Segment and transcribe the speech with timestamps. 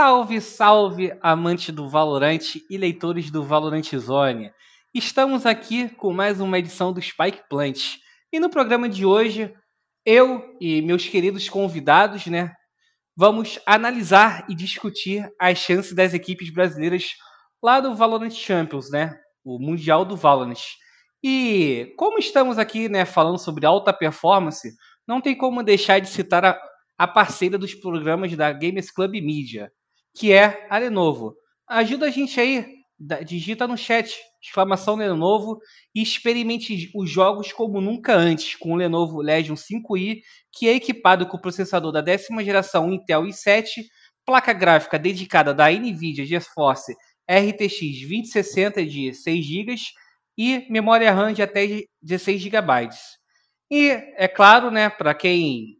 [0.00, 4.52] Salve, salve, amante do Valorant e leitores do Valorant Zone.
[4.94, 7.96] Estamos aqui com mais uma edição do Spike Plant.
[8.32, 9.52] E no programa de hoje,
[10.06, 12.52] eu e meus queridos convidados, né,
[13.16, 17.08] vamos analisar e discutir as chances das equipes brasileiras
[17.60, 20.62] lá do Valorant Champions, né, o Mundial do Valorant.
[21.24, 24.70] E como estamos aqui, né, falando sobre alta performance,
[25.08, 26.56] não tem como deixar de citar a,
[26.96, 29.72] a parceira dos programas da Games Club Media,
[30.18, 31.36] que é a Lenovo.
[31.68, 32.66] Ajuda a gente aí,
[33.24, 35.60] digita no chat, exclamação Lenovo,
[35.94, 40.20] e experimente os jogos como nunca antes com o Lenovo Legion 5i,
[40.52, 43.84] que é equipado com o processador da décima geração Intel i7,
[44.26, 46.96] placa gráfica dedicada da NVIDIA GeForce
[47.30, 49.74] RTX 2060 de 6 GB
[50.36, 52.88] e memória RAM de até 16 GB.
[53.70, 55.76] E é claro, né, para quem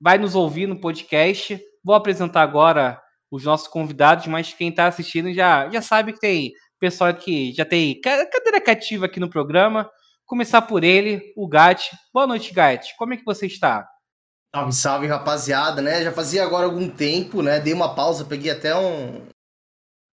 [0.00, 1.60] vai nos ouvir no podcast.
[1.82, 3.03] Vou apresentar agora
[3.34, 7.64] os nossos convidados, mas quem está assistindo já, já sabe que tem pessoal que já
[7.64, 9.90] tem cadeira cativa aqui no programa.
[10.26, 11.90] Começar por ele, o Gat.
[12.12, 12.94] Boa noite, Gat.
[12.96, 13.88] Como é que você está?
[14.54, 16.04] Salve, salve, rapaziada, né?
[16.04, 17.58] Já fazia agora algum tempo, né?
[17.58, 19.26] Dei uma pausa, peguei até um,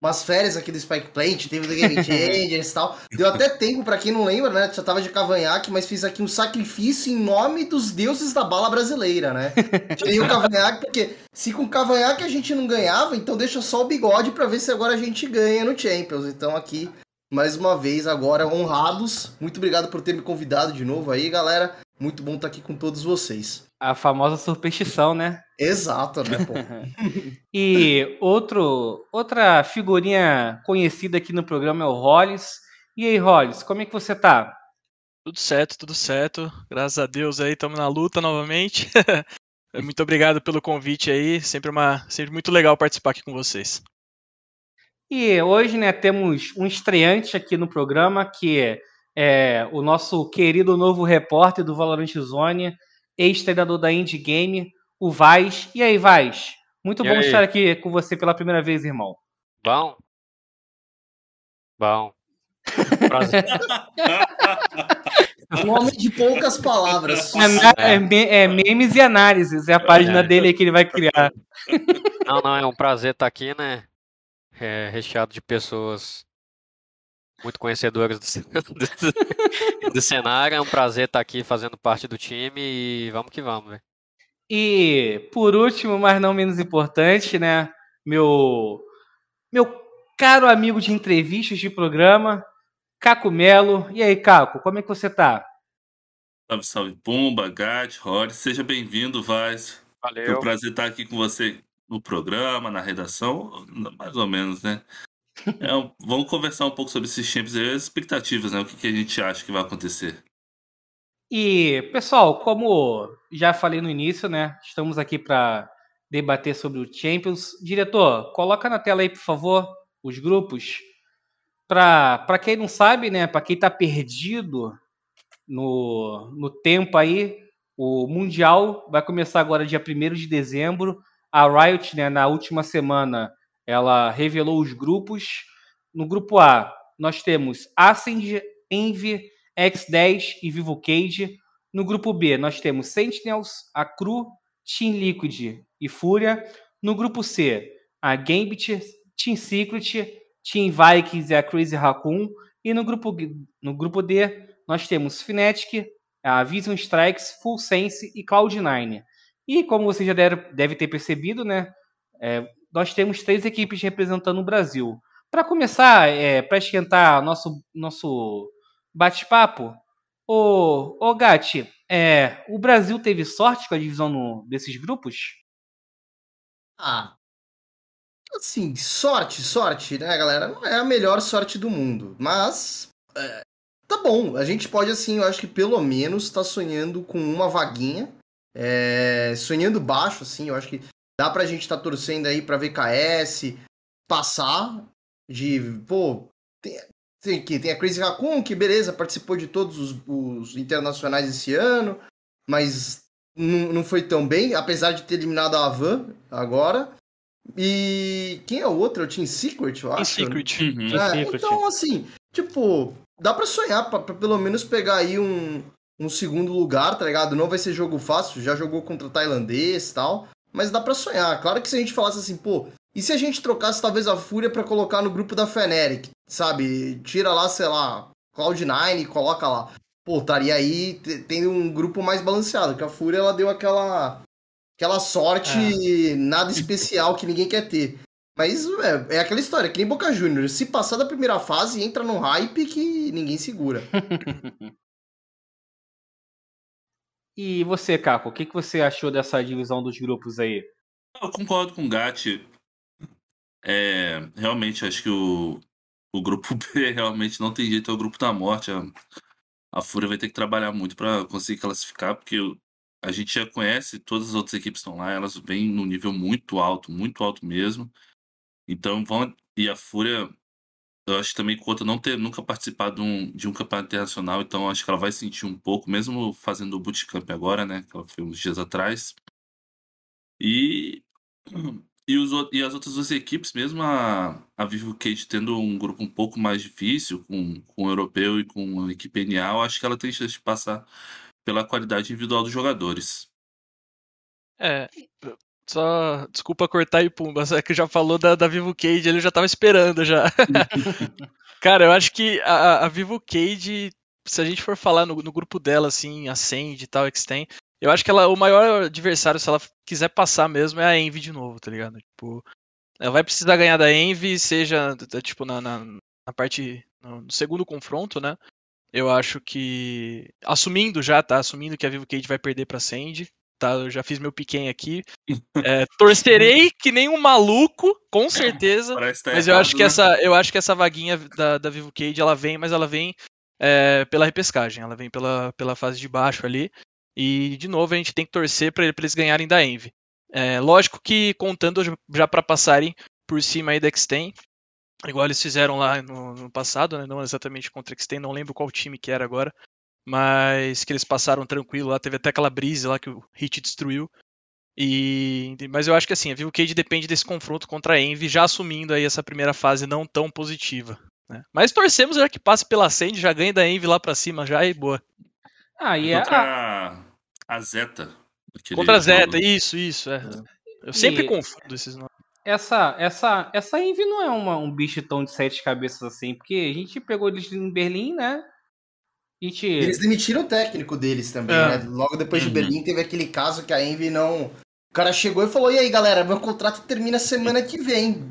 [0.02, 2.97] umas férias aqui do Spike Plant, teve do Game Changers e tal.
[3.11, 4.71] Deu até tempo, para quem não lembra, né?
[4.73, 8.69] Já tava de cavanhaque, mas fiz aqui um sacrifício em nome dos deuses da bala
[8.69, 9.53] brasileira, né?
[9.95, 13.88] Tirei o cavanhaque, porque se com cavanhaque a gente não ganhava, então deixa só o
[13.88, 16.25] bigode para ver se agora a gente ganha no Champions.
[16.25, 16.89] Então aqui,
[17.31, 19.33] mais uma vez, agora honrados.
[19.39, 21.75] Muito obrigado por ter me convidado de novo aí, galera.
[22.02, 23.67] Muito bom estar aqui com todos vocês.
[23.80, 25.44] A famosa superstição, né?
[25.59, 26.53] Exato, né, pô?
[27.53, 32.59] e outro, outra figurinha conhecida aqui no programa é o Hollis.
[32.97, 34.52] E aí, Hollis, como é que você tá?
[35.23, 36.52] Tudo certo, tudo certo.
[36.72, 38.89] Graças a Deus aí, estamos na luta novamente.
[39.83, 41.39] muito obrigado pelo convite aí.
[41.39, 43.83] Sempre, uma, sempre muito legal participar aqui com vocês.
[45.11, 48.81] E hoje, né, temos um estreante aqui no programa que
[49.16, 52.75] é o nosso querido novo repórter do Valorant Zone,
[53.17, 55.69] ex-treinador da Indie Game, o Vaz.
[55.75, 56.53] E aí, Vaz?
[56.83, 57.25] Muito e bom aí?
[57.25, 59.16] estar aqui com você pela primeira vez, irmão.
[59.63, 59.95] Bom.
[61.77, 62.13] Bom.
[63.07, 63.45] Prazer.
[65.66, 67.33] um homem de poucas palavras.
[67.35, 70.23] É, é, é, memes e análises, é a página é.
[70.23, 71.31] dele que ele vai criar.
[72.25, 73.83] Não, não, é um prazer estar aqui, né?
[74.59, 76.25] É, recheado de pessoas
[77.44, 78.74] muito conhecedores do, do,
[79.94, 80.56] do, cenário.
[80.56, 83.79] É um prazer estar aqui fazendo parte do time e vamos que vamos.
[84.50, 87.74] E por último, mas não menos importante, né?
[88.06, 88.81] Meu
[89.52, 89.81] meu
[90.18, 92.46] caro amigo de entrevistas de programa,
[93.00, 93.90] Caco Melo.
[93.91, 95.46] E aí, Caco, como é que você tá?
[96.50, 98.34] Salve, salve, Pumba, Gat, Rory.
[98.34, 99.81] Seja bem-vindo, Vaz.
[100.02, 100.25] Valeu.
[100.25, 103.66] É um prazer estar aqui com você no programa, na redação,
[103.97, 104.81] mais ou menos, né?
[105.59, 105.68] É,
[106.00, 108.59] vamos conversar um pouco sobre esses champions e as expectativas, né?
[108.59, 110.24] O que, que a gente acha que vai acontecer.
[111.31, 114.58] E, pessoal, como já falei no início, né?
[114.64, 115.72] Estamos aqui para
[116.09, 117.52] debater sobre o Champions.
[117.64, 119.68] Diretor, coloca na tela aí, por favor,
[120.03, 120.80] os grupos.
[121.68, 123.25] Para quem não sabe, né?
[123.28, 124.78] Para quem está perdido
[125.47, 127.38] no, no tempo aí,
[127.78, 131.02] o Mundial vai começar agora dia 1 de dezembro.
[131.31, 133.31] A Riot, né, na última semana,
[133.66, 135.45] ela revelou os grupos.
[135.94, 141.38] No grupo A, nós temos Ascend, Envy, X10 e Vivo Cage.
[141.73, 144.27] No grupo B, nós temos Sentinels, a Cru,
[144.66, 146.44] Team Liquid e Fúria.
[146.81, 148.81] No grupo C, a Gambit,
[149.16, 152.29] Team Secret, Team Vikings e a Crazy Raccoon.
[152.63, 153.16] E no grupo,
[153.61, 155.88] no grupo D, nós temos Fnatic,
[156.23, 159.03] a Vision Strikes, Full Sense e Cloud9.
[159.47, 161.72] E como vocês já devem ter percebido, né?
[162.22, 165.00] É, nós temos três equipes representando o Brasil.
[165.30, 168.52] Para começar, é, para esquentar nosso, nosso
[168.94, 169.74] bate-papo,
[170.28, 175.35] o, o Gatti, é, o Brasil teve sorte com a divisão no, desses grupos?
[176.78, 177.16] Ah,
[178.35, 180.47] assim, sorte, sorte, né, galera?
[180.47, 183.41] Não é a melhor sorte do mundo, mas é,
[183.88, 184.38] tá bom.
[184.38, 188.12] A gente pode, assim, eu acho que pelo menos tá sonhando com uma vaguinha.
[188.53, 190.82] É, sonhando baixo, assim, eu acho que
[191.22, 193.53] Dá pra gente estar tá torcendo aí pra VKS
[194.09, 194.84] passar
[195.29, 196.28] de, pô,
[196.59, 196.82] tem,
[197.22, 201.53] tem, que, tem a Crazy Raccoon, que beleza, participou de todos os, os internacionais esse
[201.53, 202.00] ano,
[202.50, 203.03] mas
[203.38, 206.91] não, não foi tão bem, apesar de ter eliminado a Avan agora.
[207.56, 209.03] E quem é o outro?
[209.03, 210.16] É o Team Secret, eu acho.
[210.16, 210.76] Team Secret.
[210.76, 211.00] Uhum.
[211.00, 215.62] É, então, assim, tipo, dá pra sonhar, pra, pra, pelo menos pegar aí um,
[216.00, 217.35] um segundo lugar, tá ligado?
[217.35, 221.42] Não vai ser jogo fácil, já jogou contra tailandês e tal mas dá para sonhar.
[221.42, 224.18] Claro que se a gente falasse assim, pô, E se a gente trocasse talvez a
[224.18, 227.00] Fúria pra colocar no grupo da Feneric, sabe?
[227.03, 229.72] Tira lá, sei lá, Cloud9 e coloca lá.
[230.06, 234.22] Pô, estaria aí te- tendo um grupo mais balanceado, que a Fúria ela deu aquela
[234.78, 238.00] aquela sorte nada especial que ninguém quer ter.
[238.38, 240.53] Mas é, é aquela história, que nem Boca Juniors.
[240.53, 243.84] Se passar da primeira fase, entra num hype que ninguém segura.
[247.35, 250.63] E você, Caco, o que, que você achou dessa divisão dos grupos aí?
[251.22, 252.45] Eu concordo com o Gatti.
[253.63, 255.59] É, realmente, acho que o,
[256.13, 258.72] o grupo B realmente não tem jeito, é o grupo da morte.
[258.72, 258.83] A,
[259.74, 262.38] a Fúria vai ter que trabalhar muito para conseguir classificar, porque
[263.03, 266.60] a gente já conhece, todas as outras equipes estão lá, elas vêm num nível muito
[266.60, 267.91] alto, muito alto mesmo.
[268.67, 269.36] Então vão.
[269.57, 270.29] E a Fúria,
[271.08, 274.42] eu acho também que conta não ter nunca participado de um, de um campeonato internacional,
[274.42, 277.84] então acho que ela vai sentir um pouco, mesmo fazendo o bootcamp agora, né?
[277.84, 279.15] Que ela fez uns dias atrás.
[280.39, 281.03] E,
[282.08, 286.03] e, os, e as outras duas equipes, mesmo a, a Vivo Cage tendo um grupo
[286.03, 289.80] um pouco mais difícil, com, com o europeu e com a equipe NA, eu acho
[289.80, 290.86] que ela tem chance de passar
[291.44, 293.30] pela qualidade individual dos jogadores.
[294.60, 294.88] É,
[295.72, 299.32] só desculpa cortar aí, Pumba, é que já falou da, da Vivo Cage, ele já
[299.32, 300.25] tava esperando já.
[301.62, 303.91] Cara, eu acho que a, a Vivo Cage,
[304.27, 307.48] se a gente for falar no, no grupo dela, assim, Ascend e tal, Extend,
[307.79, 311.20] eu acho que ela, o maior adversário, se ela quiser passar mesmo, é a Envy
[311.20, 311.98] de novo, tá ligado?
[311.98, 312.44] Tipo,
[313.00, 318.20] ela vai precisar ganhar da Envy, seja, tipo, na, na, na parte, no, segundo confronto,
[318.20, 318.38] né?
[318.91, 321.38] Eu acho que, assumindo já, tá?
[321.38, 323.74] Assumindo que a Vivo Cage vai perder pra Ascend, tá?
[323.74, 325.03] Eu já fiz meu pequeno aqui.
[325.63, 328.96] É, torcerei que nem um maluco, com certeza.
[328.96, 329.86] Tá Mas eu errado, acho que né?
[329.86, 333.13] essa, eu acho que essa vaguinha da, da Vivo Cage, ela vem, mas ela vem
[333.62, 336.72] é, pela repescagem, ela vem pela, pela fase de baixo ali.
[337.15, 339.91] E de novo a gente tem que torcer para eles ganharem da Envy.
[340.34, 342.96] É, lógico que contando já- para passarem
[343.27, 344.34] por cima aí da Extend,
[345.05, 347.05] igual eles fizeram lá no, no passado, né?
[347.05, 349.53] não exatamente contra a Extend, não lembro qual time que era agora,
[350.06, 354.10] mas que eles passaram tranquilo lá, teve até aquela brise lá que o Hit destruiu.
[354.77, 358.30] E, mas eu acho que assim, a Vivo Cage depende desse confronto contra a Envy,
[358.30, 360.98] já assumindo aí essa primeira fase não tão positiva.
[361.30, 361.44] né?
[361.53, 364.65] Mas torcemos já que passe pela Ascend, já ganhe da Envy lá pra cima já
[364.65, 365.01] e boa.
[365.80, 366.38] Ah, e a, Contra
[367.48, 368.15] a, a Zeta.
[368.74, 369.01] Contra a jogo.
[369.01, 370.24] Zeta, isso, isso, é.
[370.84, 372.10] Eu sempre E- confundo esses nomes.
[372.46, 376.72] essa, essa, essa Envy não é uma, um bicho tão de sete cabeças assim, porque
[376.72, 378.44] a gente pegou eles em Berlim, né?
[379.41, 379.65] Gente.
[379.65, 381.77] Eles demitiram o técnico deles também, É.
[381.79, 381.86] né?
[381.89, 382.53] Logo depois de Uhum.
[382.53, 384.46] Berlim teve aquele caso que a Envy não.
[384.46, 388.29] O cara chegou e falou: e aí, galera, meu contrato termina semana que vem.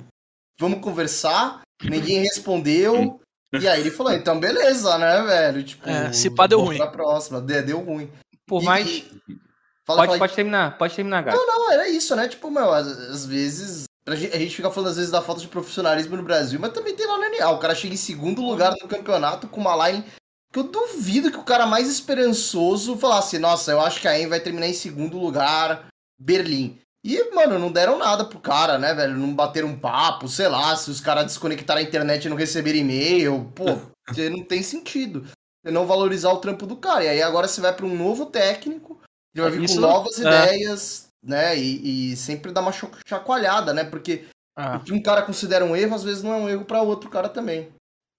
[0.59, 1.63] Vamos conversar?
[1.83, 3.21] Ninguém respondeu.
[3.59, 5.65] E aí ele falou: então beleza, né, velho?
[5.65, 6.77] Tipo, É, se pá, deu ruim.
[6.77, 7.41] Pra próxima.
[7.41, 8.09] Deu, deu ruim.
[8.47, 8.89] Por E- mais.
[8.89, 9.41] e- pode,
[9.87, 11.37] Fala, fala pode terminar, pode terminar, gato.
[11.37, 12.29] Não, era isso, né?
[12.29, 13.85] Tipo, meu, às, às vezes.
[14.07, 16.73] A gente, a gente fica falando às vezes da falta de profissionalismo no Brasil, mas
[16.73, 17.51] também tem lá no NA.
[17.51, 20.05] O cara chega em segundo lugar no campeonato com uma line
[20.53, 24.29] que eu duvido que o cara mais esperançoso falasse, nossa, eu acho que a EM
[24.29, 25.87] vai terminar em segundo lugar,
[26.21, 26.79] Berlim.
[27.05, 29.17] E, mano, não deram nada pro cara, né, velho?
[29.17, 32.79] Não bateram um papo, sei lá, se os caras desconectaram a internet e não receberam
[32.79, 33.65] e-mail, pô,
[34.31, 35.27] não tem sentido.
[35.65, 37.05] Você não valorizar o trampo do cara.
[37.05, 39.01] E aí agora você vai pra um novo técnico,
[39.35, 40.23] ele vai vir Isso- com novas é.
[40.23, 41.57] ideias, né?
[41.57, 42.73] E, e sempre dá uma
[43.07, 43.85] chacoalhada, né?
[43.85, 44.27] Porque
[44.59, 44.77] Ah.
[44.77, 47.09] o que um cara considera um erro, às vezes não é um erro pra outro
[47.09, 47.69] cara também.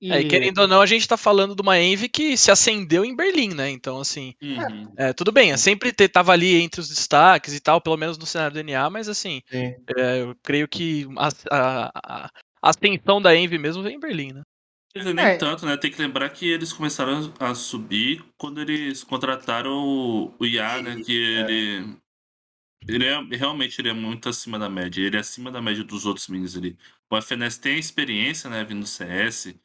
[0.01, 2.50] E, É, e querendo ou não, a gente tá falando de uma Envy que se
[2.50, 3.70] acendeu em Berlim, né?
[3.70, 4.93] Então, assim, Uhum.
[4.98, 8.25] é, tudo bem, sempre te- tava ali entre os destaques e tal, pelo menos no
[8.25, 9.75] cenário do NA, mas assim, Sim.
[9.98, 11.91] é, eu creio que a, a,
[12.25, 12.31] a-
[12.63, 14.41] a ascensão da Envy mesmo vem em Berlim, né?
[14.93, 15.38] Nem É.
[15.38, 15.77] tanto, né?
[15.77, 21.01] Tem que lembrar que eles começaram a subir quando eles contrataram o, o IA, né?
[21.01, 21.98] Que ele.
[22.88, 25.01] Ele é realmente ele é muito acima da média.
[25.03, 26.77] Ele é acima da média dos outros minis ali.
[27.10, 28.63] O FNS tem experiência, né?
[28.63, 29.55] Vindo do CS.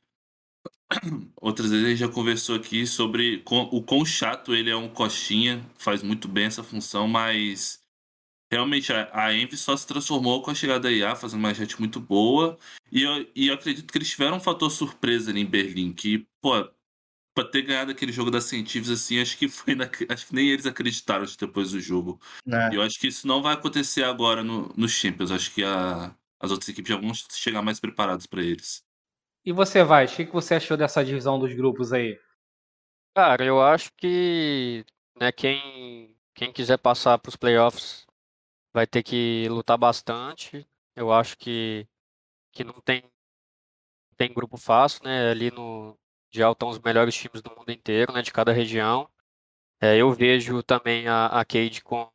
[1.40, 4.88] Outras vezes a gente já conversou aqui sobre com- o quão chato ele é um
[4.88, 5.64] coxinha.
[5.76, 7.83] Faz muito bem essa função, mas
[8.50, 11.78] realmente a, a Envy só se transformou com a chegada da IA, fazendo uma jet
[11.81, 12.59] muito boa.
[12.90, 16.26] E eu, e eu acredito que eles tiveram um fator surpresa ali em Berlim, que,
[16.40, 16.52] pô,
[17.35, 20.49] pra ter ganhado aquele jogo da Científicos assim, acho que foi na- acho que nem
[20.49, 22.21] eles acreditaram depois do jogo.
[22.47, 22.71] Né?
[22.73, 25.31] E eu acho que isso não vai acontecer agora no, no Champions.
[25.31, 28.86] Acho que a- as outras equipes já vão chegar mais preparadas pra eles.
[29.47, 30.07] E você, vai?
[30.07, 32.21] O que, você achou dessa divisão dos grupos aí?
[33.15, 34.85] Cara, eu acho que
[35.19, 38.05] né, quem, quem quiser passar para os playoffs
[38.75, 40.69] vai ter que lutar bastante.
[40.97, 41.87] Eu acho que,
[42.53, 43.05] que não tem,
[44.17, 45.31] tem grupo fácil, né?
[45.31, 48.23] Ali no Mundial estão os melhores times do mundo inteiro, né?
[48.23, 49.09] De cada região.
[49.81, 52.11] É, eu vejo também a, a Cade com,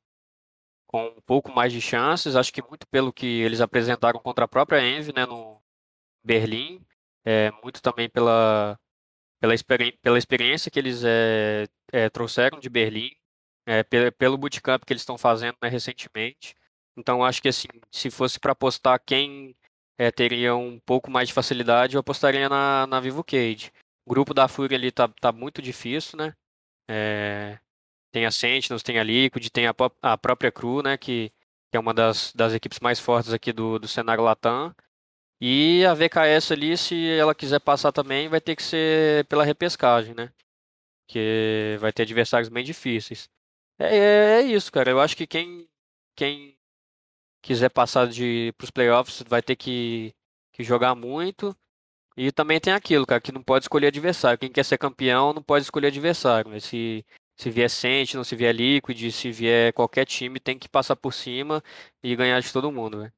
[0.86, 4.48] com um pouco mais de chances, acho que muito pelo que eles apresentaram contra a
[4.48, 5.62] própria Envy, né, no
[6.24, 6.84] Berlim,
[7.26, 8.80] é, muito também pela,
[9.40, 13.12] pela, experi pela experiência que eles é, é, trouxeram de Berlim,
[13.66, 16.56] é, pelo, pelo bootcamp que eles estão fazendo né, recentemente.
[16.98, 19.56] Então, acho que assim, se fosse para apostar quem
[19.98, 23.72] é, teria um pouco mais de facilidade, eu apostaria na, na Vivo Cage.
[24.06, 26.34] O grupo da Fúria ali tá, tá muito difícil, né?
[26.90, 27.60] É,
[28.12, 30.98] tem a Sentinels, tem a Liquid, tem a, a própria Cru, né?
[30.98, 31.32] Que,
[31.72, 34.76] que é uma das, das equipes mais fortes aqui do, do cenário Latam.
[35.42, 40.14] E a VKS ali, se ela quiser passar também, vai ter que ser pela repescagem,
[40.14, 40.32] né?
[41.08, 43.30] Que vai ter adversários bem difíceis.
[43.80, 44.92] É, é, é isso, cara.
[44.92, 45.68] Eu acho que quem,
[46.16, 46.58] quem
[47.42, 50.14] quiser passar de os playoffs vai ter que,
[50.54, 51.56] que jogar muito.
[52.18, 54.40] E também tem aquilo, cara, que não pode escolher adversário.
[54.40, 56.52] Quem quer ser campeão não pode escolher adversário.
[56.52, 57.06] Mas se,
[57.38, 61.64] se vier Sentinel, se vier Liquid, se vier qualquer time, tem que passar por cima
[62.04, 63.14] e ganhar de todo mundo, velho.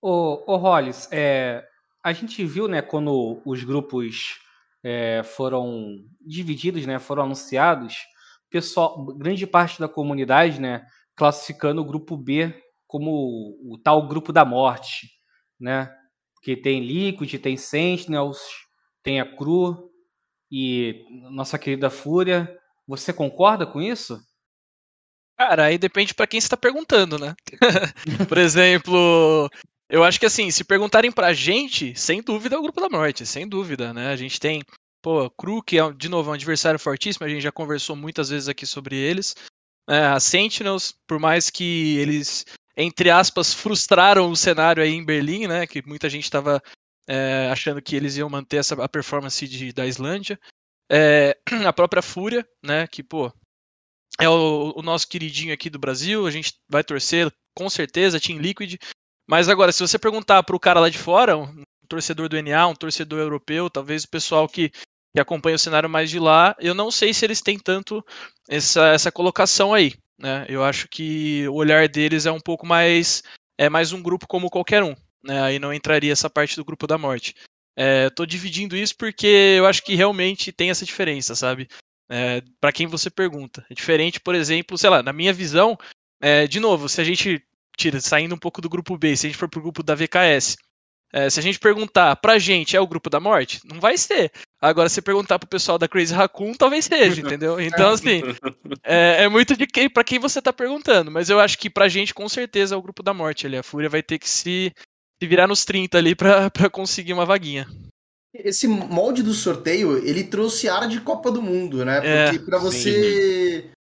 [0.00, 1.64] Ô, ô Hollis, é,
[2.02, 4.38] a gente viu, né, quando os grupos
[4.82, 7.96] é, foram divididos, né, foram anunciados,
[8.48, 10.86] pessoal, grande parte da comunidade, né,
[11.16, 12.54] classificando o grupo B
[12.86, 15.10] como o, o tal grupo da morte,
[15.60, 15.94] né?
[16.34, 18.38] Porque tem Liquid, tem Sentinels,
[19.02, 19.90] tem a Cru
[20.50, 22.48] e nossa querida Fúria.
[22.86, 24.18] Você concorda com isso?
[25.36, 27.34] Cara, aí depende para quem está perguntando, né?
[28.28, 29.50] Por exemplo,
[29.88, 33.24] eu acho que assim, se perguntarem pra gente, sem dúvida é o grupo da morte,
[33.24, 34.08] sem dúvida, né?
[34.08, 34.62] A gente tem,
[35.02, 38.48] pô, Cru, que é, de novo, um adversário fortíssimo, a gente já conversou muitas vezes
[38.48, 39.34] aqui sobre eles.
[39.88, 42.44] É, a Sentinels, por mais que eles
[42.80, 45.66] entre aspas, frustraram o cenário aí em Berlim, né?
[45.66, 46.62] Que muita gente estava
[47.08, 50.38] é, achando que eles iam manter essa, a performance de, da Islândia.
[50.88, 52.86] É, a própria Fúria, né?
[52.86, 53.32] Que, pô,
[54.20, 58.38] é o, o, nosso queridinho aqui do Brasil, a gente vai torcer com certeza, Team
[58.38, 58.76] Liquid.
[59.28, 62.66] Mas agora, se você perguntar para o cara lá de fora, um torcedor do NA,
[62.66, 64.70] um torcedor europeu, talvez o pessoal que,
[65.14, 68.04] que acompanha o cenário mais de lá, eu não sei se eles têm tanto
[68.48, 69.92] essa, essa colocação aí.
[70.18, 70.46] Né?
[70.48, 73.22] Eu acho que o olhar deles é um pouco mais
[73.58, 74.94] é mais um grupo como qualquer um.
[75.22, 75.42] Né?
[75.42, 77.34] Aí não entraria essa parte do grupo da morte.
[77.76, 79.26] Estou é, dividindo isso porque
[79.58, 81.68] eu acho que realmente tem essa diferença, sabe?
[82.10, 83.64] É, para quem você pergunta.
[83.70, 85.76] É diferente, por exemplo, sei lá, na minha visão,
[86.20, 87.44] é, de novo, se a gente
[87.78, 90.56] tira, saindo um pouco do grupo B, se a gente for pro grupo da VKS,
[91.12, 93.60] é, se a gente perguntar pra gente, é o grupo da morte?
[93.64, 94.30] Não vai ser.
[94.60, 97.58] Agora, se perguntar pro pessoal da Crazy Raccoon, talvez seja, entendeu?
[97.60, 98.22] Então, assim,
[98.84, 101.10] é, é muito de quem, pra quem você tá perguntando.
[101.10, 103.56] Mas eu acho que pra gente, com certeza, é o grupo da morte ali.
[103.56, 104.72] A Fúria vai ter que se,
[105.18, 107.66] se virar nos 30 ali pra, pra conseguir uma vaguinha.
[108.34, 112.00] Esse molde do sorteio, ele trouxe ar de Copa do Mundo, né?
[112.04, 113.47] É, Porque é, pra você sim.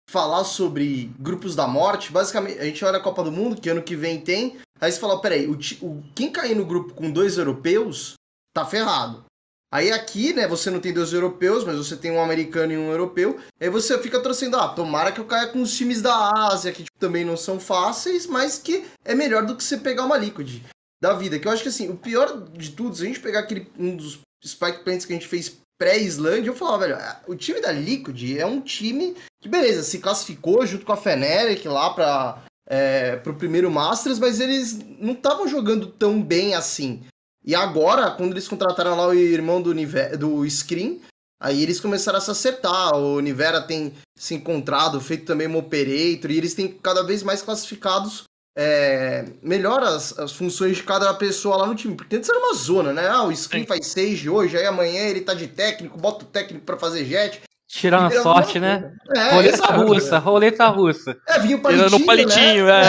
[0.08, 3.82] Falar sobre grupos da morte, basicamente, a gente olha a Copa do Mundo, que ano
[3.82, 7.38] que vem tem, Aí você fala, peraí, o, o, quem cair no grupo com dois
[7.38, 8.14] europeus
[8.52, 9.25] tá ferrado.
[9.73, 12.90] Aí aqui, né, você não tem dois europeus, mas você tem um americano e um
[12.90, 13.40] europeu.
[13.61, 16.84] Aí você fica torcendo, ah, tomara que eu caia com os times da Ásia, que
[16.84, 20.62] tipo, também não são fáceis, mas que é melhor do que você pegar uma Liquid
[21.02, 21.38] da vida.
[21.38, 23.96] Que eu acho que assim, o pior de tudo, se a gente pegar aquele um
[23.96, 28.36] dos Spike Plants que a gente fez pré-Islândia, eu falava, velho, o time da Liquid
[28.38, 33.34] é um time que, beleza, se classificou junto com a Fnatic lá pra é, pro
[33.34, 37.02] primeiro Masters, mas eles não estavam jogando tão bem assim.
[37.44, 39.74] E agora, quando eles contrataram lá o irmão do,
[40.16, 41.00] do Screen,
[41.40, 42.96] aí eles começaram a se acertar.
[42.96, 47.42] O Nivera tem se encontrado, feito também um Operator, e eles têm cada vez mais
[47.42, 48.24] classificados
[48.56, 51.94] é, melhor as, as, funções de cada pessoa lá no time.
[51.96, 53.08] Porque antes era uma zona, né?
[53.08, 53.68] Ah, o Screen Sim.
[53.68, 57.42] faz Sage hoje, aí amanhã ele tá de técnico, bota o técnico para fazer jet.
[57.68, 58.94] Tirando a sorte, né?
[59.16, 61.16] É, roleta exato, russa, roleta russa.
[61.26, 62.82] É, vinha o palitinho, Tirando o palitinho, né?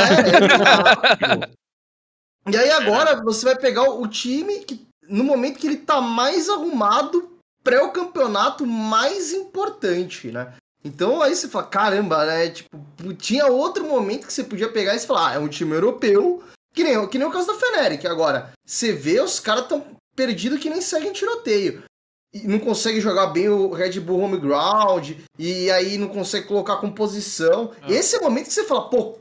[2.46, 2.50] é.
[2.50, 6.00] é e aí agora você vai pegar o time que, no momento que ele tá
[6.00, 10.54] mais arrumado pré o campeonato mais importante, né?
[10.86, 12.50] Então aí você fala, caramba, né?
[12.50, 12.78] Tipo,
[13.18, 16.44] tinha outro momento que você podia pegar e falar, ah, é um time europeu,
[16.76, 18.06] que nem, que nem o caso da Feneric.
[18.06, 19.84] Agora, você vê, os caras tão
[20.16, 21.84] perdidos que nem seguem tiroteio
[22.44, 27.72] não consegue jogar bem o Red Bull Home Ground, e aí não consegue colocar composição.
[27.82, 27.92] Ah.
[27.92, 29.18] Esse é o momento que você fala, pô,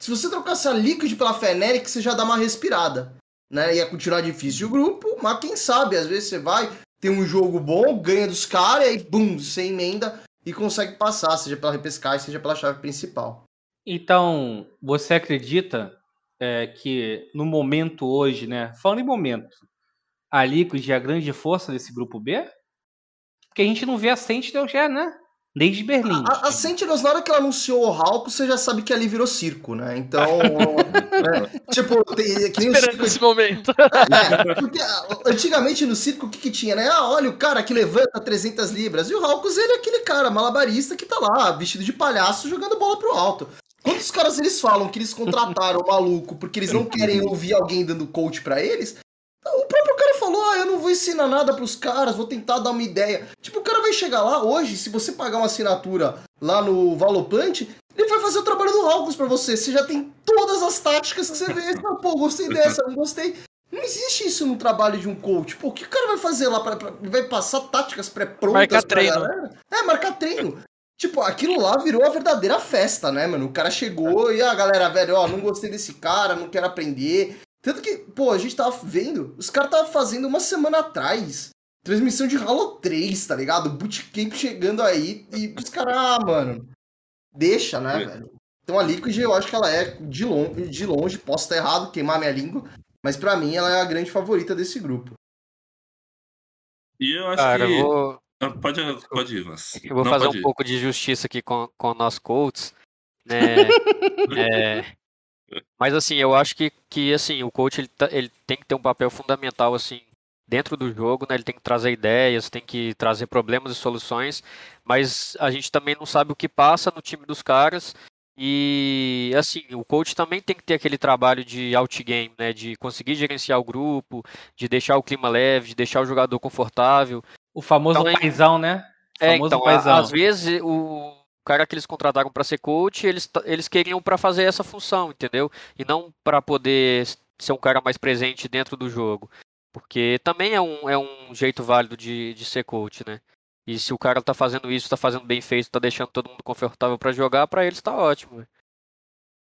[0.00, 3.12] se você trocasse a Liquid pela Fnatic, você já dá uma respirada.
[3.52, 3.76] Né?
[3.76, 7.60] Ia continuar difícil o grupo, mas quem sabe, às vezes você vai, tem um jogo
[7.60, 12.26] bom, ganha dos caras, e aí, bum, você emenda e consegue passar, seja pela repescagem,
[12.26, 13.44] seja pela chave principal.
[13.86, 15.96] Então, você acredita
[16.38, 18.72] é, que no momento hoje, né?
[18.74, 19.56] Falando em momento,
[20.30, 22.44] a Liquid é a grande força desse grupo B?
[23.48, 25.16] Porque a gente não vê a Sentinel já, né?
[25.56, 26.24] Desde Berlim.
[26.26, 29.06] A, a Sentinels, na hora que ela anunciou o Hulk, você já sabe que ali
[29.06, 29.96] virou circo, né?
[29.96, 30.38] Então.
[30.38, 31.60] né?
[31.70, 33.04] Tipo, tem, que nem o Esperando circo.
[33.04, 33.70] esse momento.
[33.70, 36.88] É, porque ah, antigamente no circo o que, que tinha, né?
[36.88, 39.08] Ah, olha o cara que levanta 300 libras.
[39.08, 42.78] E o Hawkins, ele é aquele cara malabarista que tá lá, vestido de palhaço, jogando
[42.78, 43.48] bola pro alto.
[43.84, 47.52] Quando os caras eles falam que eles contrataram o maluco porque eles não querem ouvir
[47.52, 48.96] alguém dando coach pra eles,
[49.46, 52.70] o próprio cara falou: Ah, eu não vou ensinar nada pros caras, vou tentar dar
[52.70, 53.26] uma ideia.
[53.40, 57.62] Tipo, o cara vai chegar lá hoje, se você pagar uma assinatura lá no Valoplant,
[57.96, 59.56] ele vai fazer o trabalho do Hawkins pra você.
[59.56, 61.80] Você já tem todas as táticas que você vê.
[61.80, 63.36] Fala, Pô, gostei dessa, não gostei.
[63.72, 65.56] Não existe isso no trabalho de um coach.
[65.56, 66.60] Pô, o que o cara vai fazer lá?
[66.60, 69.12] Pra, pra- vai passar táticas pré-prontas Marcar pra treino.
[69.14, 69.50] galera?
[69.72, 70.62] É, marcar treino.
[70.96, 73.46] Tipo, aquilo lá virou a verdadeira festa, né, mano?
[73.46, 77.36] O cara chegou e a galera, velho, ó, não gostei desse cara, não quero aprender.
[77.64, 81.48] Tanto que, pô, a gente tava vendo, os caras tava fazendo uma semana atrás.
[81.82, 83.70] Transmissão de Halo 3, tá ligado?
[83.70, 86.68] Bootcamp chegando aí e os caras, ah, mano,
[87.34, 88.06] deixa, né, É.
[88.06, 88.30] velho?
[88.62, 91.90] Então a Liquid, eu acho que ela é, de longe, de longe posso estar errado,
[91.90, 92.64] queimar minha língua,
[93.02, 95.12] mas pra mim ela é a grande favorita desse grupo.
[97.00, 97.72] E eu acho Cara, que.
[97.72, 99.74] eu vou, Ah, Pode, pode ir, Vans.
[99.84, 100.42] eu vou Não, fazer um ir.
[100.42, 102.74] pouco de justiça aqui com, com o nosso Colts,
[103.26, 103.36] né?
[104.80, 104.96] É,
[105.78, 108.74] mas assim, eu acho que, que assim, o coach ele, tá- ele tem que ter
[108.74, 110.00] um papel fundamental assim
[110.46, 111.34] dentro do jogo, né?
[111.36, 114.42] Ele tem que trazer ideias, tem que trazer problemas e soluções,
[114.84, 117.94] mas a gente também não sabe o que passa no time dos caras.
[118.36, 122.52] E assim, o coach também tem que ter aquele trabalho de outgame, né?
[122.52, 124.22] De conseguir gerenciar o grupo,
[124.56, 127.22] de deixar o clima leve, de deixar o jogador confortável.
[127.54, 128.84] O famoso Então, é- paizão, né?
[129.20, 129.96] O É, então, paizão.
[129.96, 134.44] às vezes o cara que eles contrataram para ser coach, eles, eles queriam para fazer
[134.44, 135.50] essa função, entendeu?
[135.78, 137.06] E não para poder
[137.38, 139.30] ser um cara mais presente dentro do jogo.
[139.72, 143.20] Porque também é um, é um jeito válido de, de ser coach, né?
[143.66, 146.42] E se o cara tá fazendo isso, tá fazendo bem feito, tá deixando todo mundo
[146.42, 148.36] confortável para jogar, para eles tá ótimo.
[148.36, 148.48] velho.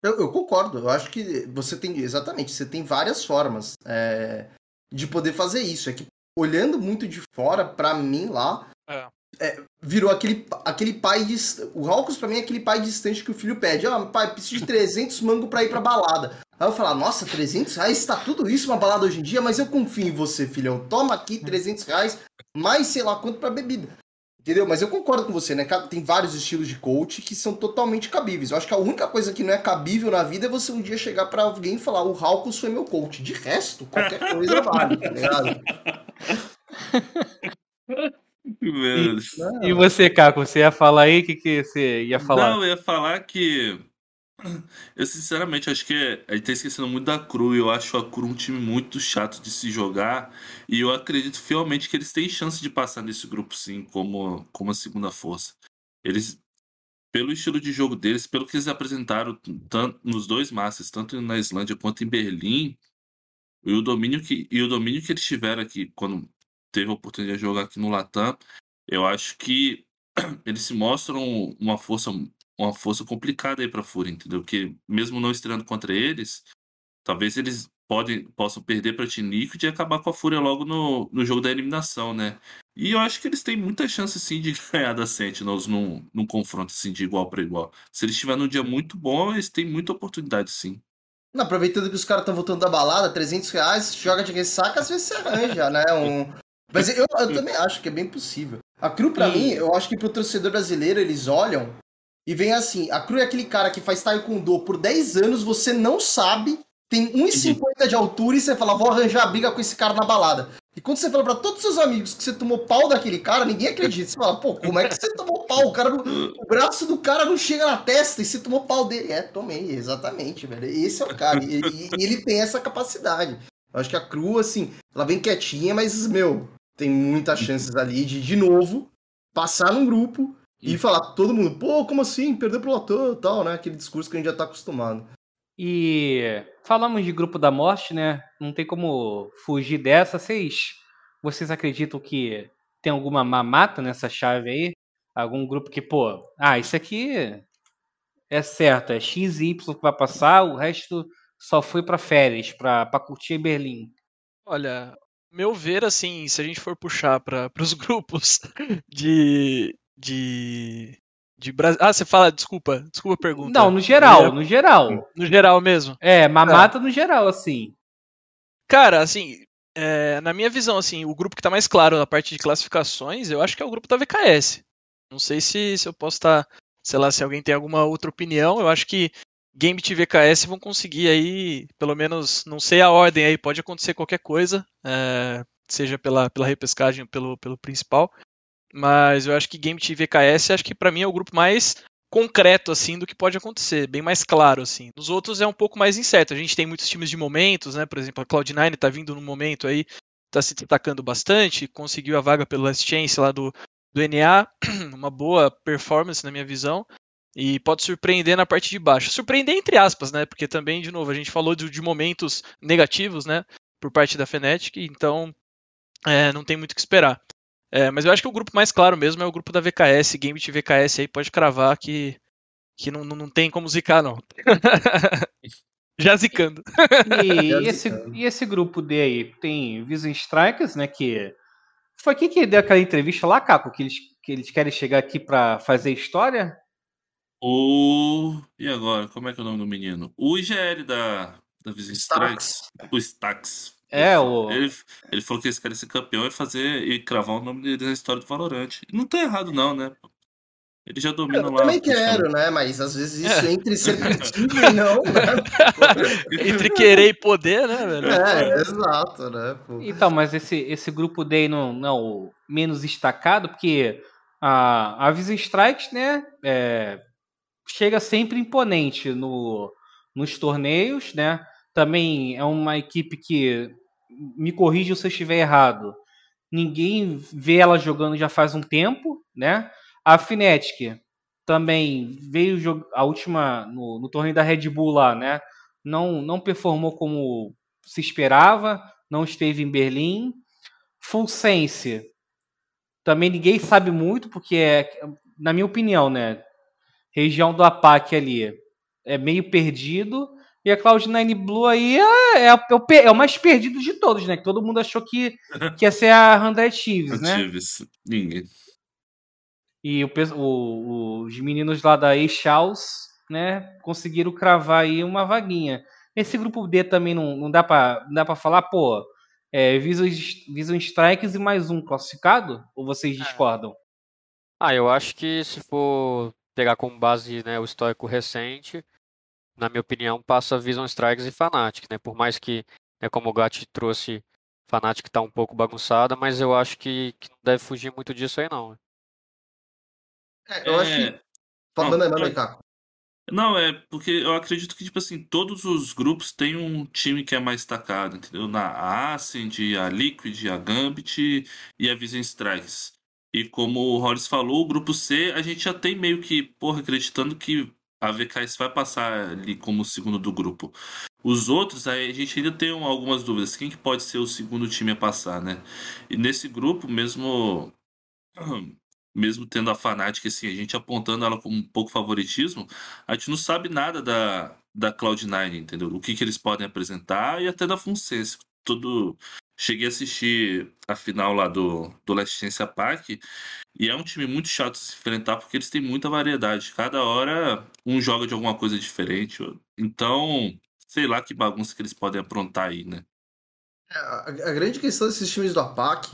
[0.04, 4.50] Eu, eu concordo, eu acho que você tem, exatamente, você tem várias formas é,
[4.94, 5.90] de poder fazer isso.
[5.90, 6.08] É que
[6.38, 9.08] olhando muito de fora, pra mim lá, É.
[9.40, 11.72] é, virou aquele, aquele pai distante.
[11.74, 13.88] O Hawkins pra mim é aquele pai distante que o filho pede.
[13.88, 16.38] Ó, pai, preciso de 300 mango pra ir pra balada.
[16.60, 18.06] Aí eu falo, nossa, 300 reais?
[18.06, 19.42] Tá tudo isso uma balada hoje em dia?
[19.42, 20.86] Mas eu confio em você, filhão.
[20.90, 22.20] Toma aqui 300 reais,
[22.56, 23.88] mais sei lá quanto pra bebida.
[24.40, 24.66] Entendeu?
[24.66, 25.66] Mas eu concordo com você, né?
[25.90, 28.52] Tem vários estilos de coach que são totalmente cabíveis.
[28.52, 30.82] Eu acho que a única coisa que não é cabível na vida é você um
[30.82, 33.22] dia chegar pra alguém e falar: o Hawkins foi meu coach.
[33.22, 35.62] De resto, qualquer coisa vale, tá ligado?
[38.62, 39.36] Deus.
[39.62, 41.20] E você, Caco, você ia falar aí?
[41.20, 42.52] O que, que você ia falar?
[42.52, 43.80] Não, eu ia falar que.
[44.96, 47.56] Eu sinceramente acho que a gente tá esquecendo muito da Cru.
[47.56, 50.32] e Eu acho a Cru um time muito chato de se jogar.
[50.70, 54.72] E eu acredito fielmente que eles têm chance de passar nesse grupo sim, como, como
[54.72, 55.56] a segunda força.
[56.04, 56.40] Eles,
[57.12, 59.36] pelo estilo de jogo deles, pelo que eles apresentaram
[59.68, 62.78] tanto nos dois Masters, tanto na Islândia quanto em Berlim,
[63.66, 66.30] e o domínio que, e o domínio que eles tiveram aqui quando
[66.78, 68.38] teve a oportunidade de jogar aqui no Latam,
[68.88, 69.84] eu acho que
[70.46, 72.12] eles se mostram uma força
[72.60, 74.44] uma força complicada aí pra Fúria, entendeu?
[74.44, 76.44] Que mesmo não estreando contra eles,
[77.04, 81.10] talvez eles podem, possam perder pra Team Liquid e acabar com a Fúria logo no,
[81.12, 82.40] no jogo da eliminação, né?
[82.76, 86.26] E eu acho que eles têm muita chance, sim, de ganhar da Sentinels num, num
[86.26, 87.72] confronto, assim, de igual para igual.
[87.92, 90.82] Se eles estiverem num dia muito bom, eles têm muita oportunidade, sim.
[91.34, 94.90] Não, aproveitando que os caras estão voltando da balada, 300 reais, joga de ressaca, às
[94.90, 95.84] vezes você arranja, né?
[95.94, 96.47] Um...
[96.74, 98.60] Mas eu, eu também acho que é bem possível.
[98.82, 101.70] A Cru, pra mim, eu acho que pro torcedor brasileiro, eles olham
[102.28, 105.72] e vem assim, a Cru é aquele cara que faz taekwondo por 10 anos, você
[105.74, 109.76] não sabe, tem 1,50 de altura e você fala, vou arranjar a briga com esse
[109.76, 110.50] cara na balada.
[110.76, 113.44] E quando você fala pra todos os seus amigos que você tomou pau daquele cara,
[113.46, 114.12] ninguém acredita.
[114.12, 115.68] Você fala, pô, como é que você tomou pau?
[115.70, 119.12] O, cara o braço do cara não chega na testa e você tomou pau dele.
[119.12, 120.66] É, tomei, exatamente, velho.
[120.68, 121.44] Esse é o cara.
[121.44, 123.40] E, e- e ele tem essa capacidade.
[123.74, 128.06] Eu acho que a Cru, assim, ela vem quietinha, mas, meu, tem muitas chances ali
[128.06, 128.92] de, de novo,
[129.34, 132.36] passar num grupo e falar pra todo mundo, pô, como assim?
[132.36, 133.54] Perdeu pro Latam e tal, né?
[133.54, 135.08] Aquele discurso que a gente já tá acostumado.
[135.58, 138.22] E falamos de grupo da morte, né?
[138.40, 140.20] Não tem como fugir dessa.
[140.20, 140.76] Vocês,
[141.22, 142.50] vocês acreditam que
[142.82, 144.74] tem alguma mamata nessa chave aí?
[145.16, 147.44] Algum grupo que, pô, ah, isso aqui
[148.30, 151.08] é certo, é X e Y que vai passar, o resto
[151.40, 153.92] só foi pra férias, pra, pra curtir em Berlim.
[154.46, 154.96] Olha,
[155.38, 158.42] meu ver, assim, se a gente for puxar para os grupos
[158.90, 159.78] de.
[159.96, 160.98] de.
[161.38, 161.78] de Brasil.
[161.80, 163.60] Ah, você fala, desculpa, desculpa a pergunta.
[163.60, 165.08] Não, no geral, no geral.
[165.16, 165.96] No geral mesmo.
[166.02, 167.72] É, mamata no geral, assim.
[168.68, 169.44] Cara, assim,
[169.76, 173.30] é, na minha visão, assim, o grupo que tá mais claro na parte de classificações,
[173.30, 174.64] eu acho que é o grupo da VKS.
[175.12, 176.50] Não sei se, se eu posso estar, tá,
[176.84, 178.60] sei lá, se alguém tem alguma outra opinião.
[178.60, 179.12] Eu acho que
[179.58, 183.96] Gambit e VKS vão conseguir aí, pelo menos, não sei a ordem aí, pode acontecer
[183.96, 188.14] qualquer coisa, é, seja pela, pela repescagem ou pelo, pelo principal.
[188.72, 191.76] Mas eu acho que Gambit e VKS, acho que para mim é o grupo mais
[192.10, 194.92] concreto assim do que pode acontecer, bem mais claro assim.
[194.96, 196.34] Nos outros é um pouco mais incerto.
[196.34, 197.86] A gente tem muitos times de momentos, né?
[197.88, 199.86] Por exemplo, a Cloud9 está vindo num momento aí,
[200.28, 203.52] está se destacando bastante, conseguiu a vaga pelo Last Chance lá do,
[203.92, 204.48] do NA,
[204.94, 206.86] uma boa performance na minha visão.
[207.40, 209.12] E pode surpreender na parte de baixo.
[209.12, 210.26] Surpreender entre aspas, né?
[210.26, 213.46] Porque também, de novo, a gente falou de, de momentos negativos, né?
[213.80, 215.32] Por parte da Fnatic, então
[216.04, 217.22] é, não tem muito o que esperar.
[217.72, 220.16] É, mas eu acho que o grupo mais claro mesmo é o grupo da VKS,
[220.16, 222.18] Gambit VKS aí pode cravar que,
[222.76, 224.18] que não, não tem como zicar, não.
[226.00, 226.64] Já zicando.
[227.24, 227.28] E,
[227.62, 230.88] e, esse, e esse grupo D aí tem Vision Strikers, né?
[230.88, 231.36] Que.
[231.96, 233.70] Foi quem que deu aquela entrevista lá, Caco?
[233.70, 236.58] Que eles, que eles querem chegar aqui para fazer história?
[237.42, 238.42] O.
[238.58, 239.08] E agora?
[239.08, 240.14] Como é que é o nome do menino?
[240.18, 242.62] O IGL da, da Vision Strikers.
[242.92, 243.76] O Stax.
[243.90, 244.52] É, o...
[244.52, 244.74] ele,
[245.12, 247.94] ele falou que esse cara ser campeão e fazer e cravar o nome dele na
[247.94, 248.70] história do Valorant.
[248.92, 249.92] Não tá errado, não, né?
[250.86, 251.52] Ele já domina eu lá.
[251.52, 252.50] Eu também quero, né?
[252.50, 253.52] Mas às vezes isso é.
[253.52, 255.44] entre ser possível e não, né?
[256.48, 258.10] entre querer e poder, né, velho?
[258.10, 259.58] É, exato, né?
[259.68, 259.82] Pô.
[259.82, 264.02] Então, mas esse, esse grupo D não, não menos destacado, porque
[264.40, 267.02] a, a Visa Strikes, né, é,
[267.68, 269.74] chega sempre imponente no,
[270.16, 271.46] nos torneios, né?
[271.78, 273.70] também é uma equipe que
[274.36, 275.94] me corrija se eu estiver errado.
[276.52, 279.70] Ninguém vê ela jogando já faz um tempo, né?
[280.04, 281.00] A Fnatic
[281.46, 285.40] também veio a última no, no torneio da Red Bull lá, né?
[285.86, 287.54] Não não performou como
[287.86, 290.34] se esperava, não esteve em Berlim.
[291.00, 292.10] Full Sense
[293.04, 294.90] também ninguém sabe muito porque é,
[295.38, 296.42] na minha opinião, né?
[297.12, 298.54] Região do APAC ali
[299.06, 300.30] é meio perdido
[300.68, 304.36] e a Cloud9 Blue aí é, é, é, é, o mais perdido de todos, né?
[304.36, 305.38] Que todo mundo achou que,
[305.80, 307.38] que ia ser a 100 Chiefs, né?
[307.38, 307.88] Chiefs.
[308.06, 308.44] Ninguém.
[309.84, 315.82] E o, o, os meninos lá da Eixaus, né, conseguiram cravar aí uma vaguinha.
[316.14, 319.06] Esse grupo D também não, não dá para dá para falar, pô,
[319.52, 320.10] é, Vision,
[320.54, 322.62] Vision Strikes e mais um classificado?
[322.76, 323.24] Ou vocês é.
[323.24, 323.74] discordam?
[324.60, 328.84] Ah, eu acho que se for pegar como base né, o histórico recente,
[329.56, 332.00] na minha opinião, passa Vision Strikes e Fnatic, né?
[332.00, 332.66] Por mais que,
[333.00, 334.24] né, como o Gatti trouxe,
[334.68, 338.42] Fnatic tá um pouco bagunçada, mas eu acho que, que não deve fugir muito disso
[338.42, 338.76] aí, não.
[340.50, 341.04] É, eu acho que...
[341.04, 341.22] É,
[341.78, 342.60] não, não, não,
[343.30, 347.36] não, é porque eu acredito que, tipo assim, todos os grupos têm um time que
[347.36, 348.48] é mais destacado, entendeu?
[348.48, 351.46] Na Ascend, a Liquid, a Gambit
[351.78, 352.97] e a Vision Strikes.
[353.34, 356.80] E como o Hollis falou, o grupo C, a gente já tem meio que, porra,
[356.80, 360.72] acreditando que a VKS vai passar ali como segundo do grupo.
[361.24, 363.56] Os outros, aí a gente ainda tem algumas dúvidas.
[363.56, 365.62] Quem que pode ser o segundo time a passar, né?
[366.10, 367.74] E nesse grupo, mesmo
[369.16, 372.68] mesmo tendo a Fnatic, assim, a gente apontando ela como um pouco favoritismo,
[373.08, 375.88] a gente não sabe nada da, da Cloud9, entendeu?
[375.90, 378.38] O que, que eles podem apresentar e até da Funsense.
[378.64, 379.18] Tudo...
[379.60, 383.20] Cheguei a assistir a final lá do, do Last Chance Pack
[383.80, 386.74] e é um time muito chato de se enfrentar porque eles têm muita variedade.
[386.76, 389.44] Cada hora um joga de alguma coisa diferente.
[389.76, 390.56] Então,
[390.88, 393.04] sei lá que bagunça que eles podem aprontar aí, né?
[393.90, 396.12] É, a, a, grande questão desses times do APAC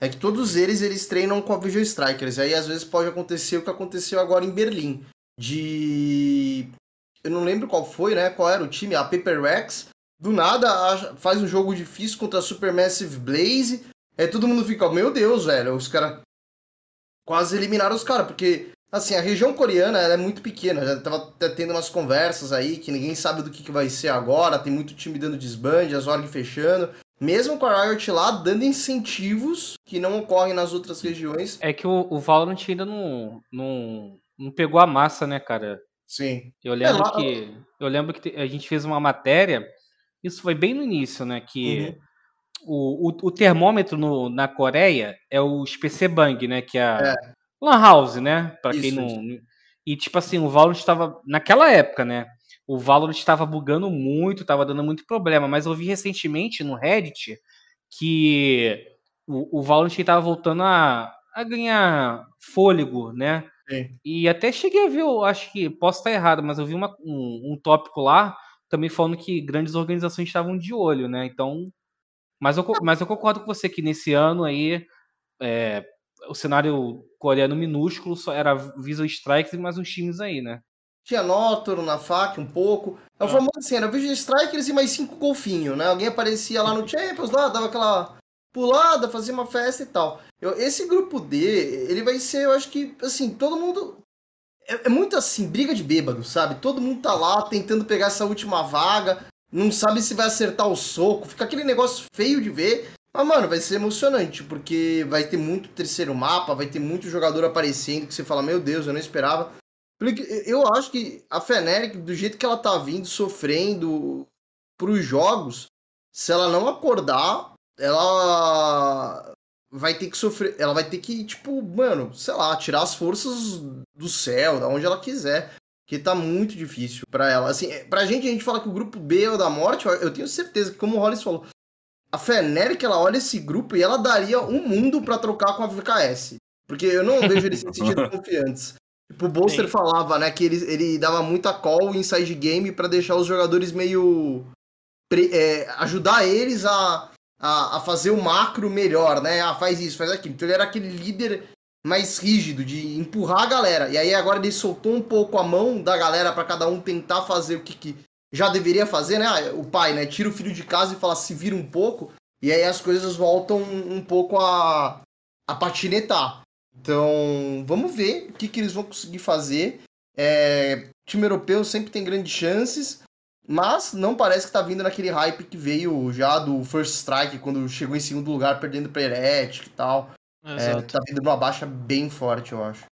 [0.00, 2.38] é que todos eles eles treinam com a Visual Strikers.
[2.38, 5.04] E aí às vezes pode acontecer o que aconteceu agora em Berlim.
[5.38, 6.68] De.
[7.22, 8.30] Eu não lembro qual foi, né?
[8.30, 8.94] Qual era o time?
[8.94, 9.88] A Paper Rex.
[10.20, 13.86] Do nada faz um jogo difícil contra a Supermassive Blaze.
[14.16, 16.20] Aí todo mundo fica, meu Deus, velho, os caras
[17.24, 21.72] quase eliminaram os caras, porque, assim, a região coreana é muito pequena, já tava tendo
[21.72, 25.18] umas conversas aí que ninguém sabe do que, que vai ser agora, tem muito time
[25.18, 26.90] dando desbande, as org fechando.
[27.20, 31.58] Mesmo com a Riot lá dando incentivos que não ocorrem nas outras regiões.
[31.60, 35.80] É que o, o Valorant ainda não, não, não pegou a massa, né, cara?
[36.06, 36.52] Sim.
[36.64, 37.12] Eu lembro é, lá...
[37.12, 39.68] que eu lembro que a gente fez uma matéria,
[40.22, 42.08] isso foi bem no início, né, que uhum
[42.62, 46.62] o, o, o termômetro no, na Coreia é o PC Bang, né?
[46.62, 47.14] Que é a é.
[47.60, 48.56] Lan House, né?
[48.62, 49.38] Para quem não.
[49.86, 51.20] E tipo assim, o Valorant estava.
[51.26, 52.26] Naquela época, né?
[52.66, 55.48] O Valorant estava bugando muito, estava dando muito problema.
[55.48, 57.38] Mas eu vi recentemente no Reddit
[57.98, 58.84] que
[59.26, 63.44] o, o Valorant estava voltando a, a ganhar fôlego, né?
[63.68, 63.98] Sim.
[64.04, 66.94] E até cheguei a ver, eu acho que posso estar errado, mas eu vi uma,
[67.00, 68.36] um, um tópico lá
[68.68, 71.24] também falando que grandes organizações estavam de olho, né?
[71.26, 71.70] Então
[72.40, 74.86] mas eu, mas eu concordo com você que nesse ano aí,
[75.42, 75.84] é,
[76.28, 80.60] o cenário coreano minúsculo, só era Visual Strikes e mais uns times aí, né?
[81.04, 82.96] Tinha Notor, na FAC um pouco.
[83.18, 83.30] É o Ah.
[83.30, 85.86] famoso assim, era Visual Strikers e mais cinco golfinhos, né?
[85.86, 88.16] Alguém aparecia lá no Champions, lá, dava aquela
[88.52, 90.20] pulada, fazia uma festa e tal.
[90.40, 91.36] Eu- esse grupo D,
[91.90, 93.98] ele vai ser, eu acho que, assim, todo mundo.
[94.68, 96.60] É, é muito assim, briga de bêbado, sabe?
[96.60, 100.76] Todo mundo tá lá tentando pegar essa última vaga, não sabe se vai acertar o
[100.76, 102.90] soco, fica aquele negócio feio de ver.
[103.12, 107.44] Mas, mano, vai ser emocionante, porque vai ter muito terceiro mapa, vai ter muito jogador
[107.44, 109.52] aparecendo que você fala, meu Deus, eu não esperava.
[110.46, 114.26] Eu acho que a Fnatic, do jeito que ela tá vindo, sofrendo
[114.76, 115.66] pros jogos,
[116.12, 119.32] se ela não acordar, ela
[119.70, 120.56] vai ter que sofrer.
[120.58, 123.60] Ela vai ter que, tipo, mano, sei lá, tirar as forças
[123.96, 125.52] do céu, da onde ela quiser.
[125.86, 127.48] Que tá muito difícil pra ela.
[127.48, 129.86] Assim, é, pra gente, a gente fala que o grupo B é o da morte,
[129.86, 131.46] eu tenho certeza que, como o Hollis falou,
[132.12, 135.66] a Fnatic, ela olha esse grupo e ela daria um mundo pra trocar com a
[135.66, 136.36] VKS.
[136.68, 138.74] Porque eu não vejo eles se sentindo confiantes.
[139.10, 139.70] Tipo, o Bolster Sim.
[139.70, 144.44] falava, né, que ele, ele dava muita call inside game pra deixar os jogadores meio.
[145.10, 149.40] pre- é, ajudar eles a, a, a fazer o macro melhor, né?
[149.40, 150.34] Ah, faz isso, faz aquilo.
[150.34, 151.48] Então ele era aquele líder
[151.86, 153.88] mais rígido, de empurrar a galera.
[153.88, 157.22] E aí agora ele soltou um pouco a mão da galera pra cada um tentar
[157.22, 157.96] fazer o que, que
[158.32, 159.26] já deveria fazer, né?
[159.26, 160.04] Ah, O pai, né?
[160.06, 162.12] Tira o filho de casa e fala, se vira um pouco.
[162.42, 165.00] E aí as coisas voltam um pouco a,
[165.46, 166.42] a patinetar.
[166.80, 169.80] Então, vamos ver o que, que eles vão conseguir fazer.
[170.16, 173.00] É, time europeu sempre tem grandes chances,
[173.50, 177.66] mas não parece que tá vindo naquele hype que veio já do First Strike, quando
[177.66, 180.10] chegou em segundo lugar, perdendo pra Heretic e tal.
[180.44, 182.84] É, tá vindo uma baixa bem forte, eu acho.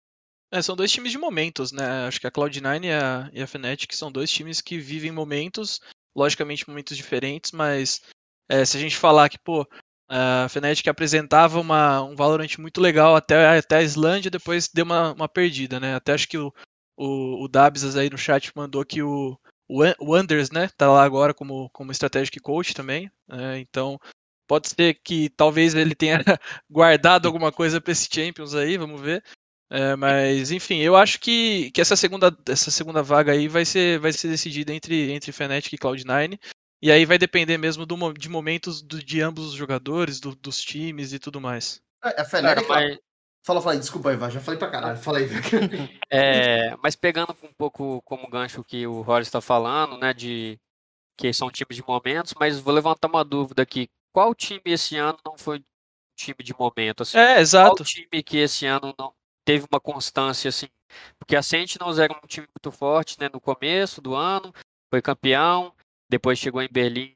[0.53, 2.07] É, são dois times de momentos, né?
[2.07, 5.81] Acho que a Cloud9 e a, e a Fnatic são dois times que vivem momentos,
[6.15, 8.01] logicamente momentos diferentes, mas
[8.49, 9.67] é, se a gente falar que, pô,
[10.09, 15.13] a Fnatic apresentava uma, um Valorant muito legal até, até a Islândia, depois deu uma,
[15.15, 15.97] uma perdida, né?
[15.97, 16.55] Até acho que o,
[16.97, 19.37] o, o Dabsas aí no chat mandou que o,
[19.69, 23.59] o An- o Anders, né, tá lá agora como, como Strategic Coach também, né?
[23.59, 23.99] então
[24.47, 26.19] pode ser que talvez ele tenha
[26.71, 29.23] guardado alguma coisa pra esse Champions aí, vamos ver.
[29.71, 33.99] É, mas, enfim, eu acho que, que essa, segunda, essa segunda vaga aí vai ser,
[33.99, 36.39] vai ser decidida entre, entre Fnatic e Cloud9.
[36.83, 40.61] E aí vai depender mesmo do, de momentos do- de ambos os jogadores, do- dos
[40.61, 41.81] times e tudo mais.
[42.05, 42.69] É, A Cara, Fnatic...
[42.69, 42.99] mas,
[43.45, 45.27] Fala, fala aí, desculpa Vá, já falei pra caralho, fala aí.
[46.11, 50.59] é, mas pegando um pouco como gancho que o Rory está falando, né, de
[51.17, 53.89] que são times de momentos, mas vou levantar uma dúvida aqui.
[54.15, 55.65] Qual time esse ano não foi um
[56.17, 57.03] time de momento?
[57.03, 57.85] Assim, É, qual exato.
[57.85, 59.13] time que esse ano não
[59.45, 60.69] teve uma constância assim?
[61.19, 64.55] Porque a Sentinels era um time muito forte, né, no começo do ano,
[64.91, 65.75] foi campeão,
[66.09, 67.15] depois chegou em Berlim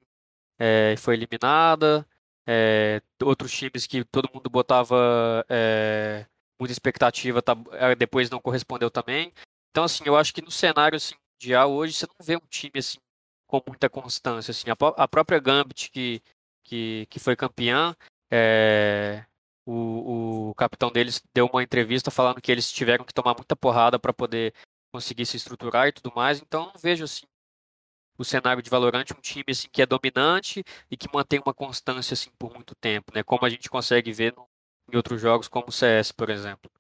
[0.58, 2.06] eh, e foi eliminada.
[2.50, 6.26] Eh, outros times que todo mundo botava eh,
[6.58, 9.32] muita expectativa, tá- eh, depois não correspondeu também.
[9.70, 12.72] Então, assim, eu acho que no cenário assim, mundial hoje você não vê um time
[12.78, 12.98] assim
[13.46, 14.50] com muita constância.
[14.52, 16.22] Assim, a, a própria Gambit que,
[16.64, 17.94] que, que foi campeã,
[18.30, 19.24] eh,
[19.66, 23.98] o, o capitão deles deu uma entrevista falando que eles tiveram que tomar muita porrada
[23.98, 24.54] para poder
[24.90, 26.40] conseguir se estruturar e tudo mais.
[26.40, 27.26] Então, não vejo assim
[28.18, 32.14] o cenário de Valorant um time assim que é dominante e que mantém uma constância
[32.14, 33.22] assim por muito tempo, né?
[33.22, 34.46] Como a gente consegue ver no-
[34.92, 36.70] em outros jogos como o CS, por exemplo.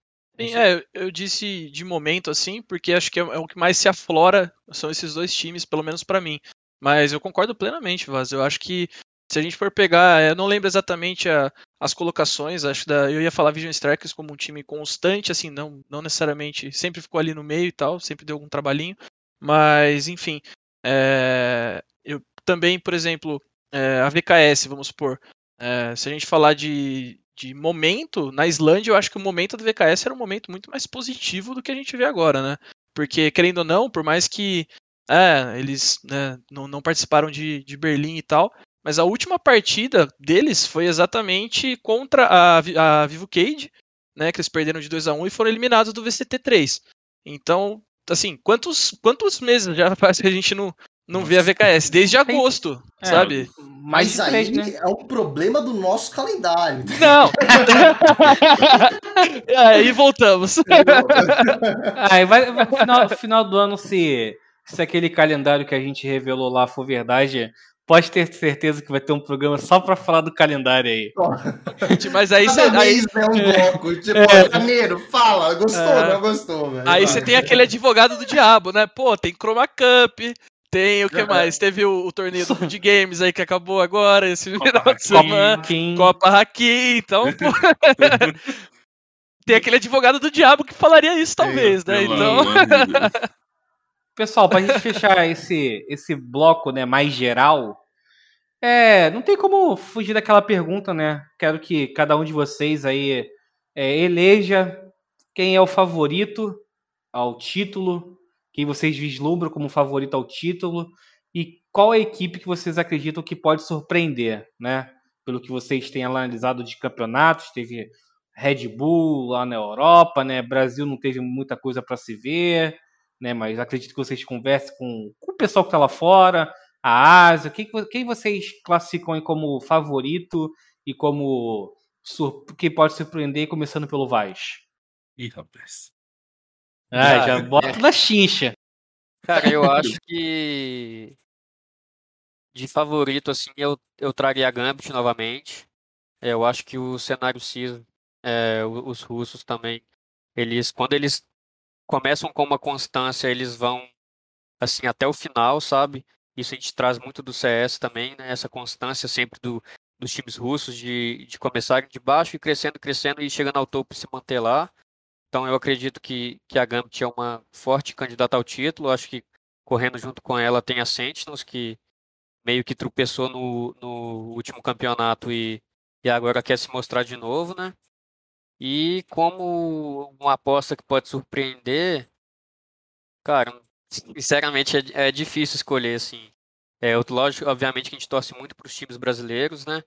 [0.40, 3.76] Sim, é, eu disse de momento assim, porque acho que é, é o que mais
[3.76, 6.40] se aflora são esses dois times, pelo menos pra mim.
[6.80, 8.30] Mas eu concordo plenamente, Vaz.
[8.30, 8.88] Eu acho que
[9.30, 13.10] se a gente for pegar, eu não lembro exatamente a- as colocações, acho que da,
[13.10, 17.18] eu ia falar Vision Strikers como um time constante, assim, não, não necessariamente sempre ficou
[17.18, 18.96] ali no meio e tal, sempre deu algum trabalhinho,
[19.40, 20.40] mas enfim,
[20.84, 25.20] é, eu também, por exemplo, é, a VKS, vamos supor,
[25.58, 29.56] é, se a gente falar de, de momento, na Islândia, eu acho que o momento
[29.56, 32.56] da VKS era um momento muito mais positivo do que a gente vê agora, né?
[32.94, 34.66] Porque, querendo ou não, por mais que
[35.08, 38.52] é, eles né, não, não participaram de, de Berlim e tal,
[38.84, 43.70] mas a última partida deles foi exatamente contra a, a Vivo Cage,
[44.16, 44.32] né?
[44.32, 46.80] Que eles perderam de 2 a 1 e foram eliminados do VCT3.
[47.24, 47.82] Então,
[48.12, 50.74] assim, quantos, quantos meses já faz que a gente não,
[51.06, 51.90] não vê a VKS?
[51.90, 53.50] Desde agosto, É, sabe?
[53.82, 54.74] Mas de aí né?
[54.76, 56.84] é um problema do nosso calendário.
[57.00, 57.30] Não!
[59.56, 60.58] Aí voltamos.
[62.10, 66.50] Aí vai, vai- final, final do ano, se, se aquele calendário que a gente revelou
[66.50, 67.50] lá for verdade,
[67.88, 71.12] pode ter certeza que vai ter um programa só pra falar do calendário aí.
[72.12, 72.60] Mas aí você.
[72.60, 73.96] Aí, é um bloco.
[73.96, 76.12] Tipo, ó, janeiro, fala, gostou, É.
[76.12, 76.88] não gostou, velho.
[76.88, 78.86] aí você tem aquele advogado do diabo, né?
[78.86, 80.20] Pô, tem Chroma Cup,
[80.70, 81.26] tem o que É.
[81.26, 81.56] mais?
[81.56, 85.02] Teve o, o torneio do de games aí que acabou agora, esse Copa final de
[85.02, 85.62] semana.
[85.96, 87.46] Copa Haki, então, pô.
[89.46, 92.02] tem aquele advogado do diabo que falaria isso, talvez, né?
[92.02, 92.44] Pelo Então.
[94.18, 97.78] Pessoal, pra gente fechar esse, esse bloco né, mais geral,
[98.60, 101.24] é, não tem como fugir daquela pergunta, né?
[101.38, 103.30] Quero que cada um de vocês aí
[103.76, 104.76] é, eleja
[105.32, 106.52] quem é o favorito
[107.12, 108.18] ao título,
[108.52, 110.88] quem vocês vislumbram como favorito ao título
[111.32, 114.90] e qual a equipe que vocês acreditam que pode surpreender, né?
[115.24, 117.88] Pelo que vocês têm analisado de campeonatos, teve
[118.34, 120.42] Red Bull lá na Europa, né?
[120.42, 122.76] Brasil não teve muita coisa para se ver,
[123.20, 123.34] né?
[123.34, 126.52] Mas acredito que vocês conversem com, com o pessoal que está lá fora,
[126.82, 127.50] a Ásia.
[127.50, 130.50] Quem, que- quem vocês classificam aí como favorito
[130.86, 134.58] e como sur- que pode surpreender, começando pelo Vaz?
[135.16, 135.90] Ih, rapaz.
[136.90, 137.42] Ah, já é.
[137.42, 138.54] bota na chincha.
[139.22, 141.16] Cara, eu acho que
[142.54, 145.66] de favorito, assim, eu, eu traria a Gambit novamente.
[146.20, 147.82] É, Eu acho que o cenário CIS,
[148.22, 149.82] é, os russos também,
[150.36, 151.27] eles, quando eles
[151.88, 153.88] começam com uma constância, eles vão,
[154.60, 156.06] assim, até o final, sabe?
[156.36, 158.30] Isso a gente traz muito do CS também, né?
[158.30, 159.62] Essa constância sempre do,
[159.98, 163.94] dos times russos de, de começarem de baixo e crescendo, crescendo e chegando ao topo
[163.94, 164.70] e se manter lá.
[165.28, 168.90] Então eu acredito que, que a Gambit é uma forte candidata ao título.
[168.90, 169.24] Acho que
[169.64, 171.78] correndo junto com ela tem a Sentinels, que
[172.44, 175.62] meio que tropeçou no, no último campeonato e,
[176.04, 177.74] e agora quer se mostrar de novo, né?
[178.60, 182.08] E como uma aposta que pode surpreender,
[183.24, 186.30] cara, sinceramente é, é difícil escolher, assim.
[186.80, 189.82] É, lógico, obviamente que a gente torce muito para os times brasileiros, né?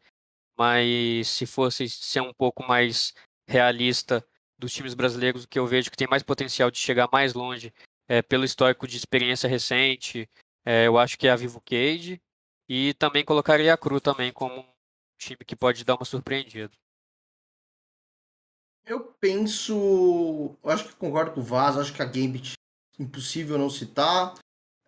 [0.57, 3.13] Mas se fosse ser um pouco mais
[3.47, 4.25] realista
[4.57, 7.73] dos times brasileiros, o que eu vejo que tem mais potencial de chegar mais longe
[8.07, 10.29] é, pelo histórico de experiência recente,
[10.65, 12.21] é, eu acho que é a Vivo Cage.
[12.69, 14.65] E também colocaria a Cru também como um
[15.17, 16.71] time que pode dar uma surpreendida.
[18.85, 20.55] Eu penso.
[20.63, 22.53] Eu acho que concordo com o Vaz, acho que a Gambit
[22.99, 24.33] impossível não citar.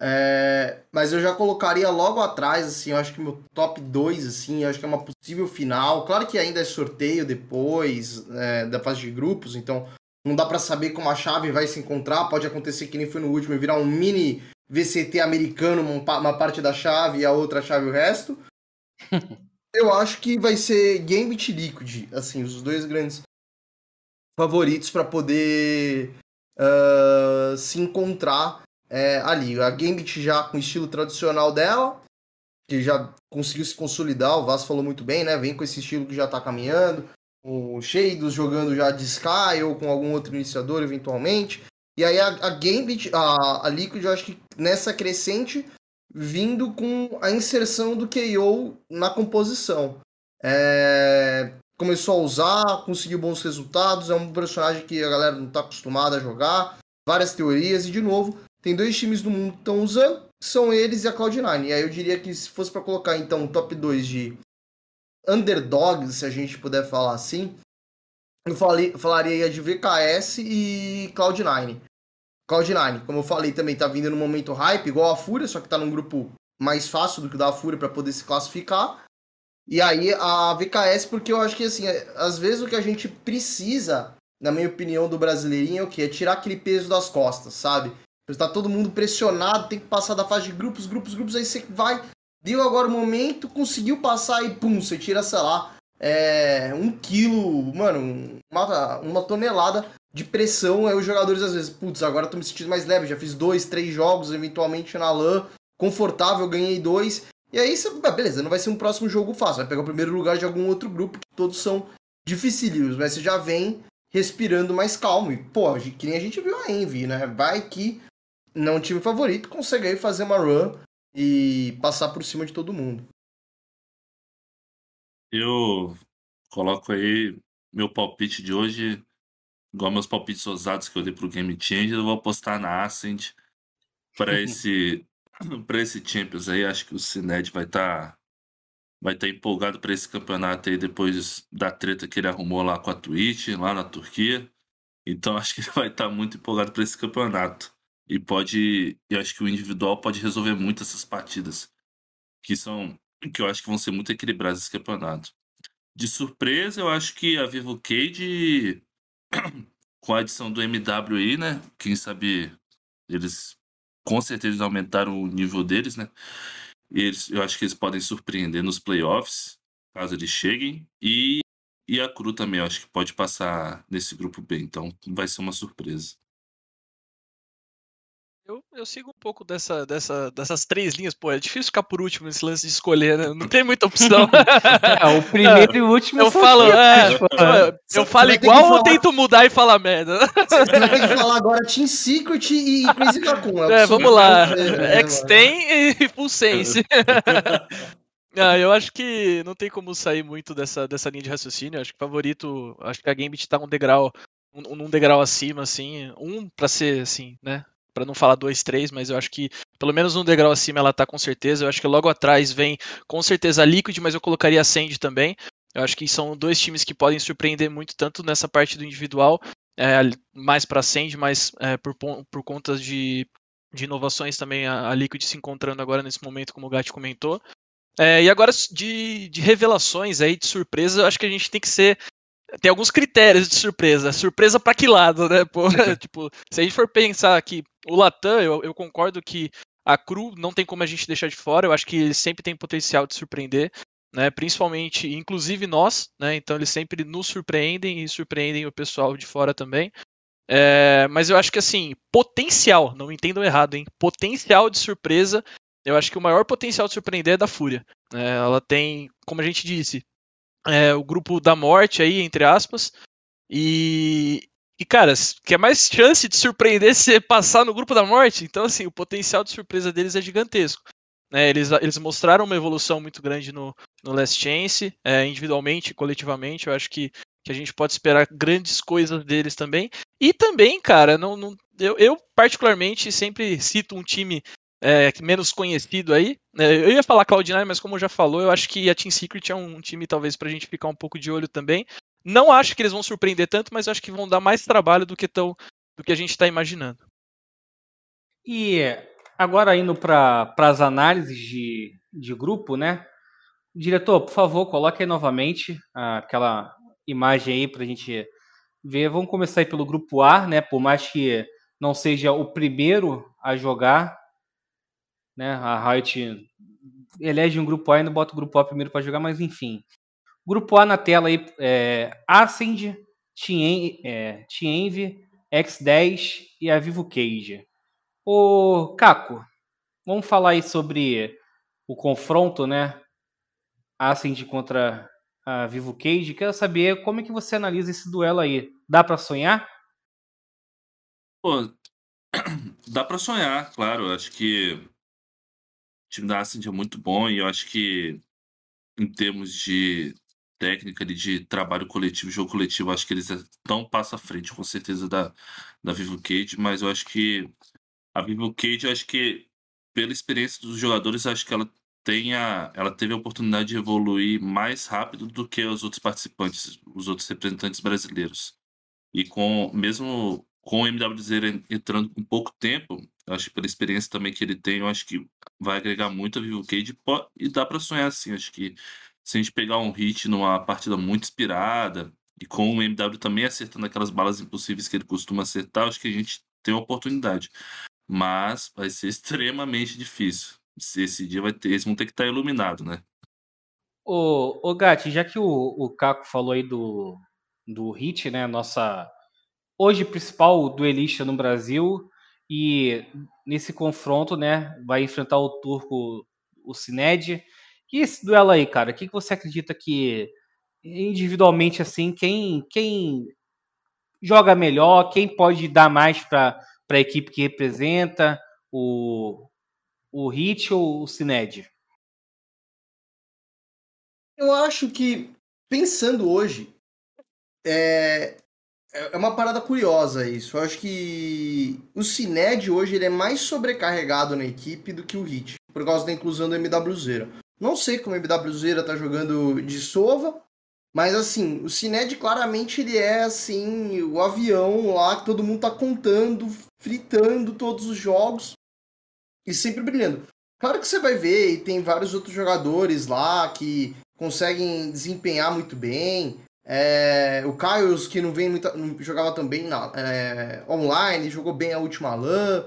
[0.02, 4.64] É, mas eu já colocaria logo atrás, assim, eu acho que meu top 2, assim,
[4.64, 6.06] eu acho que é uma possível final.
[6.06, 9.88] Claro que ainda é sorteio depois é, da fase de grupos, então
[10.26, 12.26] não dá pra saber como a chave vai se encontrar.
[12.26, 16.20] Pode acontecer que nem foi no último e virar um mini VCT americano, uma pa-
[16.20, 18.38] uma parte da chave e a outra chave o resto.
[19.74, 23.22] eu acho que vai ser Gambit e Liquid, assim, os dois grandes
[24.38, 26.14] favoritos para poder
[26.58, 29.60] ah, se encontrar é, ali.
[29.60, 32.02] A Gambit já com o estilo tradicional dela,
[32.70, 35.38] que já conseguiu se consolidar, o Vasco falou muito bem, né?
[35.38, 37.10] Vem com esse estilo que já tá caminhando.
[37.46, 41.62] O Shadus jogando já de Sky ou com algum outro iniciador eventualmente.
[41.98, 45.66] E aí a, a Gambit, a, a Liquid, eu acho que nessa crescente,
[46.14, 50.00] vindo com a inserção do KO na composição.
[50.42, 55.62] É, começou a usar, conseguiu bons resultados, é um personagem que a galera não tá
[55.62, 59.82] acostumada a jogar, várias teorias, e de novo, tem dois times do mundo que estão
[59.82, 61.66] usando, são eles e a Cloud9.
[61.66, 64.38] E aí eu diria que se fosse para colocar então um top 2 de
[65.28, 67.58] underdogs, se a gente puder falar assim,
[68.46, 71.80] eu falei, falaria de VKS e Cloud9.
[72.50, 75.70] Cloud9, como eu falei, também tá vindo no momento hype, igual a Fúria, só que
[75.70, 76.30] tá num grupo
[76.62, 79.03] mais fácil do que o da Fúria para poder se classificar.
[79.68, 82.82] E aí a VKS, porque eu acho que assim, é- às vezes o que a
[82.82, 86.04] gente precisa, na minha opinião, do brasileirinho é o quê?
[86.04, 87.92] É tirar aquele peso das costas, sabe?
[88.38, 91.66] Tá todo mundo pressionado, tem que passar da fase de grupos, grupos, grupos, aí você
[91.70, 92.02] vai,
[92.42, 97.74] deu agora o momento, conseguiu passar e pum, você tira, sei lá, é, um quilo,
[97.76, 100.86] mano, uma, uma tonelada de pressão.
[100.88, 103.34] Aí os jogadores às vezes, putz, agora eu tô me sentindo mais leve, já fiz
[103.34, 105.46] dois, três jogos, eventualmente na LAN,
[105.78, 107.26] confortável, ganhei dois.
[107.54, 109.86] E aí você, ah, beleza, não vai ser um próximo jogo fácil, vai pegar o
[109.86, 111.88] primeiro lugar de algum outro grupo, que todos são
[112.28, 115.32] dificílimos, mas você já vem respirando mais calmo.
[115.32, 117.28] E, pô, que nem a gente viu a Envy, né?
[117.28, 118.02] Vai que
[118.56, 120.76] não é time favorito, consegue aí fazer uma run
[121.14, 123.08] e passar por cima de todo mundo.
[125.32, 125.96] Eu
[126.50, 127.38] coloco aí
[127.72, 129.04] meu palpite de hoje,
[129.72, 133.32] igual meus palpites ousados que eu dei pro Game Changer, eu vou apostar na Ascent
[134.18, 135.06] para esse
[135.68, 138.18] para esse Champions aí, acho que o Cined vai estar
[139.02, 142.90] vai estar empolgado para esse campeonato aí depois da treta que ele arrumou lá com
[142.90, 144.50] a Twitch, lá na Turquia.
[145.06, 147.74] Então acho que ele vai estar muito empolgado para esse campeonato.
[148.08, 151.72] E pode, eu acho que o individual pode resolver muito essas partidas,
[152.44, 152.98] que são
[153.34, 155.32] que eu acho que vão ser muito equilibradas esse campeonato.
[155.96, 158.84] De surpresa, eu acho que a Vivo Cade,
[160.02, 161.62] com a adição do MW aí, né?
[161.78, 162.52] Quem sabe
[163.10, 163.58] eles
[164.06, 166.10] com certeza aumentaram o nível deles, né?
[166.92, 169.60] Eles, eu acho que eles podem surpreender nos playoffs,
[169.94, 170.88] caso eles cheguem.
[171.02, 171.42] E
[171.88, 175.42] E a Cru também, eu acho que pode passar nesse grupo B, então vai ser
[175.42, 176.16] uma surpresa.
[178.46, 181.14] Eu, eu sigo um pouco dessa, dessa, dessas três linhas.
[181.14, 183.28] Pô, é difícil ficar por último nesse lance de escolher, né?
[183.30, 184.28] Não tem muita opção.
[185.02, 189.14] é, o primeiro e o último eu falo, é, eu, eu falo igual ou tento
[189.14, 190.20] mudar e falar merda?
[190.28, 193.72] Você ter que falar agora Team Secret e Crazy Raccoon.
[193.72, 194.48] É, é vamos lá.
[194.48, 196.84] Né, X-Ten e Full Sense.
[198.36, 201.80] Ah, eu acho que não tem como sair muito dessa, dessa linha de raciocínio.
[201.80, 204.12] Acho que o favorito, acho que a Gambit tá um degrau,
[204.52, 206.12] um, um degrau acima, assim.
[206.18, 207.64] Um para ser, assim, né?
[207.94, 210.94] Para não falar dois, três, mas eu acho que pelo menos um degrau acima ela
[210.94, 211.66] tá com certeza.
[211.66, 212.78] Eu acho que logo atrás vem
[213.08, 215.36] com certeza a Liquid, mas eu colocaria a Sand também.
[215.74, 219.42] Eu acho que são dois times que podem surpreender muito, tanto nessa parte do individual,
[219.78, 220.02] é,
[220.34, 223.28] mais para Sand, mas é, por, por conta de,
[223.74, 227.42] de inovações também a, a Liquid se encontrando agora nesse momento, como o Gatti comentou.
[228.00, 231.62] É, e agora de, de revelações aí, de surpresa, eu acho que a gente tem
[231.62, 231.98] que ser
[232.62, 234.12] tem alguns critérios de surpresa.
[234.12, 235.46] Surpresa para que lado, né?
[235.46, 235.68] Pô,
[236.00, 239.50] tipo, se a gente for pensar que o Latam, eu, eu, concordo que
[239.86, 241.68] a Cru não tem como a gente deixar de fora.
[241.68, 243.72] Eu acho que ele sempre tem potencial de surpreender,
[244.14, 244.30] né?
[244.30, 246.36] Principalmente, inclusive nós, né?
[246.36, 249.92] Então eles sempre nos surpreendem e surpreendem o pessoal de fora também.
[250.50, 253.86] É, mas eu acho que assim, potencial, não entendam errado, hein?
[253.98, 255.44] Potencial de surpresa
[255.86, 257.86] eu acho que o maior potencial de surpreender é da Fúria.
[258.14, 260.04] É, ela tem, como a gente disse,
[260.68, 262.92] é, o grupo da morte aí, entre aspas.
[263.50, 264.48] E,
[264.80, 265.14] e, cara,
[265.46, 268.46] que é mais chance de surpreender se passar no grupo da morte.
[268.46, 270.84] Então, assim, o potencial de surpresa deles é gigantesco.
[271.32, 276.68] É, eles, eles mostraram uma evolução muito grande no, no Last Chance, é, individualmente, coletivamente.
[276.68, 277.10] Eu acho que,
[277.44, 279.90] que a gente pode esperar grandes coisas deles também.
[280.22, 284.44] E também, cara, não, não eu, eu, particularmente sempre cito um time
[284.84, 286.38] é, menos conhecido aí.
[286.60, 289.50] É, eu ia falar Cloud9, mas como já falou, eu acho que a Team Secret
[289.50, 291.86] é um time talvez pra gente ficar um pouco de olho também.
[292.26, 295.16] Não acho que eles vão surpreender tanto, mas acho que vão dar mais trabalho do
[295.16, 295.56] que, tão,
[295.98, 297.00] do que a gente está imaginando.
[298.46, 298.82] E
[299.38, 303.06] agora indo para as análises de, de grupo, né?
[303.74, 306.76] Diretor, por favor, coloque aí novamente aquela
[307.08, 308.28] imagem aí para a gente
[308.84, 309.10] ver.
[309.10, 310.60] Vamos começar aí pelo grupo A, né?
[310.60, 311.46] Por mais que
[311.80, 314.18] não seja o primeiro a jogar,
[315.36, 315.54] né?
[315.54, 316.48] A Riot
[317.20, 319.84] elege um grupo A e não bota o grupo A primeiro para jogar, mas enfim.
[320.46, 322.98] Grupo A na tela aí é Ascend,
[323.36, 324.46] Tienv, é,
[325.54, 327.66] X10 e a Vivo Cage.
[328.26, 329.46] Ô, Caco,
[330.06, 331.38] vamos falar aí sobre
[331.88, 333.02] o confronto, né?
[333.98, 335.10] Ascend contra
[335.46, 336.34] a Vivo Cage.
[336.34, 338.72] Quero saber como é que você analisa esse duelo aí.
[338.88, 339.68] Dá para sonhar?
[341.42, 341.70] Pô,
[342.88, 344.12] dá para sonhar, claro.
[344.12, 344.90] Acho que
[346.14, 348.22] time da Ascend é muito bom e eu acho que
[349.00, 350.16] em termos de
[350.60, 354.64] técnica de trabalho coletivo, jogo coletivo, acho que eles estão um passo à frente, com
[354.64, 355.34] certeza, da,
[355.84, 357.50] da Vivo Cage, mas eu acho que
[358.14, 359.48] a Vivo Cage, eu acho que
[359.94, 361.70] pela experiência dos jogadores, acho que ela
[362.04, 366.80] tem a, ela teve a oportunidade de evoluir mais rápido do que os outros participantes,
[366.96, 368.56] os outros representantes brasileiros.
[369.14, 372.98] E com mesmo com o MWZ entrando com pouco tempo,
[373.28, 375.28] acho que pela experiência também que ele tem, eu acho que
[375.60, 376.98] vai agregar muito a Vivo Cage
[377.38, 378.34] e dá para sonhar assim.
[378.34, 378.74] Acho que
[379.24, 383.44] se a gente pegar um hit numa partida muito inspirada e com o MW também
[383.46, 387.50] acertando aquelas balas impossíveis que ele costuma acertar, acho que a gente tem uma oportunidade.
[388.08, 390.56] Mas vai ser extremamente difícil.
[390.78, 393.04] Esse dia vai ter, eles vão ter que estar iluminado, né?
[394.06, 397.18] Ô, ô Gatti, já que o, o Caco falou aí do,
[397.68, 398.48] do hit, né?
[398.48, 399.10] Nossa
[399.78, 402.10] hoje principal duelista no Brasil
[402.50, 403.06] e
[403.46, 406.26] nesse confronto, né, vai enfrentar o turco,
[406.64, 407.44] o Sined.
[407.92, 410.30] E esse duelo aí, cara, o que, que você acredita que
[410.84, 413.28] individualmente assim, quem quem
[414.22, 416.60] joga melhor, quem pode dar mais para
[416.90, 418.40] a equipe que representa
[418.72, 419.48] o
[420.12, 421.68] o Hit ou o Sined?
[424.38, 425.34] Eu acho que
[425.70, 426.76] pensando hoje,
[427.66, 428.38] é,
[428.94, 430.58] é, é uma parada curiosa isso.
[430.58, 435.24] Eu acho que o Cined hoje ele é mais sobrecarregado na equipe do que o
[435.24, 437.28] Hit, por causa da inclusão do MWZera.
[437.60, 440.42] Não sei como o MWZera tá jogando de sova,
[440.94, 445.72] mas assim, o Cined claramente ele é assim, o avião lá que todo mundo tá
[445.72, 446.48] contando,
[446.80, 448.54] fritando todos os jogos
[449.46, 450.28] e sempre brilhando.
[450.60, 455.76] Claro que você vai ver, e tem vários outros jogadores lá que conseguem desempenhar muito
[455.76, 456.40] bem.
[456.66, 461.74] É, o Caio, que não vem muito, não jogava também na, é, online, jogou bem
[461.74, 462.66] a última LAN.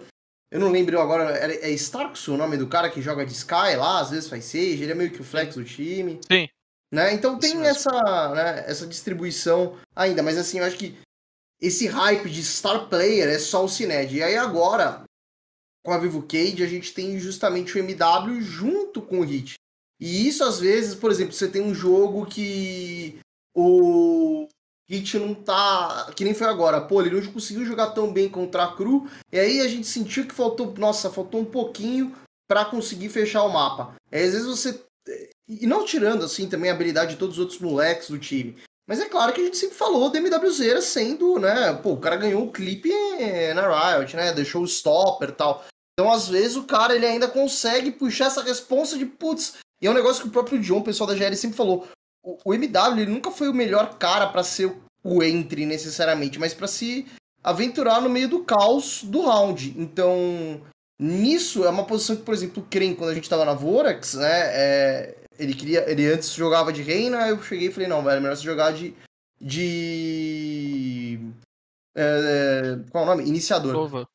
[0.50, 3.76] Eu não lembro agora, é, é Starks o nome do cara que joga de Sky
[3.76, 6.20] lá, às vezes faz Sage, ele é meio que o flex do time.
[6.30, 6.48] Sim.
[6.92, 7.12] Né?
[7.14, 7.90] Então tem essa,
[8.34, 10.96] né, essa distribuição ainda, mas assim, eu acho que
[11.60, 14.14] esse hype de star player é só o Cined.
[14.14, 15.02] E aí agora,
[15.84, 19.54] com a Vivo Cage, a gente tem justamente o MW junto com o Hit.
[19.98, 23.18] E isso às vezes, por exemplo, você tem um jogo que
[23.56, 24.46] o
[24.88, 26.12] Hit não tá.
[26.14, 26.80] Que nem foi agora.
[26.80, 29.08] Pô, ele não conseguiu jogar tão bem contra a Cru.
[29.32, 30.74] E aí a gente sentiu que faltou.
[30.76, 32.14] Nossa, faltou um pouquinho
[32.46, 33.94] para conseguir fechar o mapa.
[34.12, 34.80] Aí, às vezes você.
[35.48, 38.56] E não tirando assim também a habilidade de todos os outros moleques do time.
[38.88, 41.72] Mas é claro que a gente sempre falou da MWZera sendo, né?
[41.72, 42.92] Pô, o cara ganhou o clipe
[43.54, 44.32] na Riot, né?
[44.32, 45.64] Deixou o stopper tal.
[45.92, 49.54] Então, às vezes, o cara ele ainda consegue puxar essa responsa de putz.
[49.80, 51.88] E é um negócio que o próprio John, o pessoal da GL, sempre falou.
[52.26, 54.74] O, o MW ele nunca foi o melhor cara para ser
[55.04, 57.06] o entry necessariamente, mas para se
[57.42, 59.72] aventurar no meio do caos do round.
[59.78, 60.60] Então,
[61.00, 64.14] nisso é uma posição que, por exemplo, o Kren, quando a gente tava na Vorax,
[64.14, 64.40] né?
[64.52, 65.88] É, ele queria.
[65.88, 68.72] Ele antes jogava de reina, eu cheguei e falei, não, velho, é melhor você jogar
[68.72, 68.92] de.
[69.40, 71.20] de.
[71.94, 73.28] É, qual é o nome?
[73.28, 73.72] Iniciador.
[73.72, 74.08] Sova.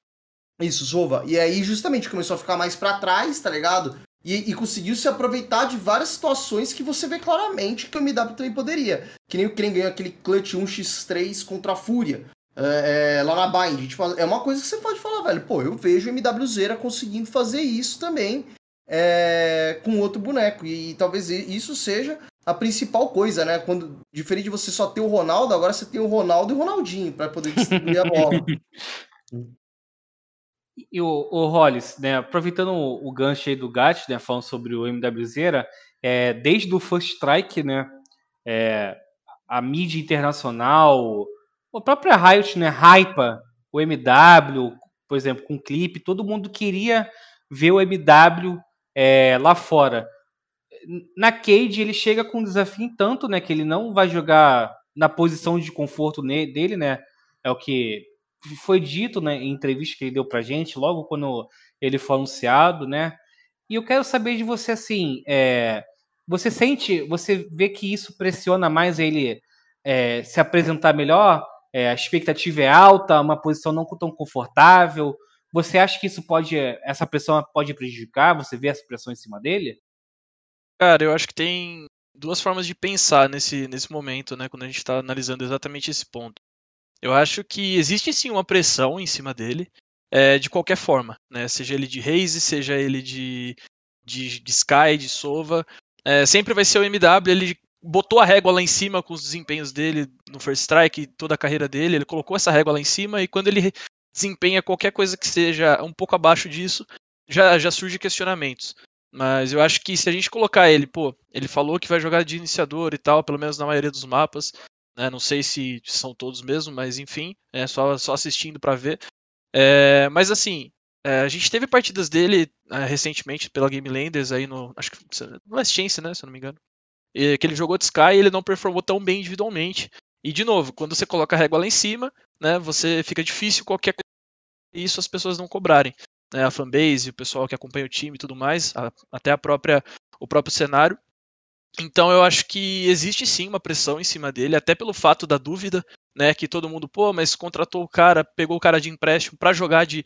[0.60, 1.24] Isso, Sova.
[1.26, 3.98] E aí, justamente, começou a ficar mais para trás, tá ligado?
[4.24, 8.36] E, e, conseguiu se aproveitar de várias situações que você vê claramente que o MW
[8.36, 9.10] também poderia.
[9.28, 12.26] Que nem o Kren ganhou aquele clutch 1x3 contra a Fúria.
[12.56, 13.88] É, é, lá na Bind.
[13.88, 15.42] Tipo, é uma coisa que você pode falar, velho.
[15.42, 18.46] Pô, eu vejo o MWZera conseguindo fazer isso também
[18.88, 20.66] é, com outro boneco.
[20.66, 23.58] E, e, talvez isso seja a principal coisa, né?
[23.58, 26.60] Quando, diferente de você só ter o Ronaldo, agora você tem o Ronaldo e o
[26.60, 28.32] Ronaldinho para poder distribuir a bola.
[30.92, 34.76] E o, o Hollis, né, aproveitando o, o gancho aí do Gat, né, falando sobre
[34.76, 35.68] o MWZera,
[36.02, 37.90] é, desde o First Strike, né,
[38.46, 38.98] é,
[39.48, 41.26] a mídia internacional,
[41.74, 44.74] a própria Riot, né, hypa o MW,
[45.08, 47.10] por exemplo, com clipe, todo mundo queria
[47.50, 48.60] ver o MW
[48.96, 50.08] é, lá fora.
[51.16, 55.08] Na Cade ele chega com um desafio tanto, né, que ele não vai jogar na
[55.08, 57.00] posição de conforto dele, né,
[57.44, 58.11] é o que
[58.64, 61.48] foi dito né, entrevista que ele deu pra gente, logo quando
[61.80, 63.16] ele foi anunciado, né?
[63.70, 65.84] E eu quero saber de você assim, é,
[66.28, 69.42] você sente, você vê que isso pressiona mais ele
[69.84, 71.46] é, se apresentar melhor?
[71.74, 75.16] É, a expectativa é alta, uma posição não tão confortável.
[75.54, 78.36] Você acha que isso pode, essa pressão pode prejudicar?
[78.36, 79.80] Você vê essa pressão em cima dele?
[80.80, 84.68] Cara, eu acho que tem duas formas de pensar nesse, nesse momento, né, quando a
[84.68, 86.42] gente está analisando exatamente esse ponto.
[87.02, 89.68] Eu acho que existe sim uma pressão em cima dele,
[90.12, 91.48] é, de qualquer forma, né?
[91.48, 93.56] Seja ele de Raze, seja ele de,
[94.04, 95.66] de, de Sky, de Sova.
[96.06, 99.24] É, sempre vai ser o MW, ele botou a régua lá em cima com os
[99.24, 102.86] desempenhos dele no First Strike, toda a carreira dele, ele colocou essa régua lá em
[102.86, 103.72] cima e quando ele
[104.14, 106.86] desempenha qualquer coisa que seja um pouco abaixo disso,
[107.28, 108.76] já, já surge questionamentos.
[109.12, 112.24] Mas eu acho que se a gente colocar ele, pô, ele falou que vai jogar
[112.24, 114.54] de iniciador e tal, pelo menos na maioria dos mapas.
[114.98, 115.10] Né?
[115.10, 119.00] Não sei se são todos mesmo, mas enfim, é só, só assistindo para ver.
[119.54, 120.72] É, mas assim,
[121.04, 124.74] é, a gente teve partidas dele é, recentemente pela Game Landers aí no.
[124.76, 124.98] Acho que
[125.46, 126.14] no Last Chance, né?
[126.14, 126.58] Se eu não me engano.
[127.16, 129.90] E, que ele jogou de Sky e ele não performou tão bem individualmente.
[130.24, 132.60] E de novo, quando você coloca a régua lá em cima, né?
[132.60, 134.02] Você fica difícil qualquer coisa.
[134.74, 135.94] Isso as pessoas não cobrarem.
[136.34, 139.38] Né, a fanbase, o pessoal que acompanha o time e tudo mais, a, até a
[139.38, 139.84] própria,
[140.20, 140.98] o próprio cenário.
[141.80, 145.38] Então eu acho que existe sim uma pressão em cima dele, até pelo fato da
[145.38, 145.84] dúvida,
[146.16, 146.34] né?
[146.34, 149.86] Que todo mundo, pô, mas contratou o cara, pegou o cara de empréstimo para jogar
[149.86, 150.04] de,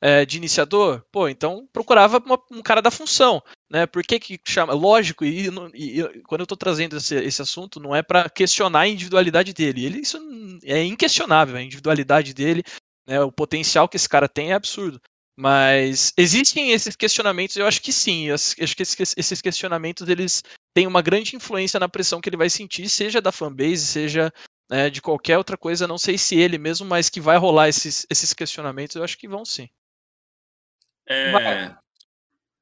[0.00, 3.86] é, de iniciador, pô, então procurava uma, um cara da função, né?
[3.86, 4.74] Por que, que chama?
[4.74, 8.80] Lógico, e, e, e quando eu estou trazendo esse, esse, assunto, não é para questionar
[8.80, 9.86] a individualidade dele.
[9.86, 10.18] Ele, isso
[10.64, 12.62] é inquestionável, a individualidade dele,
[13.06, 15.00] né, o potencial que esse cara tem é absurdo.
[15.38, 18.28] Mas existem esses questionamentos, eu acho que sim.
[18.28, 20.42] Eu acho que esses questionamentos eles
[20.76, 24.30] têm uma grande influência na pressão que ele vai sentir, seja da fanbase, seja
[24.70, 25.88] né, de qualquer outra coisa.
[25.88, 29.26] Não sei se ele mesmo, mas que vai rolar esses, esses questionamentos, eu acho que
[29.26, 29.70] vão sim.
[31.08, 31.74] É...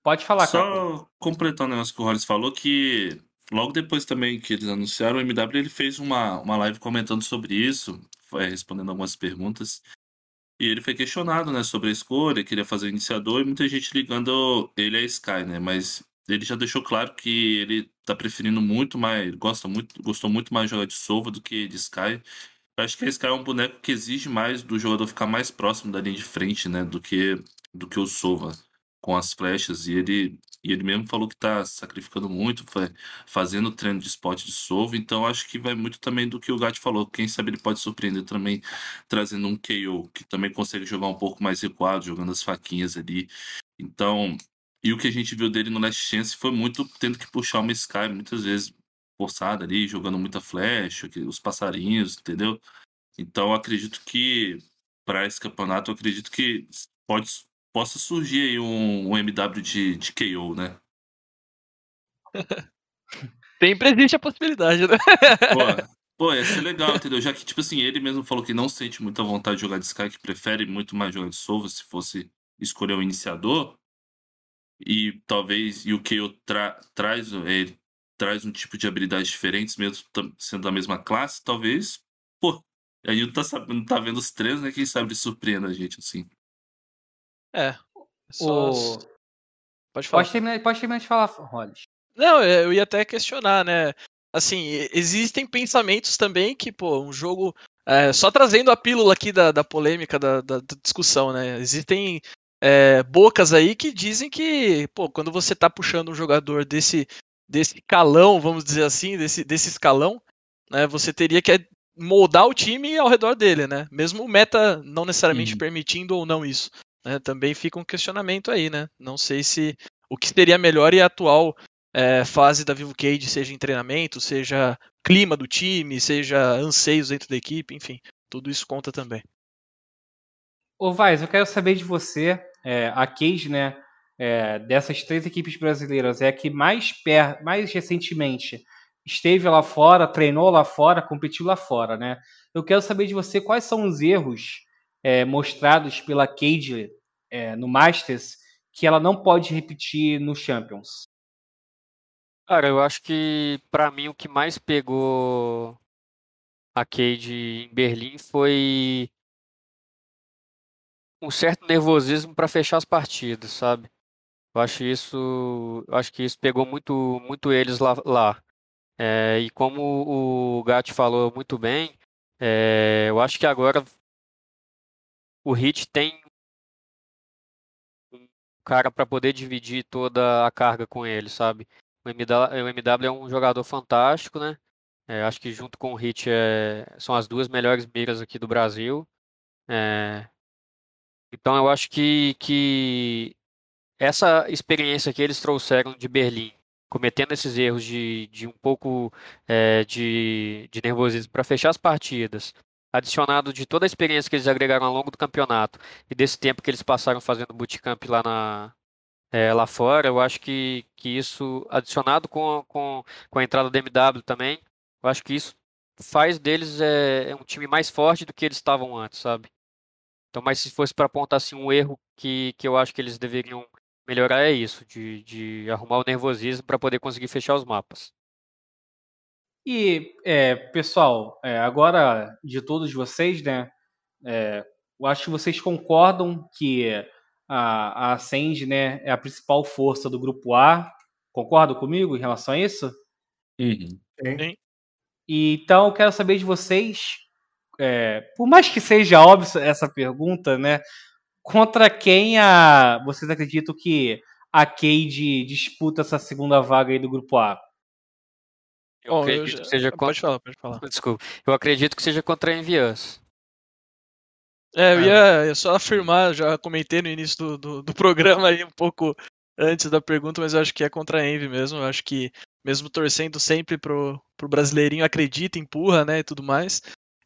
[0.00, 1.06] Pode falar, Só cara.
[1.18, 5.20] completando o negócio que o Hollis falou, que logo depois também que eles anunciaram, o
[5.20, 8.00] MW ele fez uma, uma live comentando sobre isso,
[8.32, 9.82] respondendo algumas perguntas.
[10.60, 13.92] E ele foi questionado, né, sobre a escolha, queria fazer o iniciador, e muita gente
[13.92, 15.58] ligando ele a Sky, né?
[15.58, 20.52] Mas ele já deixou claro que ele tá preferindo muito mais, gosta muito, gostou muito
[20.54, 22.22] mais de jogar de Sova do que de Sky.
[22.76, 25.50] Eu acho que a Sky é um boneco que exige mais do jogador ficar mais
[25.50, 27.36] próximo da linha de frente, né, do que
[27.72, 28.52] do que o Sova
[29.00, 29.86] com as flechas.
[29.86, 32.64] E ele e ele mesmo falou que tá sacrificando muito,
[33.26, 36.58] fazendo treino de spot de Sova, então acho que vai muito também do que o
[36.58, 37.06] Gat falou.
[37.06, 38.62] Quem sabe ele pode surpreender também
[39.06, 43.28] trazendo um KO, que também consegue jogar um pouco mais recuado, jogando as faquinhas ali.
[43.78, 44.36] Então,
[44.84, 47.60] e o que a gente viu dele no Last Chance foi muito tendo que puxar
[47.60, 48.74] uma Sky, muitas vezes
[49.16, 52.60] forçada ali, jogando muita flash, os passarinhos, entendeu?
[53.16, 54.58] Então acredito que
[55.06, 56.68] para esse campeonato, eu acredito que
[57.06, 57.30] pode,
[57.72, 60.78] possa surgir aí um, um MW de, de KO, né?
[63.62, 64.98] Sempre existe a possibilidade, né?
[65.52, 67.20] Pô, pô, ia ser legal, entendeu?
[67.20, 69.86] Já que, tipo assim, ele mesmo falou que não sente muita vontade de jogar de
[69.86, 72.30] Sky, que prefere muito mais jogar de Sova se fosse
[72.60, 73.78] escolher o iniciador.
[74.80, 77.78] E talvez, e o KO tra, traz, ele
[78.16, 80.04] traz um tipo de habilidades diferentes, mesmo
[80.38, 82.02] sendo da mesma classe, talvez,
[82.40, 82.62] pô,
[83.06, 84.72] a gente não tá, sabendo, não tá vendo os três, né?
[84.72, 86.28] Quem sabe surpreenda a gente, assim.
[87.54, 87.76] É.
[88.32, 88.70] Só...
[88.70, 88.98] O...
[89.92, 90.22] Pode falar.
[90.22, 91.84] Pode terminar, pode terminar de falar, Hollis.
[92.16, 93.92] Não, eu ia até questionar, né?
[94.32, 97.54] Assim, existem pensamentos também que, pô, um jogo.
[97.86, 101.58] É, só trazendo a pílula aqui da, da polêmica, da, da, da discussão, né?
[101.58, 102.20] Existem
[102.66, 107.06] é, bocas aí que dizem que, pô, quando você tá puxando um jogador desse,
[107.46, 110.18] desse calão, vamos dizer assim, desse, desse escalão,
[110.70, 113.86] né, você teria que moldar o time ao redor dele, né?
[113.90, 115.58] Mesmo o meta não necessariamente uhum.
[115.58, 116.70] permitindo ou não isso.
[117.04, 117.18] Né?
[117.18, 118.88] Também fica um questionamento aí, né?
[118.98, 119.76] Não sei se
[120.08, 121.54] o que seria melhor e a atual
[121.92, 127.28] é, fase da Vivo Cage, seja em treinamento, seja clima do time, seja anseios dentro
[127.28, 128.00] da equipe, enfim,
[128.30, 129.22] tudo isso conta também.
[130.78, 133.76] Ô Vaz, eu quero saber de você, é, a Cage, né,
[134.18, 138.64] é, dessas três equipes brasileiras, é a que mais, per mais recentemente
[139.04, 142.18] esteve lá fora, treinou lá fora, competiu lá fora, né?
[142.54, 144.62] Eu quero saber de você quais são os erros
[145.02, 146.90] é, mostrados pela Cade
[147.30, 148.36] é, no Masters
[148.72, 151.08] que ela não pode repetir no Champions.
[152.46, 155.78] Cara, eu acho que para mim o que mais pegou
[156.74, 159.08] a Cade em Berlim foi
[161.22, 163.90] um certo nervosismo para fechar as partidas, sabe?
[164.54, 167.94] Eu acho isso, eu acho que isso pegou muito, muito eles lá.
[168.04, 168.42] lá.
[168.98, 169.82] É, e como
[170.60, 171.98] o Gatti falou muito bem,
[172.40, 173.84] é, eu acho que agora
[175.44, 176.20] o Hit tem
[178.12, 178.26] um
[178.64, 181.66] cara para poder dividir toda a carga com ele, sabe?
[182.04, 184.56] O MW, é um jogador fantástico, né?
[185.08, 188.48] É, acho que junto com o Hit é, são as duas melhores miras aqui do
[188.48, 189.06] Brasil.
[189.68, 190.28] É,
[191.34, 193.34] então eu acho que, que
[193.98, 196.52] essa experiência que eles trouxeram de Berlim
[196.94, 199.12] cometendo esses erros de, de um pouco
[199.48, 202.54] é, de, de nervosismo para fechar as partidas,
[202.92, 205.76] adicionado de toda a experiência que eles agregaram ao longo do campeonato
[206.08, 208.72] e desse tempo que eles passaram fazendo bootcamp lá, na,
[209.32, 213.76] é, lá fora, eu acho que, que isso, adicionado com, com, com a entrada do
[213.76, 214.60] MW também,
[215.02, 215.56] eu acho que isso
[216.00, 219.48] faz deles é um time mais forte do que eles estavam antes, sabe?
[220.34, 223.16] Então, mas se fosse para apontar assim, um erro que, que eu acho que eles
[223.16, 223.64] deveriam
[224.04, 228.12] melhorar é isso, de, de arrumar o nervosismo para poder conseguir fechar os mapas.
[229.64, 233.70] E, é, pessoal, é, agora de todos vocês, né,
[234.26, 234.64] é,
[234.98, 236.90] eu acho que vocês concordam que
[237.48, 240.92] a, a Ascend, né, é a principal força do grupo A.
[241.32, 242.92] Concordam comigo em relação a isso?
[243.60, 244.00] Uhum.
[244.20, 244.56] Sim.
[245.28, 247.18] E, então, eu quero saber de vocês,
[247.78, 250.80] é, por mais que seja óbvio essa pergunta, né,
[251.44, 257.36] Contra quem a, vocês acreditam que a Cade disputa essa segunda vaga aí do grupo
[257.36, 257.60] A?
[259.04, 259.58] Eu acredito eu já...
[259.58, 260.06] que seja contra.
[260.06, 260.80] Pode falar, pode falar.
[260.88, 261.22] Desculpa.
[261.46, 263.20] Eu acredito que seja contra a Envias.
[264.74, 268.64] É, eu ia, ia, só afirmar, já comentei no início do, do, do, programa aí
[268.64, 269.14] um pouco
[269.56, 271.78] antes da pergunta, mas eu acho que é contra a Envy mesmo.
[271.78, 272.32] Eu acho que,
[272.64, 276.80] mesmo torcendo sempre pro, pro brasileirinho, acredita, empurra, né, e tudo mais.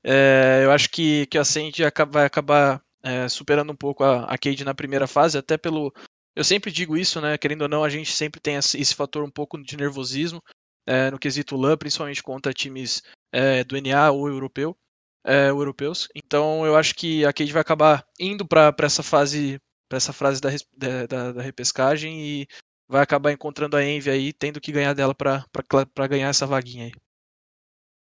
[0.05, 4.39] É, eu acho que, que a Sente vai acabar é, superando um pouco a, a
[4.39, 5.93] Cade na primeira fase, até pelo.
[6.35, 7.37] Eu sempre digo isso, né?
[7.37, 10.43] Querendo ou não, a gente sempre tem esse fator um pouco de nervosismo
[10.87, 14.77] é, no quesito LAN, principalmente contra times é, do NA ou europeu,
[15.25, 16.09] é, europeus.
[16.15, 20.41] Então eu acho que a Cade vai acabar indo para essa fase para essa fase
[20.41, 20.51] da,
[21.07, 22.47] da, da, repescagem e
[22.87, 26.93] vai acabar encontrando a Envy aí, tendo que ganhar dela para ganhar essa vaguinha aí.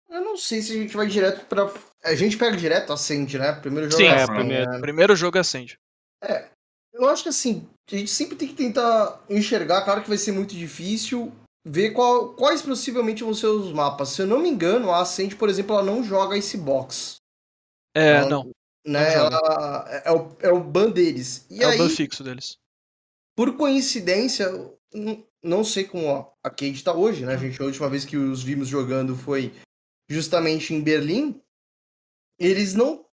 [0.08, 1.72] Eu não sei se a gente vai direto pra.
[2.02, 3.52] A gente pega direto acende, né?
[3.52, 4.80] Primeiro jogo Sim, é, primeiro, né?
[4.80, 5.78] primeiro jogo acende.
[6.22, 6.48] É.
[6.92, 10.32] Eu acho que assim, a gente sempre tem que tentar enxergar, claro que vai ser
[10.32, 11.32] muito difícil,
[11.64, 14.08] ver qual, quais possivelmente vão ser os mapas.
[14.08, 17.16] Se eu não me engano, a Ascend, por exemplo, ela não joga esse box.
[17.94, 18.50] É, ela, não.
[18.86, 21.46] Né, não ela, é, o, é o ban deles.
[21.50, 22.56] E é aí, o ban fixo deles.
[23.36, 24.48] Por coincidência,
[25.42, 27.34] não sei como a Kate tá hoje, né?
[27.34, 29.52] A gente, a última vez que os vimos jogando foi
[30.08, 31.40] justamente em Berlim,
[32.38, 33.04] eles não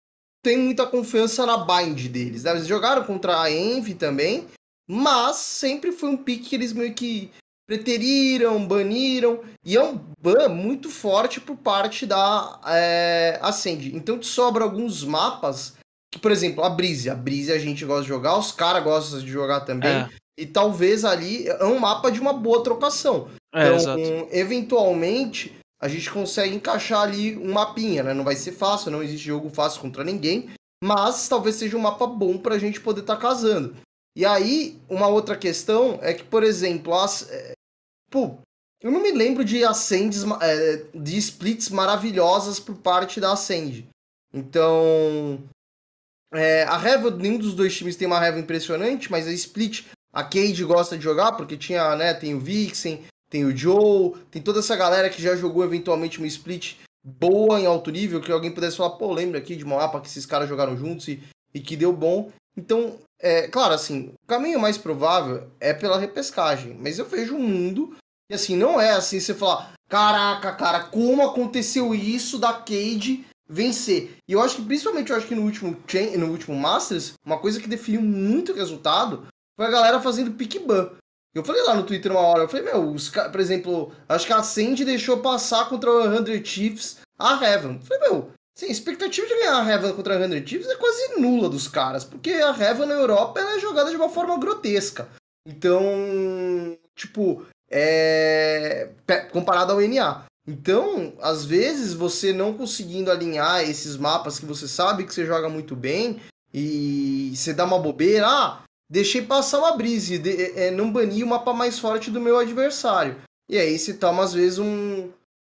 [0.42, 2.44] têm muita confiança na bind deles.
[2.44, 2.52] Né?
[2.52, 4.46] Eles jogaram contra a Envy também,
[4.88, 7.30] mas sempre foi um pique que eles meio que
[7.66, 13.96] preteriram, baniram, e é um ban muito forte por parte da é, Ascend.
[13.96, 15.74] Então te sobra alguns mapas,
[16.12, 17.08] que, por exemplo, a Brise.
[17.08, 19.90] A Brise a gente gosta de jogar, os caras gostam de jogar também.
[19.90, 20.08] É.
[20.36, 23.30] E talvez ali é um mapa de uma boa trocação.
[23.54, 28.14] É, então, eventualmente, a gente consegue encaixar ali um mapinha, né?
[28.14, 30.48] Não vai ser fácil, não existe jogo fácil contra ninguém,
[30.82, 33.76] mas talvez seja um mapa bom pra gente poder estar tá casando.
[34.16, 37.52] E aí, uma outra questão é que, por exemplo, as, é,
[38.10, 38.38] pô,
[38.80, 43.86] eu não me lembro de ascends, é, de splits maravilhosas por parte da Ascend.
[44.32, 45.38] Então,
[46.32, 50.24] é, a Reva, nenhum dos dois times tem uma Reva impressionante, mas a split, a
[50.24, 54.60] Cade gosta de jogar, porque tinha, né, tem o Vixen, tem o Joe, tem toda
[54.60, 58.76] essa galera que já jogou eventualmente uma split boa em alto nível, que alguém pudesse
[58.76, 61.22] falar, pô, lembra aqui de uma mapa que esses caras jogaram juntos e,
[61.52, 62.30] e que deu bom.
[62.56, 67.46] Então, é, claro, assim, o caminho mais provável é pela repescagem, mas eu vejo um
[67.46, 67.96] mundo
[68.30, 74.16] e assim, não é assim você falar, caraca, cara, como aconteceu isso da Cade vencer?
[74.26, 75.76] E eu acho que, principalmente, eu acho que no último,
[76.18, 80.58] no último Masters, uma coisa que definiu muito o resultado foi a galera fazendo pick
[80.66, 80.90] ban.
[81.34, 84.32] Eu falei lá no Twitter uma hora, eu falei, meu, os, por exemplo, acho que
[84.32, 87.74] a Sandy deixou passar contra o 100 Chiefs a Heaven.
[87.74, 90.76] Eu falei, meu, Sim, a expectativa de ganhar a Heaven contra a 100 Chiefs é
[90.76, 95.08] quase nula dos caras, porque a Heaven na Europa é jogada de uma forma grotesca.
[95.44, 95.82] Então,
[96.94, 98.90] tipo, é
[99.32, 100.24] comparado ao NA.
[100.46, 105.48] Então, às vezes, você não conseguindo alinhar esses mapas que você sabe que você joga
[105.48, 106.20] muito bem
[106.52, 108.62] e você dá uma bobeira, ah,
[108.94, 113.16] deixei passar uma brise, de, é, não bani o mapa mais forte do meu adversário.
[113.48, 115.10] E aí você toma, às vezes, um,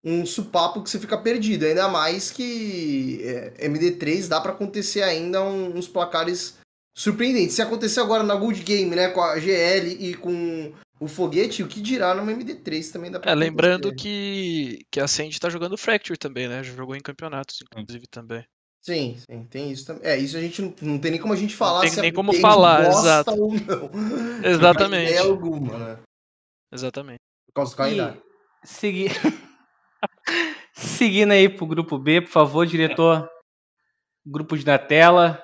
[0.02, 1.66] um supapo que você fica perdido.
[1.66, 6.58] Ainda mais que é, MD3 dá para acontecer ainda uns placares
[6.98, 7.56] surpreendentes.
[7.56, 11.68] Se acontecer agora na Good Game, né, com a GL e com o foguete, o
[11.68, 15.78] que dirá numa MD3 também dá pra É, lembrando que, que a Sandy tá jogando
[15.78, 16.64] Fracture também, né?
[16.64, 18.46] Já jogou em campeonatos, inclusive, também.
[18.86, 20.08] Sim, sim, tem isso também.
[20.08, 22.14] É, isso a gente não, não tem nem como a gente falar não tem nem
[22.14, 23.32] como falar, exato.
[23.32, 23.90] ou não.
[24.46, 25.16] Exatamente.
[25.16, 26.00] Não alguma, né?
[26.72, 27.20] Exatamente.
[27.48, 28.22] Por causa do calendário.
[28.64, 29.10] Seguir.
[30.72, 33.28] Seguindo aí pro grupo B, por favor, diretor.
[34.24, 35.44] Grupos na tela.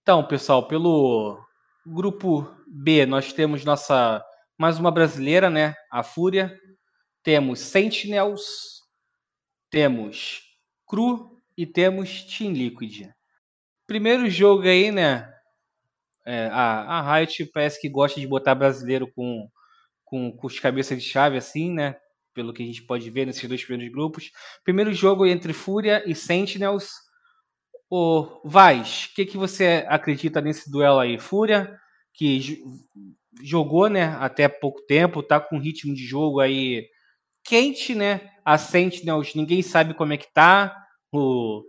[0.00, 1.38] Então, pessoal, pelo
[1.84, 4.24] grupo B, nós temos nossa
[4.56, 5.74] mais uma brasileira, né?
[5.92, 6.58] A Fúria.
[7.22, 8.80] Temos Sentinels,
[9.70, 10.40] temos
[10.86, 13.10] Cru e temos Team Liquid.
[13.84, 15.28] Primeiro jogo aí, né?
[16.24, 19.48] É, a, a Riot parece que gosta de botar brasileiro com,
[20.04, 21.96] com, com os cabeças de chave, assim, né?
[22.32, 24.30] Pelo que a gente pode ver nesses dois primeiros grupos.
[24.62, 26.92] Primeiro jogo entre Fúria e Sentinels.
[27.90, 31.18] O Vaz, o que, que você acredita nesse duelo aí?
[31.18, 31.76] Fúria
[32.12, 32.62] que
[33.42, 36.86] jogou, né, até pouco tempo, tá com ritmo de jogo aí
[37.42, 38.30] quente, né?
[38.44, 40.87] A Sentinels, ninguém sabe como é que tá.
[41.12, 41.64] O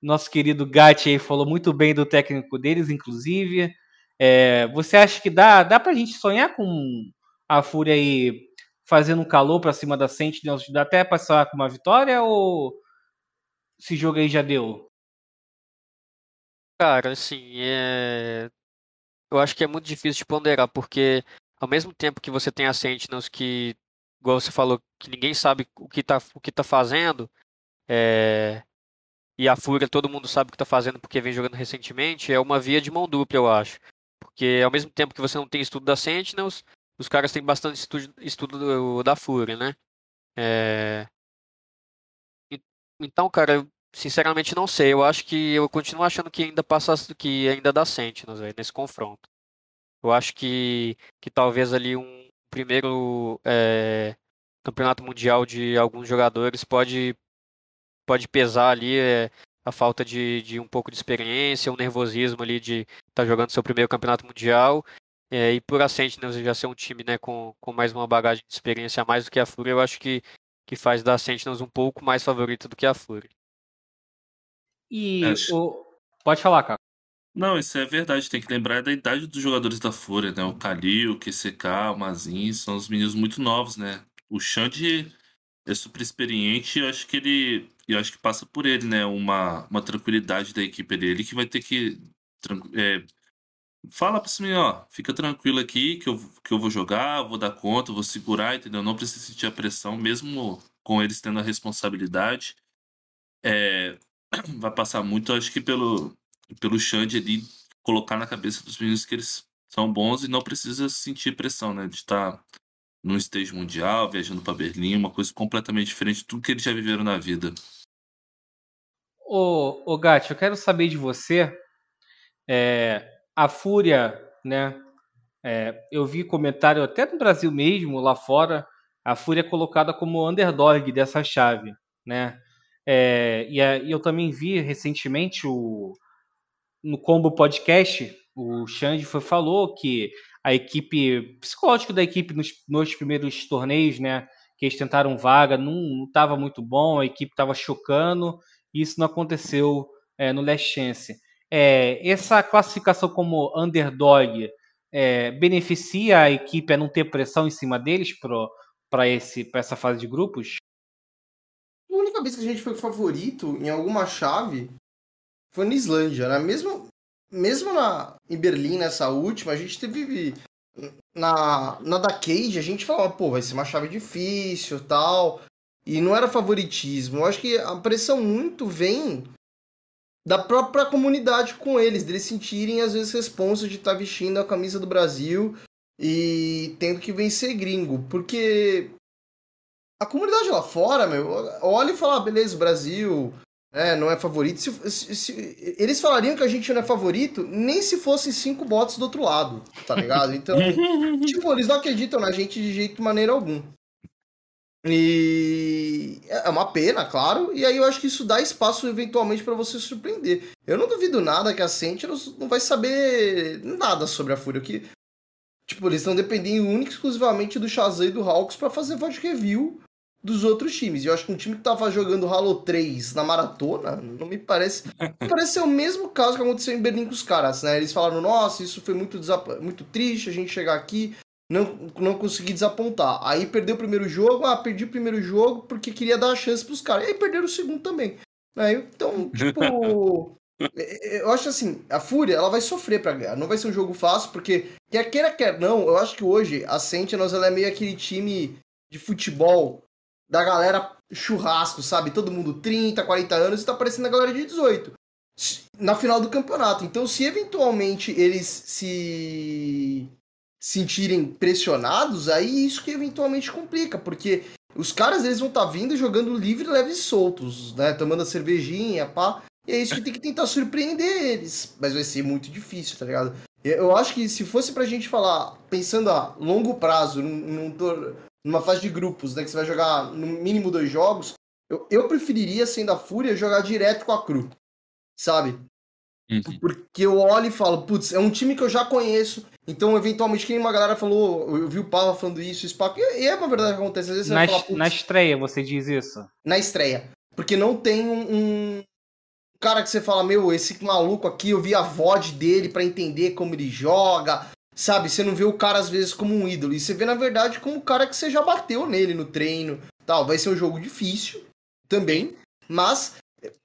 [0.00, 3.72] nosso querido Gatti aí falou muito bem do técnico deles, inclusive.
[4.18, 7.10] É, você acha que dá, dá pra gente sonhar com
[7.48, 8.48] a Fúria aí
[8.84, 10.64] fazendo um calor pra cima da Sentinels?
[10.70, 12.74] Dá até passar com uma vitória ou
[13.80, 14.88] esse jogo aí já deu?
[16.80, 18.50] Cara, assim, é
[19.32, 21.24] eu acho que é muito difícil de ponderar, porque
[21.58, 23.74] ao mesmo tempo que você tem a Sentinels que,
[24.20, 27.30] igual você falou, que ninguém sabe o que está o que tá fazendo,
[27.88, 28.62] é...
[29.38, 32.40] e a Fúria todo mundo sabe o que está fazendo porque vem jogando recentemente, é
[32.40, 33.78] uma via de mão dupla, eu acho.
[34.20, 36.64] Porque ao mesmo tempo que você não tem estudo da Sentinels,
[36.98, 39.74] os caras têm bastante estudo, estudo da Fúria, né?
[40.36, 41.06] É...
[43.00, 44.92] Então, cara, eu Sinceramente não sei.
[44.92, 48.72] Eu acho que eu continuo achando que ainda passa que ainda dá Sentinels aí, nesse
[48.72, 49.28] confronto.
[50.02, 54.16] Eu acho que, que talvez ali um primeiro é,
[54.64, 57.14] campeonato mundial de alguns jogadores pode
[58.06, 59.30] pode pesar ali é,
[59.64, 63.50] a falta de, de um pouco de experiência, um nervosismo ali de estar tá jogando
[63.50, 64.84] seu primeiro campeonato mundial.
[65.30, 68.44] É, e por a Sentinels já ser um time né, com, com mais uma bagagem
[68.46, 70.22] de experiência a mais do que a Fúria, eu acho que,
[70.66, 73.30] que faz da Sentinels um pouco mais favorita do que a Fúria.
[74.90, 75.56] E Acho...
[75.56, 75.86] o...
[76.22, 76.78] pode falar, cara.
[77.34, 78.28] Não, isso é verdade.
[78.28, 80.44] Tem que lembrar da idade dos jogadores da Fúria, né?
[80.44, 84.04] O Kalil, o QCK, o Mazin, são os meninos muito novos, né?
[84.28, 85.10] O Xande
[85.66, 87.70] é super experiente e eu acho que ele.
[87.88, 89.04] Eu acho que passa por ele, né?
[89.04, 92.00] Uma, uma tranquilidade da equipe dele que vai ter que.
[92.74, 93.04] É,
[93.90, 97.50] fala pra mim, ó, fica tranquilo aqui que eu, que eu vou jogar, vou dar
[97.52, 98.82] conta, vou segurar, entendeu?
[98.82, 102.56] Não precisa sentir a pressão, mesmo com eles tendo a responsabilidade.
[103.44, 103.98] É,
[104.58, 106.16] vai passar muito, acho que pelo,
[106.60, 107.44] pelo Xande ali
[107.82, 111.88] colocar na cabeça dos meninos que eles são bons e não precisa sentir pressão, né?
[111.88, 112.44] De estar tá
[113.02, 116.72] num stage mundial, viajando para Berlim, uma coisa completamente diferente de tudo que eles já
[116.72, 117.52] viveram na vida.
[119.26, 121.52] Ô, ô Gatti, eu quero saber de você.
[122.48, 124.78] É, a Fúria, né?
[125.44, 128.66] É, eu vi comentário até no Brasil mesmo, lá fora,
[129.04, 131.72] a Fúria é colocada como underdog dessa chave,
[132.06, 132.38] né?
[132.86, 135.94] É, e, a, e, eu também vi recentemente o,
[136.82, 140.12] no Combo Podcast, o Xande foi, falou que
[140.44, 144.26] a equipe, psicológico da equipe nos, nos primeiros torneios, né?
[144.56, 148.38] Que eles tentaram vaga, não estava muito bom, a equipe estava chocando,
[148.72, 149.88] e isso não aconteceu
[150.18, 151.16] é, no Last Chance.
[151.50, 154.48] É, essa classificação como underdog
[154.90, 158.18] é, beneficia a equipe a não ter pressão em cima deles
[158.90, 160.56] para essa fase de grupos?
[161.90, 164.70] A única vez que a gente foi favorito em alguma chave
[165.54, 166.38] foi na Islândia, né?
[166.38, 166.88] Mesmo,
[167.32, 170.34] mesmo na, em Berlim, nessa última, a gente teve.
[171.14, 175.42] Na, na da Cage, a gente falava, pô, vai ser uma chave difícil tal.
[175.84, 177.18] E não era favoritismo.
[177.18, 179.24] Eu acho que a pressão muito vem
[180.26, 184.46] da própria comunidade com eles, deles sentirem às vezes responsa de estar tá vestindo a
[184.46, 185.56] camisa do Brasil
[185.98, 188.04] e tendo que vencer gringo.
[188.08, 188.90] Porque
[190.00, 191.28] a comunidade lá fora, meu,
[191.62, 193.32] olha e fala, ah, beleza, Brasil
[193.72, 194.60] é, não é favorito.
[194.60, 198.66] Se, se, se, eles falariam que a gente não é favorito nem se fossem cinco
[198.66, 200.34] bots do outro lado, tá ligado?
[200.34, 200.56] Então,
[201.24, 203.62] tipo, eles não acreditam na gente de jeito maneira algum.
[204.84, 207.52] E é uma pena, claro.
[207.54, 210.50] E aí eu acho que isso dá espaço eventualmente para você surpreender.
[210.66, 214.60] Eu não duvido nada que a Sentinels não vai saber nada sobre a Fúria.
[214.60, 214.86] Que,
[215.66, 219.16] tipo, eles estão dependendo única e exclusivamente do Shazam e do Hawks para fazer voz
[219.16, 219.80] review
[220.22, 221.04] dos outros times.
[221.04, 224.38] E eu acho que um time que tava jogando Halo 3 na maratona, não me
[224.38, 224.84] parece.
[225.20, 227.76] Me parece ser o mesmo caso que aconteceu em Berlim com os caras, né?
[227.76, 229.18] Eles falaram, nossa, isso foi muito,
[229.60, 231.14] muito triste a gente chegar aqui
[231.52, 233.20] não, não consegui desapontar.
[233.22, 236.64] Aí perdeu o primeiro jogo, ah, perdi o primeiro jogo porque queria dar a chance
[236.64, 237.04] pros caras.
[237.04, 238.16] E aí perderam o segundo também.
[238.56, 238.72] Né?
[238.72, 240.38] Então, tipo.
[240.76, 243.36] É, é, eu acho assim, a Fúria ela vai sofrer para ganhar.
[243.36, 246.64] Não vai ser um jogo fácil, porque quer queira, quer não, eu acho que hoje
[246.66, 248.56] a Sentinels ela é meio aquele time
[248.90, 249.82] de futebol
[250.32, 252.10] da galera churrasco, sabe?
[252.10, 254.92] Todo mundo 30, 40 anos e tá parecendo a galera de 18.
[255.78, 256.84] Na final do campeonato.
[256.84, 260.08] Então, se eventualmente eles se
[260.58, 265.94] sentirem pressionados, aí isso que eventualmente complica, porque os caras eles vão estar tá vindo
[265.98, 267.92] jogando livre, leves e soltos, né?
[267.92, 269.42] Tomando a cervejinha, pá.
[269.66, 271.74] E é isso que tem que tentar surpreender eles.
[271.78, 273.34] Mas vai ser muito difícil, tá ligado?
[273.62, 277.70] Eu acho que se fosse pra gente falar, pensando a longo prazo, num, num,
[278.44, 279.44] numa fase de grupos, né?
[279.44, 281.34] Que você vai jogar no mínimo dois jogos,
[281.70, 284.50] eu, eu preferiria, sendo a Fúria, jogar direto com a Cru.
[285.18, 285.58] Sabe?
[286.30, 286.58] Uhum.
[286.60, 290.46] Porque eu olho e falo, putz, é um time que eu já conheço, então eventualmente
[290.46, 293.48] quem uma galera falou, eu vi o Pava falando isso, isso, Paco, e é uma
[293.48, 294.10] verdade que acontece.
[294.10, 296.26] Às vezes na, fala, na estreia você diz isso?
[296.44, 297.10] Na estreia.
[297.36, 298.84] Porque não tem um, um,
[299.60, 303.30] cara que você fala, meu, esse maluco aqui, eu vi a VOD dele para entender
[303.32, 305.08] como ele joga, sabe?
[305.08, 307.60] Você não vê o cara às vezes como um ídolo, e você vê na verdade
[307.60, 310.26] como o cara que você já bateu nele no treino, tal.
[310.26, 311.44] Vai ser um jogo difícil
[311.88, 312.36] também,
[312.68, 313.14] mas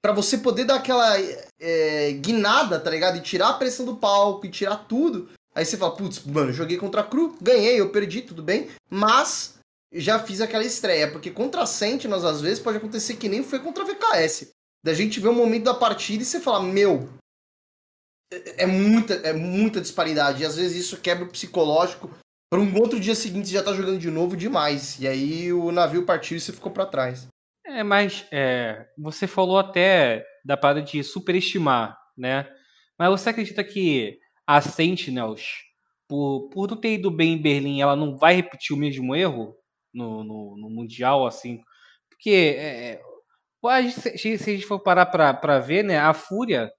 [0.02, 1.16] para você poder dar aquela
[1.60, 3.16] é, guinada, tá ligado?
[3.16, 5.28] E tirar a pressão do palco e tirar tudo.
[5.54, 8.68] Aí você fala, putz, mano, joguei contra a Cru, ganhei, eu perdi, tudo bem.
[8.90, 9.54] Mas
[9.92, 13.58] já fiz aquela estreia, porque contra a Sentinels, às vezes, pode acontecer que nem foi
[13.58, 14.50] contra a VKS.
[14.84, 17.08] Da gente ver o momento da partida e você fala, meu,
[18.32, 20.42] é, é muita, é muita disparidade.
[20.42, 22.10] E às vezes isso quebra o psicológico.
[22.50, 24.98] Para um outro dia seguinte você já tá jogando de novo demais.
[25.00, 27.26] E aí o navio partiu e você ficou para trás.
[27.66, 32.48] É, mas é, você falou até da parada de superestimar, né?
[32.98, 35.42] Mas você acredita que a Sentinels,
[36.08, 39.54] por, por não ter ido bem em Berlim, ela não vai repetir o mesmo erro
[39.92, 41.60] no, no, no Mundial, assim?
[42.08, 43.00] Porque é,
[43.90, 46.72] se, se, a gente for parar para ver, né, a Fúria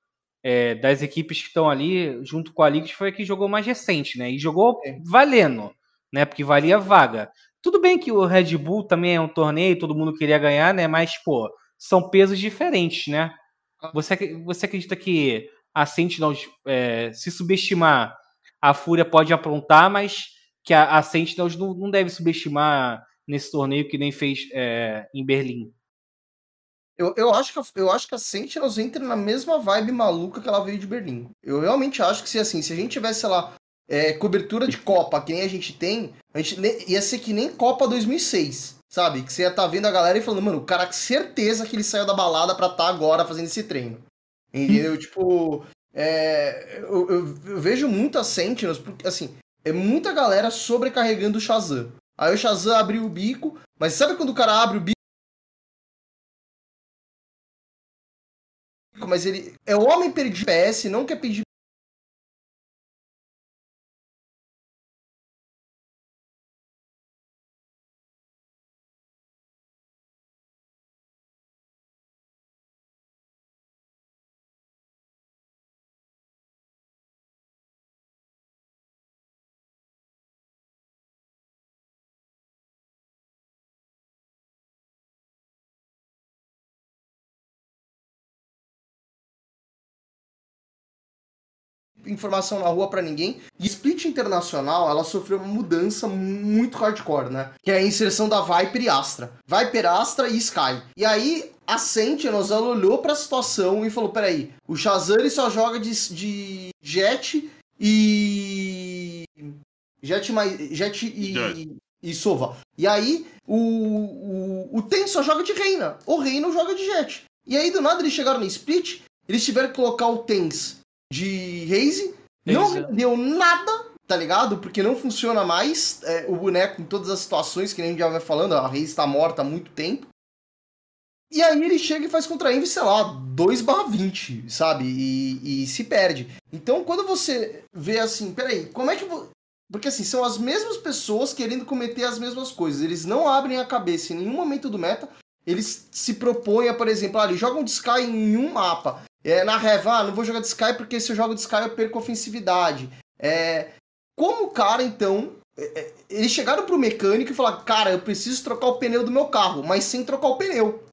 [0.43, 3.65] é, das equipes que estão ali, junto com a Liga, foi a que jogou mais
[3.65, 4.31] recente, né?
[4.31, 4.97] E jogou é.
[5.05, 5.71] valendo,
[6.13, 6.25] né?
[6.25, 7.29] Porque valia vaga.
[7.61, 10.87] Tudo bem que o Red Bull também é um torneio, todo mundo queria ganhar, né?
[10.87, 13.33] Mas, pô, são pesos diferentes, né?
[13.93, 18.15] Você, você acredita que a Sentinels, é, se subestimar,
[18.61, 20.27] a Fúria pode aprontar, mas
[20.63, 25.25] que a, a Sentinels não, não deve subestimar nesse torneio que nem fez é, em
[25.25, 25.71] Berlim?
[26.99, 30.49] Eu, eu, acho que, eu acho que a Sentinels entra na mesma vibe maluca que
[30.49, 31.29] ela veio de Berlim.
[31.41, 33.53] Eu realmente acho que se assim, se a gente tivesse, sei lá,
[33.87, 36.59] é, cobertura de Copa, que nem a gente tem, a gente
[36.91, 39.23] ia ser que nem Copa 2006, sabe?
[39.23, 41.73] Que você ia estar tá vendo a galera e falando, mano, o cara, certeza que
[41.73, 44.03] ele saiu da balada pra estar tá agora fazendo esse treino.
[44.53, 44.97] Entendeu?
[44.97, 49.33] tipo, é, eu, eu, eu, vejo muitas Sentinels, porque, assim,
[49.63, 51.93] é muita galera sobrecarregando o Shazam.
[52.17, 54.98] Aí o Shazam abriu o bico, mas sabe quando o cara abre o bico?
[59.09, 61.41] Mas ele é o homem perdido PS, não quer pedir
[92.11, 93.39] informação na rua para ninguém.
[93.59, 97.51] E Split Internacional, ela sofreu uma mudança muito hardcore, né?
[97.61, 99.31] Que é a inserção da Viper e Astra.
[99.47, 100.81] Viper, Astra e Sky.
[100.95, 105.49] E aí, a Sentinels, ela olhou pra situação e falou, peraí, o Shazam ele só
[105.49, 107.49] joga de, de Jet
[107.79, 109.23] e...
[110.01, 111.77] Jet, mais, Jet e...
[112.01, 112.55] E Sova.
[112.77, 115.97] E aí, o, o, o Ten só joga de Reina.
[116.05, 117.25] O Reina joga de Jet.
[117.45, 120.78] E aí, do nada, eles chegaram no Split, eles tiveram que colocar o Tens
[121.11, 122.15] de Raze.
[122.45, 124.57] Não rendeu nada, tá ligado?
[124.57, 128.19] Porque não funciona mais é, o boneco em todas as situações, que nem já vai
[128.19, 130.07] falando, a Raze tá morta há muito tempo.
[131.31, 134.85] E aí ele chega e faz contra a Envy, sei lá, 2 20, sabe?
[134.85, 136.27] E, e, se perde.
[136.51, 139.07] Então quando você vê assim, peraí, como é que.
[139.71, 142.81] Porque assim, são as mesmas pessoas querendo cometer as mesmas coisas.
[142.81, 145.07] Eles não abrem a cabeça em nenhum momento do meta.
[145.45, 149.03] Eles se propõem a, por exemplo, ah, eles jogam de Sky em um mapa.
[149.29, 151.55] É, na Reva, ah, não vou jogar de Sky porque se eu jogo de Sky
[151.61, 152.89] eu perco ofensividade.
[153.19, 153.71] É,
[154.17, 158.43] como o cara, então, é, é, eles chegaram pro mecânico e falaram, cara, eu preciso
[158.43, 160.83] trocar o pneu do meu carro, mas sem trocar o pneu.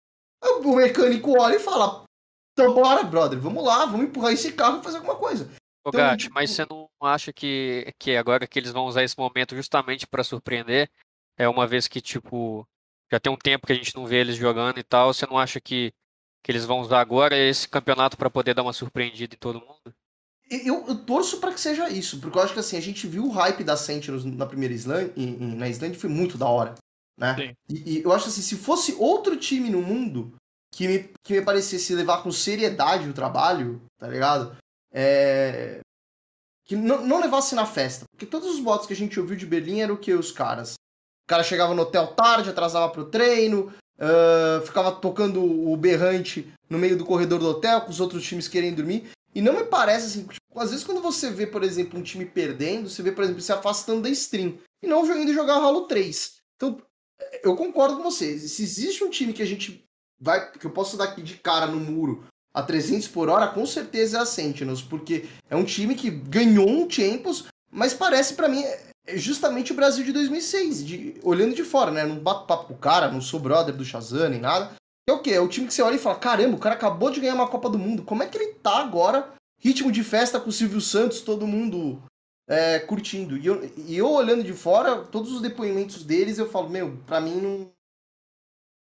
[0.64, 2.04] O mecânico olha e fala,
[2.52, 5.44] então bora, brother, vamos lá, vamos empurrar esse carro e fazer alguma coisa.
[5.84, 6.34] Ô, então, Gatti, tipo...
[6.34, 10.24] mas você não acha que, que agora que eles vão usar esse momento justamente para
[10.24, 10.90] surpreender,
[11.38, 12.66] é uma vez que, tipo,
[13.10, 15.38] já tem um tempo que a gente não vê eles jogando e tal, você não
[15.38, 15.92] acha que
[16.46, 19.92] que eles vão usar agora esse campeonato para poder dar uma surpreendida em todo mundo?
[20.48, 23.24] Eu, eu torço para que seja isso, porque eu acho que assim, a gente viu
[23.26, 26.76] o hype da Sentinels na primeira Island, na Island foi muito da hora,
[27.18, 27.52] né?
[27.68, 30.36] E, e, eu acho assim, se fosse outro time no mundo
[30.70, 34.56] que me, que me parecesse levar com seriedade o trabalho, tá ligado?
[34.92, 35.80] É...
[36.64, 38.04] Que não, não levasse na festa.
[38.12, 40.14] Porque todos os bots que a gente ouviu de Berlim eram o que?
[40.14, 40.74] Os caras.
[40.74, 46.78] O cara chegava no hotel tarde, atrasava pro treino, Uh, ficava tocando o berrante no
[46.78, 49.08] meio do corredor do hotel, com os outros times querendo dormir.
[49.34, 52.24] E não me parece assim, tipo, às vezes quando você vê, por exemplo, um time
[52.24, 56.36] perdendo, você vê, por exemplo, se afastando da stream e não indo jogar Halo 3.
[56.56, 56.80] Então,
[57.42, 58.50] eu concordo com vocês.
[58.50, 59.84] Se existe um time que a gente
[60.20, 62.24] vai, que eu posso dar aqui de cara no muro
[62.54, 66.68] a 300 por hora, com certeza é a Sentinels, porque é um time que ganhou
[66.68, 71.64] um Champions, mas parece para mim é justamente o Brasil de 2006, de, olhando de
[71.64, 72.04] fora, né?
[72.04, 74.74] Não bato papo com o cara, não sou brother do Shazam nem nada.
[75.08, 75.30] É o quê?
[75.30, 77.48] É o time que você olha e fala: caramba, o cara acabou de ganhar uma
[77.48, 78.02] Copa do Mundo.
[78.02, 79.32] Como é que ele tá agora?
[79.60, 82.02] Ritmo de festa com o Silvio Santos, todo mundo
[82.48, 83.36] é, curtindo.
[83.36, 87.20] E eu, e eu olhando de fora, todos os depoimentos deles, eu falo: meu, pra
[87.20, 87.70] mim não.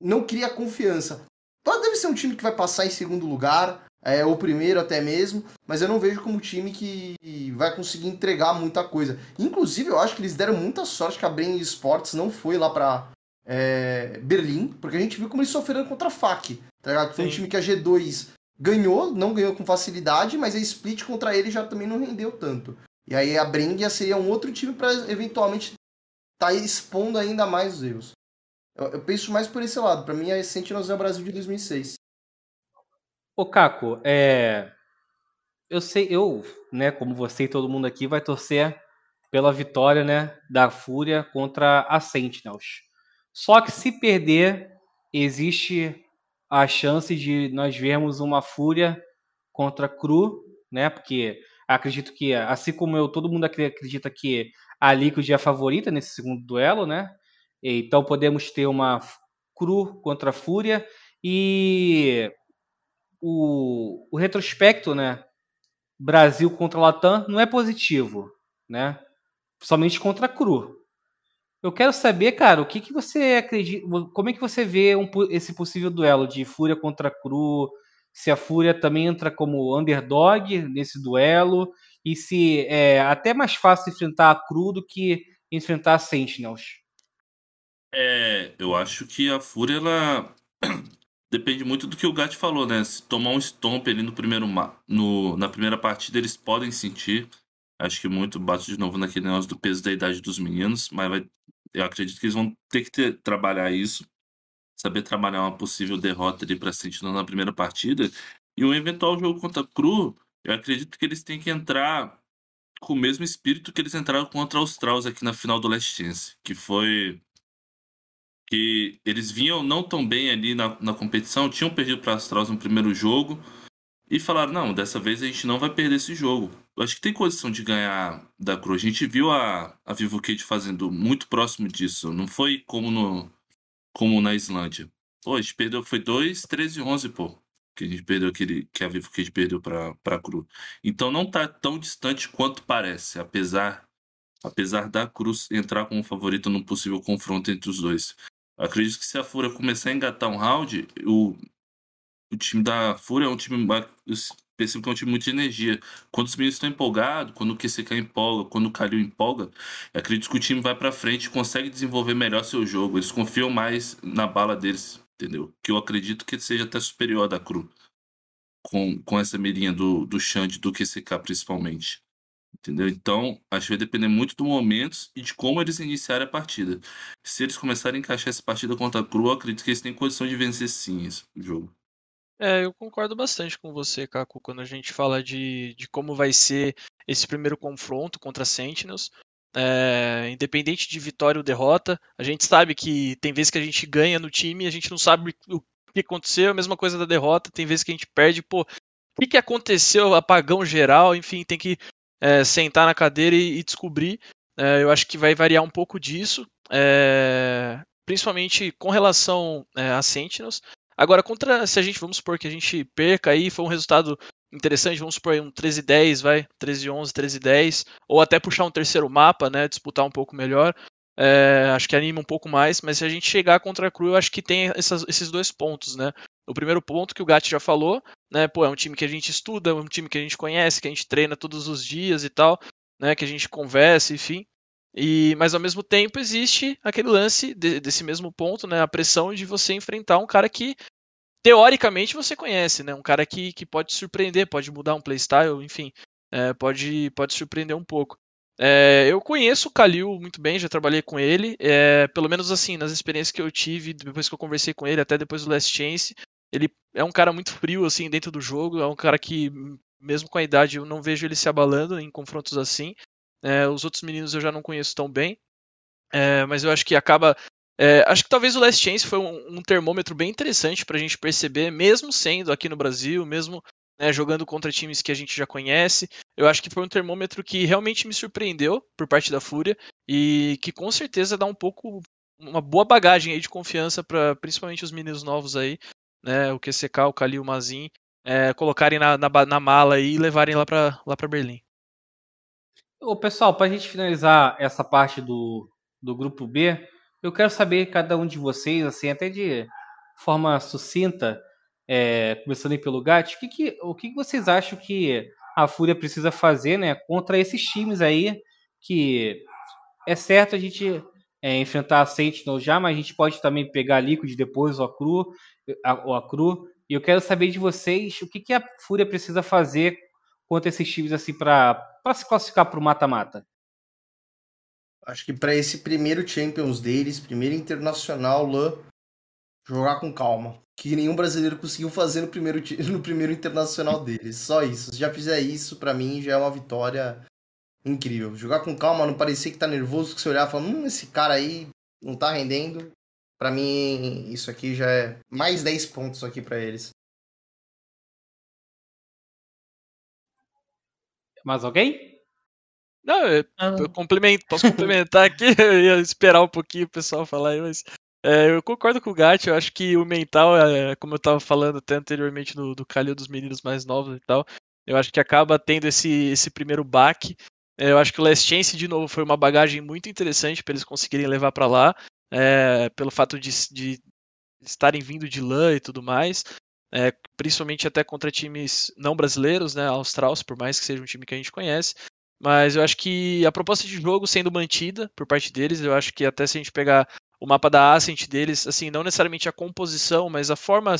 [0.00, 1.24] Não cria confiança.
[1.64, 5.00] Pode deve ser um time que vai passar em segundo lugar, é, o primeiro até
[5.00, 7.16] mesmo, mas eu não vejo como time que
[7.56, 9.18] vai conseguir entregar muita coisa.
[9.38, 12.68] Inclusive, eu acho que eles deram muita sorte que a Brain Sports não foi lá
[12.68, 13.08] pra
[13.46, 17.14] é, Berlim, porque a gente viu como eles sofreram contra a FAC, tá ligado?
[17.14, 17.30] Foi Sim.
[17.30, 18.28] um time que a G2
[18.60, 22.76] ganhou, não ganhou com facilidade, mas a Split contra ele já também não rendeu tanto.
[23.06, 25.74] E aí a Bring seria um outro time para eventualmente
[26.34, 28.12] estar tá expondo ainda mais os erros.
[28.76, 30.04] Eu, eu penso mais por esse lado.
[30.04, 31.94] Para mim, a Sentinels é o Brasil de 2006.
[33.36, 34.70] Ô, Caco, é...
[35.68, 38.80] eu sei, eu, né, como você e todo mundo aqui, vai torcer
[39.30, 42.82] pela vitória, né, da Fúria contra a Sentinels.
[43.32, 44.70] Só que se perder,
[45.12, 45.96] existe
[46.48, 49.02] a chance de nós vermos uma Fúria
[49.52, 55.28] contra Cru, né, porque acredito que, assim como eu, todo mundo acredita que a Liquid
[55.30, 57.10] é a favorita nesse segundo duelo, né,
[57.62, 59.00] então podemos ter uma
[59.56, 60.86] Cru contra a Fúria
[61.22, 62.30] e
[63.26, 65.24] o, o retrospecto, né?
[65.98, 68.30] Brasil contra Latam não é positivo,
[68.68, 69.00] né?
[69.62, 70.76] Somente contra a Cru.
[71.62, 75.08] Eu quero saber, cara, o que, que você acredita, como é que você vê um,
[75.30, 77.72] esse possível duelo de Fúria contra Cru?
[78.12, 81.72] Se a Fúria também entra como underdog nesse duelo
[82.04, 86.82] e se é até mais fácil enfrentar a Cru do que enfrentar a Sentinels.
[87.94, 90.34] É, eu acho que a Fúria ela
[91.36, 92.84] depende muito do que o Gat falou, né?
[92.84, 94.46] Se tomar um stomp ali no primeiro
[94.86, 97.28] no, na primeira partida, eles podem sentir.
[97.76, 101.10] Acho que muito bate de novo naquele negócio do peso da idade dos meninos, mas
[101.10, 101.28] vai,
[101.74, 104.06] eu acredito que eles vão ter que ter, trabalhar isso,
[104.76, 108.08] saber trabalhar uma possível derrota ali para Sentinel na primeira partida.
[108.56, 112.16] E um eventual jogo contra a Cru, eu acredito que eles têm que entrar
[112.80, 115.96] com o mesmo espírito que eles entraram contra os Strauss aqui na final do Last
[115.96, 117.20] Chance, que foi
[118.46, 122.58] que eles vinham não tão bem ali na, na competição, tinham perdido para Strauss no
[122.58, 123.42] primeiro jogo
[124.10, 126.50] e falaram: não, dessa vez a gente não vai perder esse jogo.
[126.76, 128.82] Eu acho que tem condição de ganhar da Cruz.
[128.82, 133.30] A gente viu a, a Vivo Cage fazendo muito próximo disso, não foi como, no,
[133.92, 134.90] como na Islândia.
[135.22, 138.68] Pô, a gente perdeu, foi 2, 13 e 11, pô que a gente perdeu aquele
[138.72, 140.46] que a Vivo Cage perdeu para para Cru.
[140.82, 143.84] Então não tá tão distante quanto parece, apesar
[144.42, 148.14] apesar da Cruz entrar como favorito num possível confronto entre os dois.
[148.56, 151.36] Acredito que se a Fúria começar a engatar um round, o,
[152.32, 153.66] o time da Fúria é um time
[154.56, 155.80] percebo que é um time muito de energia.
[156.12, 159.50] Quando os meninos estão empolgados, quando o QCK empolga, quando o Kalil empolga,
[159.92, 162.98] acredito que o time vai para frente e consegue desenvolver melhor seu jogo.
[162.98, 165.54] Eles confiam mais na bala deles entendeu?
[165.62, 167.68] Que eu acredito que seja até superior da Cru.
[168.62, 172.02] Com, com essa mirinha do, do Xande, do QCK principalmente.
[172.58, 172.88] Entendeu?
[172.88, 176.80] Então, acho que vai depender muito do momento e de como eles iniciarem a partida.
[177.22, 179.92] Se eles começarem a encaixar essa partida contra a Cru, eu acredito que eles têm
[179.92, 181.74] condição de vencer sim esse jogo.
[182.38, 186.32] É, eu concordo bastante com você, Caco, quando a gente fala de, de como vai
[186.32, 186.74] ser
[187.06, 189.10] esse primeiro confronto contra Sentinels.
[189.56, 193.86] É, independente de vitória ou derrota, a gente sabe que tem vezes que a gente
[193.86, 195.62] ganha no time a gente não sabe o
[195.94, 199.20] que aconteceu, a mesma coisa da derrota, tem vezes que a gente perde, pô, o
[199.20, 201.78] que, que aconteceu, apagão geral, enfim, tem que
[202.20, 204.20] é, sentar na cadeira e, e descobrir.
[204.56, 210.02] É, eu acho que vai variar um pouco disso, é, principalmente com relação é, a
[210.02, 210.62] Sentinels.
[210.96, 214.16] Agora, contra, se a gente, vamos supor que a gente perca aí, foi um resultado
[214.52, 219.66] interessante, vamos supor um 13-10, vai, 13-11, 13-10, ou até puxar um terceiro mapa, né,
[219.66, 220.72] disputar um pouco melhor,
[221.16, 224.08] é, acho que anima um pouco mais, mas se a gente chegar contra a Cru,
[224.08, 226.12] eu acho que tem essas, esses dois pontos, né,
[226.46, 228.02] o primeiro ponto que o Gatti já falou,
[228.32, 230.36] né, pô, é um time que a gente estuda, é um time que a gente
[230.36, 232.58] conhece, que a gente treina todos os dias e tal,
[233.00, 234.46] né, que a gente conversa, enfim,
[234.96, 239.34] e, mas ao mesmo tempo existe aquele lance de, desse mesmo ponto, né, a pressão
[239.34, 240.76] de você enfrentar um cara que
[241.44, 242.94] teoricamente você conhece, né?
[242.94, 245.92] Um cara que, que pode surpreender, pode mudar um playstyle, enfim,
[246.32, 248.18] é, pode, pode surpreender um pouco.
[248.58, 252.76] É, eu conheço o Kalil muito bem, já trabalhei com ele, é, pelo menos assim,
[252.76, 255.72] nas experiências que eu tive, depois que eu conversei com ele, até depois do Last
[255.72, 256.14] Chance,
[256.52, 259.50] ele é um cara muito frio, assim, dentro do jogo, é um cara que,
[260.00, 262.94] mesmo com a idade, eu não vejo ele se abalando em confrontos assim.
[263.42, 265.36] É, os outros meninos eu já não conheço tão bem,
[266.12, 267.36] é, mas eu acho que acaba
[267.78, 271.00] é, acho que talvez o Last Chance foi um, um termômetro bem interessante para a
[271.00, 273.62] gente perceber, mesmo sendo aqui no Brasil, mesmo
[273.98, 276.08] né, jogando contra times que a gente já conhece.
[276.36, 279.76] Eu acho que foi um termômetro que realmente me surpreendeu por parte da Fúria
[280.08, 282.02] e que com certeza dá um pouco
[282.38, 285.78] uma boa bagagem aí de confiança para principalmente os meninos novos aí,
[286.22, 287.88] né, o QCK, o Kali, o Mazin,
[288.24, 291.60] é, colocarem na, na, na, mala e levarem lá para lá para Berlim.
[293.00, 295.70] Ô, pessoal, para a gente finalizar essa parte do,
[296.02, 296.88] do grupo B,
[297.22, 299.66] eu quero saber cada um de vocês, assim, até de
[300.16, 301.40] forma sucinta,
[301.88, 306.30] é, começando pelo Gat, o, que, que, o que vocês acham que a Fúria precisa
[306.30, 308.42] fazer, né, contra esses times aí
[308.80, 309.44] que
[310.06, 311.02] é certo a gente
[311.40, 314.86] é, enfrentar a Sentinel já, mas a gente pode também pegar a Liquid depois ou
[314.86, 315.32] a Cru,
[315.84, 316.68] a, ou a Cru.
[316.88, 319.98] E eu quero saber de vocês o que, que a Fúria precisa fazer
[320.46, 321.82] contra esses times assim para
[322.14, 323.46] se classificar para o mata-mata.
[325.06, 328.72] Acho que para esse primeiro Champions deles, primeiro internacional lá,
[329.66, 330.62] jogar com calma.
[330.76, 332.60] Que nenhum brasileiro conseguiu fazer no primeiro,
[332.90, 334.36] no primeiro internacional deles.
[334.36, 334.92] Só isso.
[334.92, 337.24] Se já fizer isso, para mim já é uma vitória
[337.84, 338.34] incrível.
[338.34, 341.08] Jogar com calma, não parecer que tá nervoso, que você olhar e falar, hum, esse
[341.08, 341.68] cara aí
[342.02, 342.90] não tá rendendo.
[343.38, 346.90] Para mim, isso aqui já é mais 10 pontos aqui para eles.
[351.44, 352.14] Mais alguém?
[353.04, 353.76] Não, eu, ah.
[353.78, 357.84] eu complemento, posso complementar aqui, eu ia esperar um pouquinho o pessoal falar aí, mas
[358.24, 361.38] é, eu concordo com o Gat, eu acho que o mental, é, como eu estava
[361.38, 364.46] falando até anteriormente do, do Calil dos meninos mais novos e tal,
[364.86, 367.36] eu acho que acaba tendo esse, esse primeiro baque.
[367.78, 370.72] É, eu acho que o Last Chance, de novo, foi uma bagagem muito interessante para
[370.72, 371.94] eles conseguirem levar para lá,
[372.32, 374.00] é, pelo fato de, de
[374.62, 376.44] estarem vindo de LAN e tudo mais.
[376.94, 381.26] É, principalmente até contra times não brasileiros, né, Australs, por mais que seja um time
[381.26, 381.94] que a gente conhece.
[382.40, 386.12] Mas eu acho que a proposta de jogo sendo mantida por parte deles, eu acho
[386.12, 387.06] que até se a gente pegar
[387.44, 390.96] o mapa da Ascent deles, assim, não necessariamente a composição, mas a forma.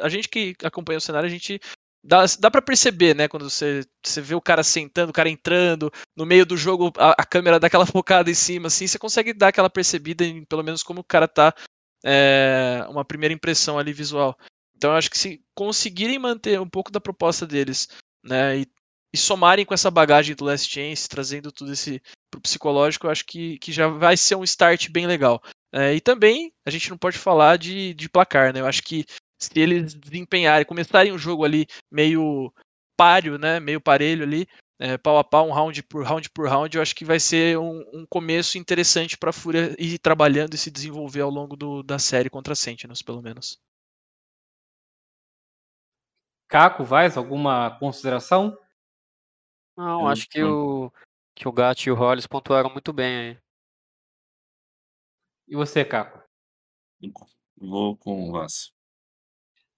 [0.00, 1.60] A gente que acompanha o cenário, a gente
[2.04, 3.26] dá, dá para perceber, né?
[3.26, 7.16] Quando você, você vê o cara sentando, o cara entrando, no meio do jogo a,
[7.18, 10.62] a câmera dá aquela focada em cima, assim, você consegue dar aquela percebida em pelo
[10.62, 11.52] menos como o cara tá,
[12.04, 14.38] é, uma primeira impressão ali visual.
[14.76, 17.88] Então eu acho que se conseguirem manter um pouco da proposta deles,
[18.22, 18.68] né, e,
[19.12, 22.00] e somarem com essa bagagem do Last Chance, trazendo tudo esse
[22.30, 25.42] pro psicológico, eu acho que, que já vai ser um start bem legal.
[25.72, 28.60] É, e também a gente não pode falar de, de placar, né?
[28.60, 29.06] Eu acho que
[29.38, 32.52] se eles desempenharem, começarem o jogo ali meio
[32.96, 34.46] páreo, né, meio parelho ali,
[34.78, 37.58] é, pau a pau, um round por round por round, eu acho que vai ser
[37.58, 41.82] um, um começo interessante para a Fúria ir trabalhando e se desenvolver ao longo do,
[41.82, 43.58] da série contra a Sentinels, pelo menos.
[46.48, 48.56] Caco, Vaz, alguma consideração?
[49.76, 50.92] Não, acho que o,
[51.34, 53.38] que o Gat e o Hollis pontuaram muito bem aí.
[55.48, 56.22] E você, Caco?
[57.58, 58.46] Vou com o.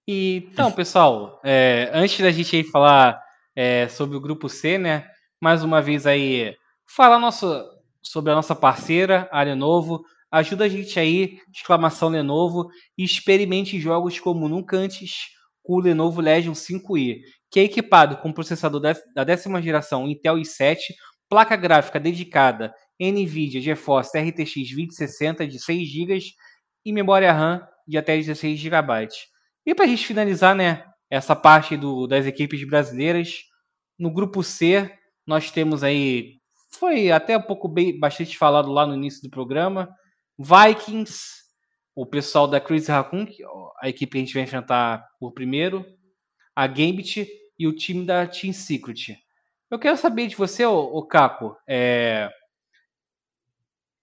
[0.07, 3.19] E, então, pessoal, é, antes da gente aí falar
[3.55, 5.07] é, sobre o grupo C, né?
[5.41, 6.55] Mais uma vez aí,
[6.85, 7.63] falar nosso,
[8.01, 10.03] sobre a nossa parceira, a Lenovo.
[10.31, 15.29] Ajuda a gente aí, exclamação Lenovo, e experimente jogos como nunca antes
[15.63, 18.81] com o Lenovo Legion 5i, que é equipado com processador
[19.15, 20.77] da décima geração Intel i7,
[21.27, 26.19] placa gráfica dedicada NVIDIA GeForce RTX 2060 de 6 GB
[26.85, 29.07] e memória RAM de até 16 GB.
[29.65, 33.43] E para a gente finalizar, né, essa parte do, das equipes brasileiras,
[33.97, 34.91] no grupo C
[35.25, 36.39] nós temos aí,
[36.69, 39.89] foi até um pouco bem, bastante falado lá no início do programa,
[40.37, 41.45] Vikings,
[41.95, 43.25] o pessoal da Chris Raccoon,
[43.81, 45.85] a equipe que a gente vai enfrentar por primeiro,
[46.55, 47.27] a Gambit
[47.57, 49.17] e o time da Team Secret.
[49.71, 52.29] Eu quero saber de você, o Caco, é...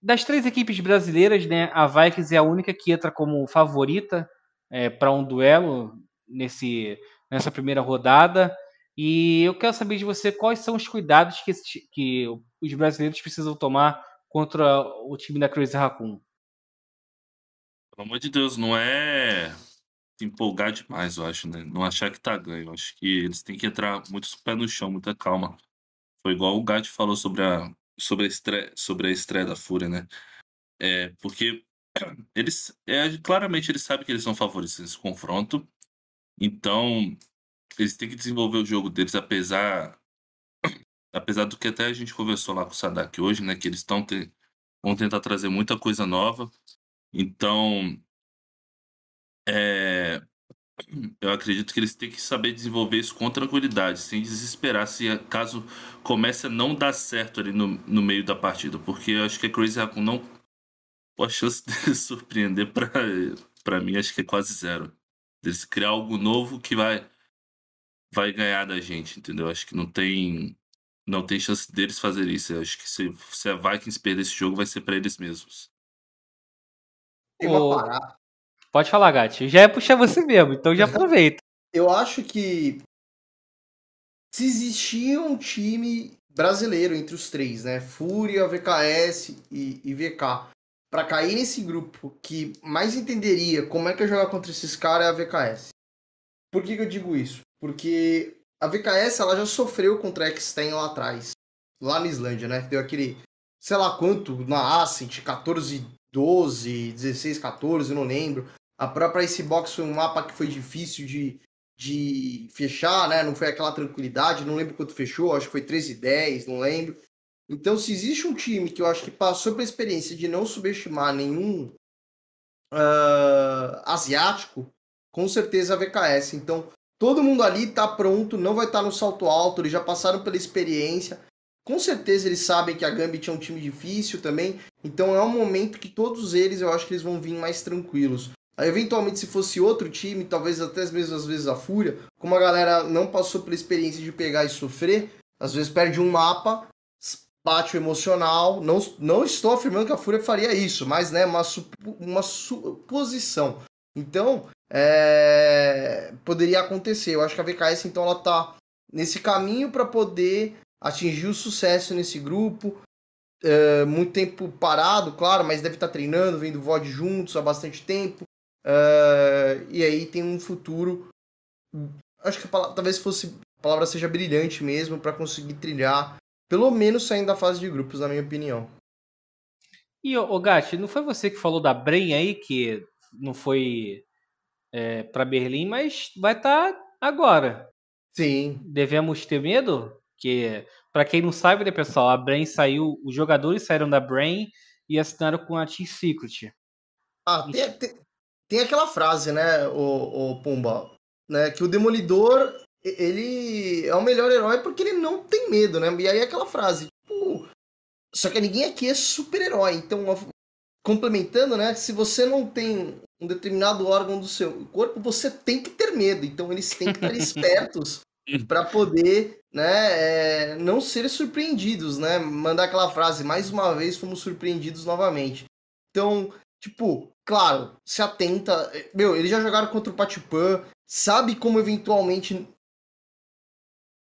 [0.03, 4.29] das três equipes brasileiras, né, a Vikings é a única que entra como favorita
[4.69, 5.97] é, para um duelo
[6.27, 6.99] nesse,
[7.31, 8.53] nessa primeira rodada.
[8.97, 11.53] E eu quero saber de você quais são os cuidados que,
[11.91, 12.27] que
[12.61, 16.19] os brasileiros precisam tomar contra o time da Crazy Raccoon.
[17.95, 19.55] Pelo amor de Deus, não é
[20.21, 21.63] empolgar demais, eu acho, né?
[21.63, 22.65] Não achar que tá ganho.
[22.65, 25.55] Eu acho que eles têm que entrar muito pé no chão, muita calma.
[26.21, 29.89] Foi igual o Gatti falou sobre a, sobre a, estreia, sobre a estreia da Fúria,
[29.89, 30.07] né?
[30.79, 31.65] É, porque
[32.35, 35.67] eles é, claramente eles sabem que eles são favoritos nesse confronto.
[36.39, 37.17] Então,
[37.79, 39.99] eles têm que desenvolver o jogo deles apesar
[41.13, 43.79] apesar do que até a gente conversou lá com o Sadak hoje, né, que eles
[43.79, 44.31] estão te,
[44.83, 46.51] vão tentar trazer muita coisa nova.
[47.13, 48.01] Então,
[49.47, 50.21] é,
[51.21, 55.63] eu acredito que eles têm que saber desenvolver isso com tranquilidade, sem desesperar se caso
[56.03, 59.47] comece a não dar certo ali no, no meio da partida, porque eu acho que
[59.47, 60.23] a Crazy Raccoon não
[61.19, 62.91] a chance de surpreender para
[63.63, 64.91] para mim acho que é quase zero.
[65.41, 67.07] Deles criar algo novo que vai
[68.13, 69.49] vai ganhar da gente, entendeu?
[69.49, 70.57] Acho que não tem
[71.07, 72.53] não tem chance deles fazer isso.
[72.53, 75.71] Eu acho que se, se a Vikings perder esse jogo vai ser para eles mesmos.
[77.39, 78.22] Tem uma parada.
[78.73, 79.47] Pode falar, Gatti.
[79.47, 81.37] Já é puxar você mesmo, então já aproveita.
[81.71, 82.81] Eu acho que
[84.33, 87.79] se existia um time brasileiro entre os três, né?
[87.79, 90.51] Fúria, VKS e, e VK
[90.91, 95.05] para cair nesse grupo que mais entenderia como é que é jogar contra esses caras
[95.05, 95.69] é a VKS.
[96.51, 97.41] Por que, que eu digo isso?
[97.59, 101.31] Porque a VKS ela já sofreu contra a X-Ten lá atrás,
[101.79, 102.61] lá na Islândia, né?
[102.61, 103.17] Deu aquele,
[103.59, 108.47] sei lá quanto, na Ascent, 14, 12, 16, 14, não lembro.
[108.77, 111.39] A própria Icebox foi um mapa que foi difícil de,
[111.77, 113.23] de fechar, né?
[113.23, 116.97] Não foi aquela tranquilidade, não lembro quanto fechou, acho que foi 13 10, não lembro.
[117.49, 121.13] Então, se existe um time que eu acho que passou pela experiência de não subestimar
[121.13, 121.73] nenhum
[122.73, 124.73] uh, asiático,
[125.11, 126.33] com certeza a VKS.
[126.33, 126.67] Então,
[126.97, 130.23] todo mundo ali está pronto, não vai estar tá no salto alto, eles já passaram
[130.23, 131.19] pela experiência.
[131.65, 134.59] Com certeza eles sabem que a Gambit é um time difícil também.
[134.83, 138.31] Então é um momento que todos eles, eu acho que eles vão vir mais tranquilos.
[138.55, 142.39] Aí, eventualmente, se fosse outro time, talvez até mesmo às vezes a Fúria, como a
[142.39, 145.09] galera não passou pela experiência de pegar e sofrer,
[145.39, 146.67] às vezes perde um mapa,
[147.43, 148.61] bate o emocional.
[148.61, 151.41] Não, não estou afirmando que a Fúria faria isso, mas né, uma,
[151.99, 153.61] uma suposição.
[153.95, 157.11] Então, é, poderia acontecer.
[157.11, 158.55] Eu acho que a VKS então ela tá
[158.91, 162.81] nesse caminho para poder atingir o sucesso nesse grupo.
[163.43, 167.83] É, muito tempo parado, claro, mas deve estar tá treinando, vendo VOD juntos há bastante
[167.83, 168.23] tempo.
[168.65, 171.09] É, e aí tem um futuro.
[172.19, 176.17] Acho que palavra, talvez fosse a palavra seja brilhante mesmo para conseguir trilhar
[176.49, 178.69] pelo menos saindo da fase de grupos, na minha opinião.
[180.03, 184.03] E, o Gatti, não foi você que falou da Bren aí, que não foi
[184.71, 187.69] é, para Berlim, mas vai estar tá agora.
[188.11, 188.59] Sim.
[188.65, 189.97] Devemos ter medo?
[190.17, 194.51] Que, para quem não sabe, né, pessoal, a Brain saiu, os jogadores saíram da Brain
[194.87, 196.53] e assinaram com a Team Secret.
[197.25, 198.02] Ah, tem, tem,
[198.47, 200.91] tem aquela frase, né, o, o Pumba,
[201.29, 202.53] né, que o Demolidor,
[202.83, 205.93] ele é o melhor herói porque ele não tem medo, né?
[205.99, 207.47] E aí aquela frase, tipo,
[208.13, 210.05] só que ninguém aqui é super-herói, então
[210.85, 215.69] complementando, né, se você não tem um determinado órgão do seu corpo, você tem que
[215.69, 216.25] ter medo.
[216.25, 218.01] Então eles têm que estar espertos
[218.47, 222.19] para poder, né, é, não ser surpreendidos, né?
[222.19, 225.45] Mandar aquela frase, mais uma vez fomos surpreendidos novamente.
[225.91, 226.33] Então,
[226.63, 228.71] tipo, claro, se atenta.
[228.93, 232.47] Meu, eles já jogaram contra o Patipan, sabe como eventualmente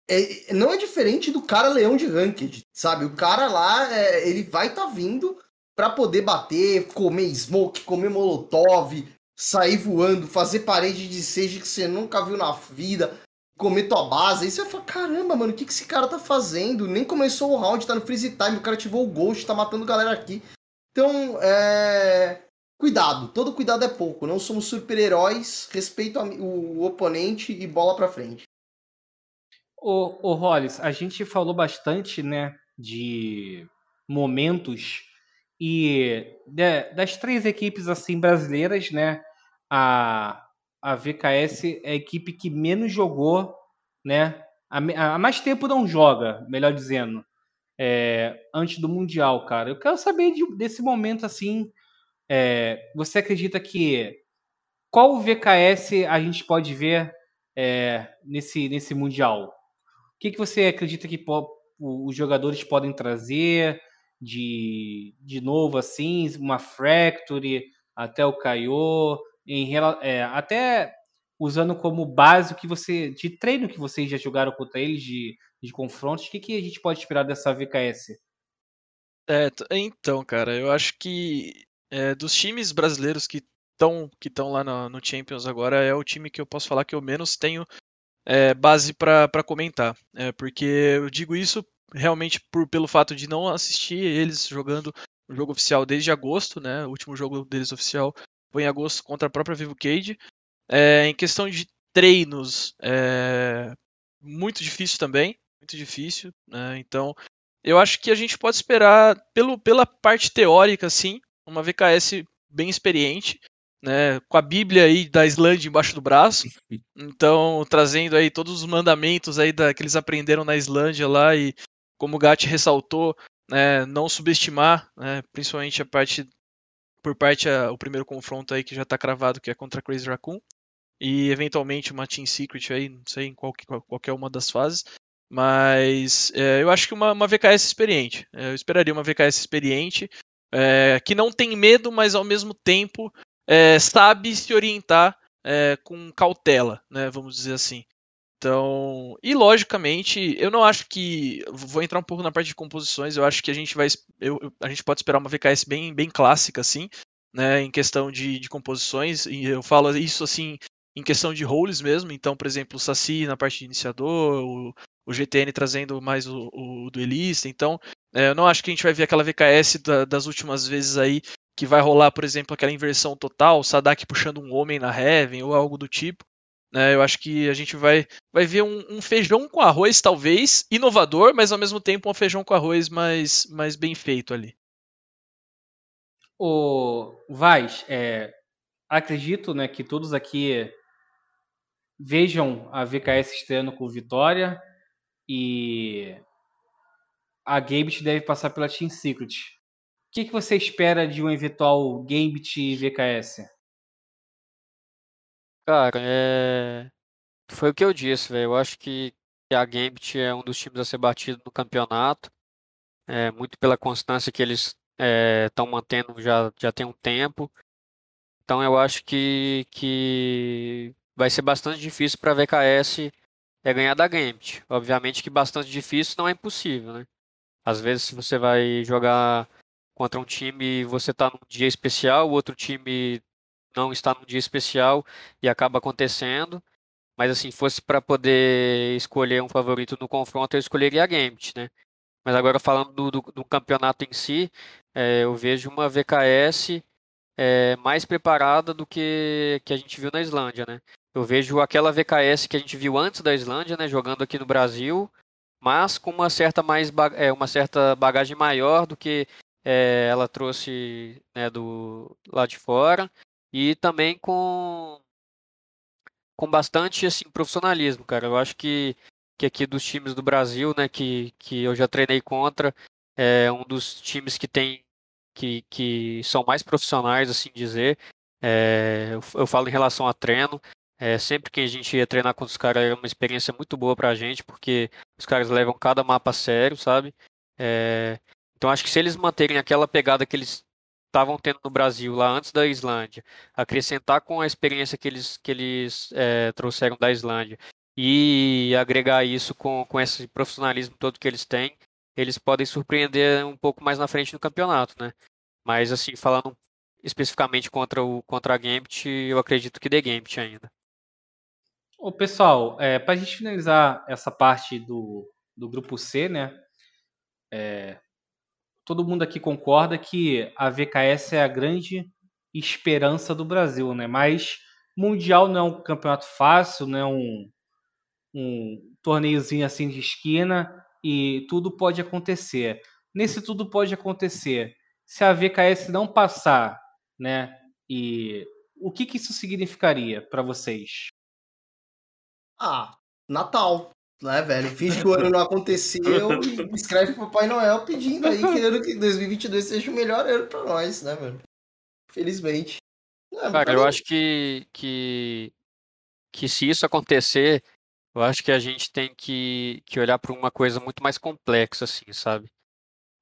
[0.07, 3.05] é, não é diferente do cara leão de ranked, sabe?
[3.05, 5.38] O cara lá, é, ele vai estar tá vindo
[5.75, 11.88] para poder bater, comer smoke, comer molotov, sair voando, fazer parede de seja que você
[11.88, 13.19] nunca viu na vida,
[13.57, 14.45] comer tua base.
[14.45, 16.88] Aí você fala, caramba, mano, o que, que esse cara tá fazendo?
[16.88, 19.85] Nem começou o round, tá no freeze time, o cara ativou o ghost, tá matando
[19.85, 20.43] galera aqui.
[20.91, 22.43] Então, é...
[22.81, 24.25] Cuidado, todo cuidado é pouco.
[24.25, 28.45] Não somos super-heróis, respeito o oponente e bola pra frente.
[29.79, 33.67] Ô, ô Hollis, a gente falou bastante, né, de
[34.09, 35.03] momentos
[35.59, 39.21] e de, das três equipes assim brasileiras, né,
[39.69, 40.43] a,
[40.81, 43.53] a VKS é a equipe que menos jogou,
[44.03, 47.23] né, há, mais tempo não joga, melhor dizendo,
[47.79, 49.69] é, antes do Mundial, cara.
[49.69, 51.71] Eu quero saber de, desse momento assim,
[52.31, 54.15] é, você acredita que
[54.89, 57.13] qual VKS a gente pode ver
[57.55, 59.47] é, nesse, nesse Mundial?
[60.15, 61.23] O que, que você acredita que
[61.79, 63.81] os jogadores podem trazer?
[64.21, 70.93] de, de novo, assim, uma Fracture, até o Kaiô, em, é, até
[71.39, 75.35] usando como base o que você, de treino que vocês já jogaram contra eles, de,
[75.61, 78.19] de confrontos, o que, que a gente pode esperar dessa VKS?
[79.27, 81.53] É, então, cara, eu acho que
[81.91, 83.43] é, dos times brasileiros que
[83.73, 86.85] estão que estão lá no, no, Champions agora é o time que eu posso falar
[86.85, 87.65] que eu menos tenho
[88.26, 89.95] é, base para comentar.
[90.15, 94.93] É, porque eu digo isso realmente por, pelo fato de não assistir eles jogando
[95.27, 96.85] o jogo oficial desde agosto, né?
[96.85, 98.15] O último jogo deles oficial
[98.51, 100.18] foi em agosto contra a própria Vivo Cage.
[100.69, 103.73] É, em questão de treinos, é
[104.22, 106.77] muito difícil também, muito difícil, né?
[106.77, 107.13] Então,
[107.63, 111.19] eu acho que a gente pode esperar pelo, pela parte teórica, sim,
[111.52, 113.40] uma VKS bem experiente,
[113.84, 116.48] né, com a Bíblia aí da Islândia embaixo do braço.
[116.95, 121.53] Então, trazendo aí todos os mandamentos aí da, que eles aprenderam na Islândia lá e
[121.98, 123.15] como o Gatti ressaltou,
[123.49, 126.28] né, não subestimar, né, principalmente a parte
[127.03, 130.07] por parte a, o primeiro confronto aí que já está cravado que é contra Crazy
[130.07, 130.40] Raccoon
[130.99, 133.52] e eventualmente uma Team Secret aí, não sei em qual,
[133.88, 134.84] qualquer uma das fases,
[135.30, 140.07] mas é, eu acho que uma, uma VKS experiente, é, eu esperaria uma VKS experiente
[140.53, 143.11] é, que não tem medo, mas ao mesmo tempo
[143.48, 147.84] é, sabe se orientar é, com cautela, né, vamos dizer assim.
[148.38, 151.45] Então, e logicamente, eu não acho que.
[151.52, 153.88] Vou entrar um pouco na parte de composições, eu acho que a gente vai.
[154.19, 156.90] Eu, a gente pode esperar uma VKS bem, bem clássica, assim,
[157.32, 157.61] né?
[157.61, 159.28] Em questão de, de composições.
[159.28, 160.57] E eu falo isso assim
[160.95, 162.11] em questão de roles mesmo.
[162.11, 164.73] Então, por exemplo, o Saci na parte de iniciador, o,
[165.06, 167.48] o GTN trazendo mais o, o duelista.
[167.48, 167.80] Então,
[168.13, 170.97] é, eu não acho que a gente vai ver aquela VKS da, das últimas vezes
[170.97, 171.21] aí
[171.55, 175.53] que vai rolar, por exemplo, aquela inversão total, Sadak puxando um homem na Heaven ou
[175.53, 176.25] algo do tipo.
[176.73, 176.95] Né?
[176.95, 181.33] Eu acho que a gente vai, vai ver um, um, feijão com arroz, talvez, inovador,
[181.35, 184.55] mas ao mesmo tempo um feijão com arroz mais, mais bem feito ali.
[186.39, 188.33] O Vaz, é,
[188.89, 190.71] acredito né, que todos aqui
[191.99, 194.59] vejam a VKS estreando com vitória
[195.29, 196.15] e
[197.45, 199.34] a Gambit deve passar pela Team Secret.
[200.09, 203.47] O que, que você espera de um eventual Gambit VKS?
[205.65, 206.91] Cara, é...
[207.49, 208.45] foi o que eu disse, velho.
[208.45, 209.13] Eu acho que
[209.51, 212.31] a Gambit é um dos times a ser batido no campeonato.
[213.07, 214.76] É, muito pela constância que eles
[215.47, 217.51] estão é, mantendo já, já tem um tempo.
[218.43, 223.11] Então eu acho que, que vai ser bastante difícil para a VKS
[223.63, 224.63] é ganhar da Gambit.
[224.69, 227.07] Obviamente que bastante difícil não é impossível, né?
[227.65, 229.47] Às vezes se você vai jogar
[229.95, 233.21] contra um time, você está num dia especial, o outro time
[233.75, 235.05] não está num dia especial
[235.41, 236.61] e acaba acontecendo.
[237.17, 241.69] Mas assim, fosse para poder escolher um favorito no confronto, eu escolheria a Gambit, né?
[242.25, 244.51] Mas agora falando do, do, do campeonato em si,
[244.95, 246.81] é, eu vejo uma VKS
[247.38, 250.81] é, mais preparada do que, que a gente viu na Islândia, né?
[251.13, 254.45] eu vejo aquela VKS que a gente viu antes da Islândia, né, jogando aqui no
[254.45, 255.11] Brasil,
[255.61, 259.27] mas com uma certa mais é, uma certa bagagem maior do que
[259.63, 263.09] é, ela trouxe né, do lá de fora
[263.53, 264.99] e também com
[266.35, 268.25] com bastante assim profissionalismo, cara.
[268.25, 268.95] Eu acho que
[269.38, 272.75] que aqui dos times do Brasil, né, que, que eu já treinei contra,
[273.17, 274.83] é um dos times que tem
[275.33, 277.97] que, que são mais profissionais, assim dizer.
[278.41, 280.61] É, eu, eu, falo em relação a treino.
[281.02, 283.95] É, sempre que a gente ia treinar com os caras era uma experiência muito boa
[283.95, 284.88] pra gente, porque
[285.18, 287.11] os caras levam cada mapa a sério, sabe?
[287.57, 288.19] É,
[288.56, 290.64] então acho que se eles manterem aquela pegada que eles
[291.07, 293.23] estavam tendo no Brasil lá antes da Islândia,
[293.56, 297.57] acrescentar com a experiência que eles, que eles é, trouxeram da Islândia
[297.98, 301.76] e agregar isso com, com esse profissionalismo todo que eles têm,
[302.15, 305.11] eles podem surpreender um pouco mais na frente no campeonato, né?
[305.65, 306.56] Mas assim, falando
[307.03, 310.72] especificamente contra o contra a Gambit, eu acredito que dê Gambit ainda.
[312.03, 316.52] Ô, pessoal, é, para a gente finalizar essa parte do, do grupo C, né?
[317.53, 317.99] É,
[318.84, 322.11] todo mundo aqui concorda que a VKS é a grande
[322.52, 324.07] esperança do Brasil, né?
[324.07, 324.57] Mas
[324.98, 327.52] Mundial não é um campeonato fácil, não é um,
[328.34, 332.82] um torneiozinho assim de esquina e tudo pode acontecer.
[333.14, 334.73] Nesse tudo pode acontecer.
[335.06, 336.82] Se a VKS não passar,
[337.19, 337.56] né?
[337.88, 338.44] E
[338.76, 341.11] o que, que isso significaria para vocês?
[342.63, 342.95] Ah,
[343.27, 343.89] Natal,
[344.21, 344.69] né, velho?
[344.69, 348.93] Finge que o ano não aconteceu e escreve pro Papai Noel pedindo aí, querendo que
[348.93, 351.41] 2022 seja o melhor ano para nós, né, velho?
[352.11, 352.77] Felizmente.
[353.33, 355.51] É, Cara, eu acho que, que,
[356.31, 357.63] que se isso acontecer,
[358.13, 361.85] eu acho que a gente tem que, que olhar para uma coisa muito mais complexa,
[361.85, 362.47] assim, sabe?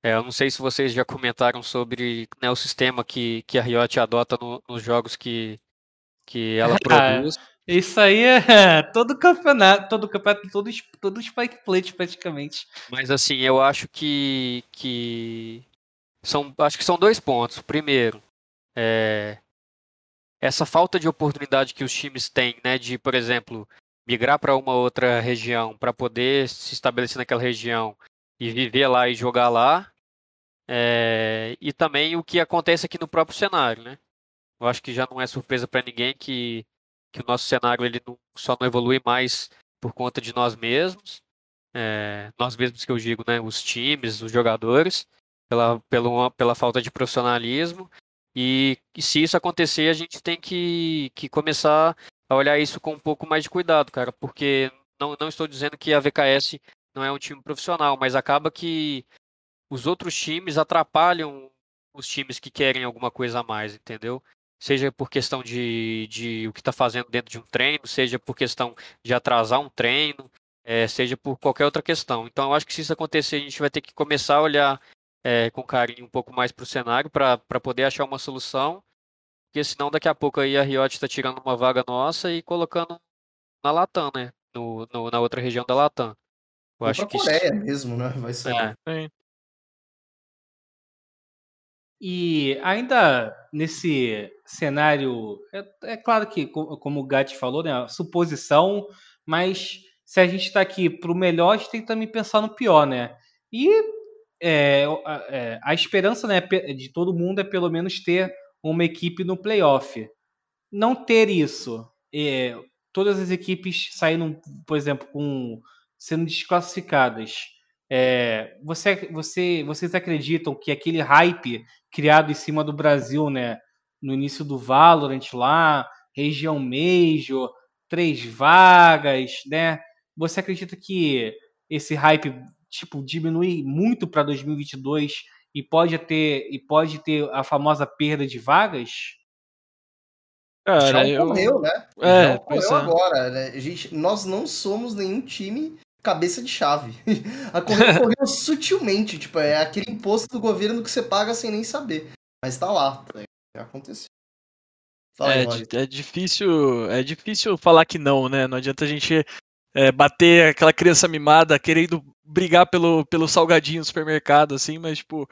[0.03, 3.61] É, eu não sei se vocês já comentaram sobre né, o sistema que, que a
[3.61, 5.57] Riot adota no, nos jogos que,
[6.25, 7.37] que ela produz.
[7.71, 8.39] Isso aí é
[8.91, 12.67] todo campeonato, todo campeonato, todo, todo Spike Plate praticamente.
[12.89, 15.63] Mas assim, eu acho que, que
[16.23, 17.61] são, acho que são dois pontos.
[17.61, 18.23] Primeiro,
[18.75, 19.37] é,
[20.41, 23.69] essa falta de oportunidade que os times têm, né, de, por exemplo,
[24.07, 27.95] migrar para uma outra região para poder se estabelecer naquela região
[28.39, 29.91] e viver lá e jogar lá.
[30.67, 33.99] É, e também o que acontece aqui no próprio cenário, né?
[34.59, 36.65] Eu acho que já não é surpresa para ninguém que,
[37.11, 39.49] que o nosso cenário ele não, só não evolui mais
[39.81, 41.21] por conta de nós mesmos,
[41.73, 43.39] é, nós mesmos que eu digo, né?
[43.39, 45.07] Os times, os jogadores,
[45.49, 47.89] pela, pela, pela falta de profissionalismo.
[48.35, 51.95] E, e se isso acontecer, a gente tem que, que começar
[52.29, 55.77] a olhar isso com um pouco mais de cuidado, cara, porque não, não estou dizendo
[55.77, 56.59] que a VKS
[56.95, 59.03] não é um time profissional, mas acaba que
[59.69, 61.51] os outros times atrapalham
[61.93, 64.23] os times que querem alguma coisa a mais, entendeu?
[64.59, 68.35] Seja por questão de, de o que está fazendo dentro de um treino, seja por
[68.35, 70.29] questão de atrasar um treino,
[70.63, 72.27] é, seja por qualquer outra questão.
[72.27, 74.81] Então, eu acho que se isso acontecer, a gente vai ter que começar a olhar
[75.23, 78.83] é, com carinho um pouco mais para o cenário para poder achar uma solução
[79.49, 82.99] porque senão daqui a pouco aí a Riot está tirando uma vaga nossa e colocando
[83.63, 84.31] na Latam, né?
[84.53, 86.15] No, no na outra região da Latam.
[86.79, 87.55] Eu acho que Coreia isso...
[87.55, 88.09] mesmo, né?
[88.09, 88.53] Vai ser.
[88.87, 89.09] É.
[92.01, 98.87] E ainda nesse cenário, é, é claro que, como o Gatti falou, né, suposição,
[99.25, 102.41] mas se a gente está aqui para o melhor, a gente tem que também pensar
[102.41, 103.15] no pior, né?
[103.51, 103.69] E
[104.41, 104.85] é,
[105.29, 110.07] é, a esperança né, de todo mundo é pelo menos ter uma equipe no playoff.
[110.71, 112.55] Não ter isso, é,
[112.93, 115.59] todas as equipes saindo, por exemplo, com
[115.97, 117.43] sendo desclassificadas.
[117.91, 123.57] É, você, você, vocês acreditam que aquele hype criado em cima do Brasil, né,
[124.01, 127.51] no início do Valorant lá, região Major,
[127.87, 129.79] três vagas, né?
[130.15, 131.33] Você acredita que
[131.69, 132.33] esse hype
[132.69, 135.23] tipo diminui muito para 2022
[135.55, 139.17] e pode ter e pode ter a famosa perda de vagas?
[140.65, 141.59] Cara, já ocorreu, eu...
[141.61, 141.87] né?
[142.01, 142.81] É, já ocorreu é.
[142.81, 143.59] agora, né?
[143.59, 146.93] Gente, nós não somos nenhum time cabeça de chave.
[147.53, 152.11] Ocorreu sutilmente, tipo, é aquele imposto do governo que você paga sem nem saber.
[152.43, 153.23] Mas tá lá, tá
[153.61, 154.07] aconteceu.
[155.15, 158.47] Fala é, é difícil, é difícil falar que não, né?
[158.47, 159.25] Não adianta a gente
[159.73, 165.27] é, bater aquela criança mimada querendo brigar pelo, pelo salgadinho no supermercado, assim, mas, tipo,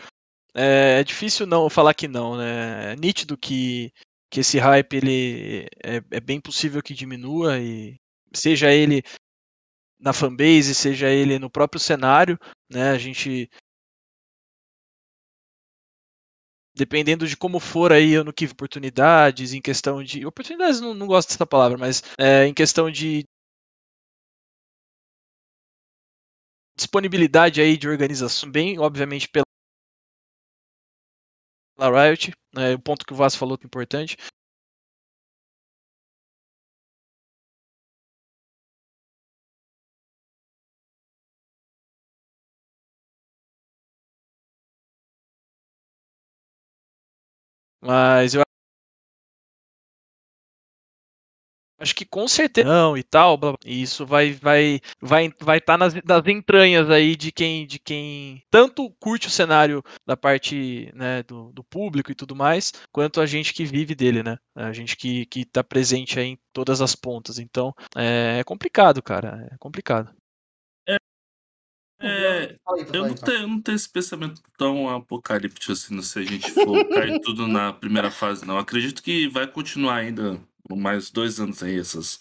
[0.54, 2.94] é, é, difícil não falar que não, né?
[2.94, 3.94] É nítido que,
[4.30, 7.96] que esse hype ele é, é bem possível que diminua e
[8.34, 9.04] seja ele
[10.00, 12.38] na fanbase, seja ele no próprio cenário,
[12.70, 12.92] né?
[12.92, 13.50] A gente
[16.76, 20.26] dependendo de como for aí ano que oportunidades, em questão de.
[20.26, 23.24] Oportunidades não, não gosto dessa palavra, mas é, em questão de
[26.78, 29.44] disponibilidade aí de organização, bem, obviamente, pela
[31.80, 34.16] Riot, né, o ponto que o Vaz falou que é importante.
[47.82, 48.42] Mas eu
[51.80, 55.74] acho que com certeza não e tal, blá, blá, isso vai vai vai vai estar
[55.74, 60.92] tá nas, nas entranhas aí de quem de quem tanto curte o cenário da parte
[60.96, 64.38] né, do, do público e tudo mais, quanto a gente que vive dele, né?
[64.56, 67.38] A gente que que está presente aí em todas as pontas.
[67.40, 70.12] Então é, é complicado, cara, é complicado.
[72.00, 72.56] É,
[72.94, 76.88] eu não, tenho, eu não tenho esse pensamento tão apocalíptico assim, se a gente for
[76.90, 78.58] cair tudo na primeira fase, não.
[78.58, 82.20] Acredito que vai continuar ainda mais dois anos aí, essas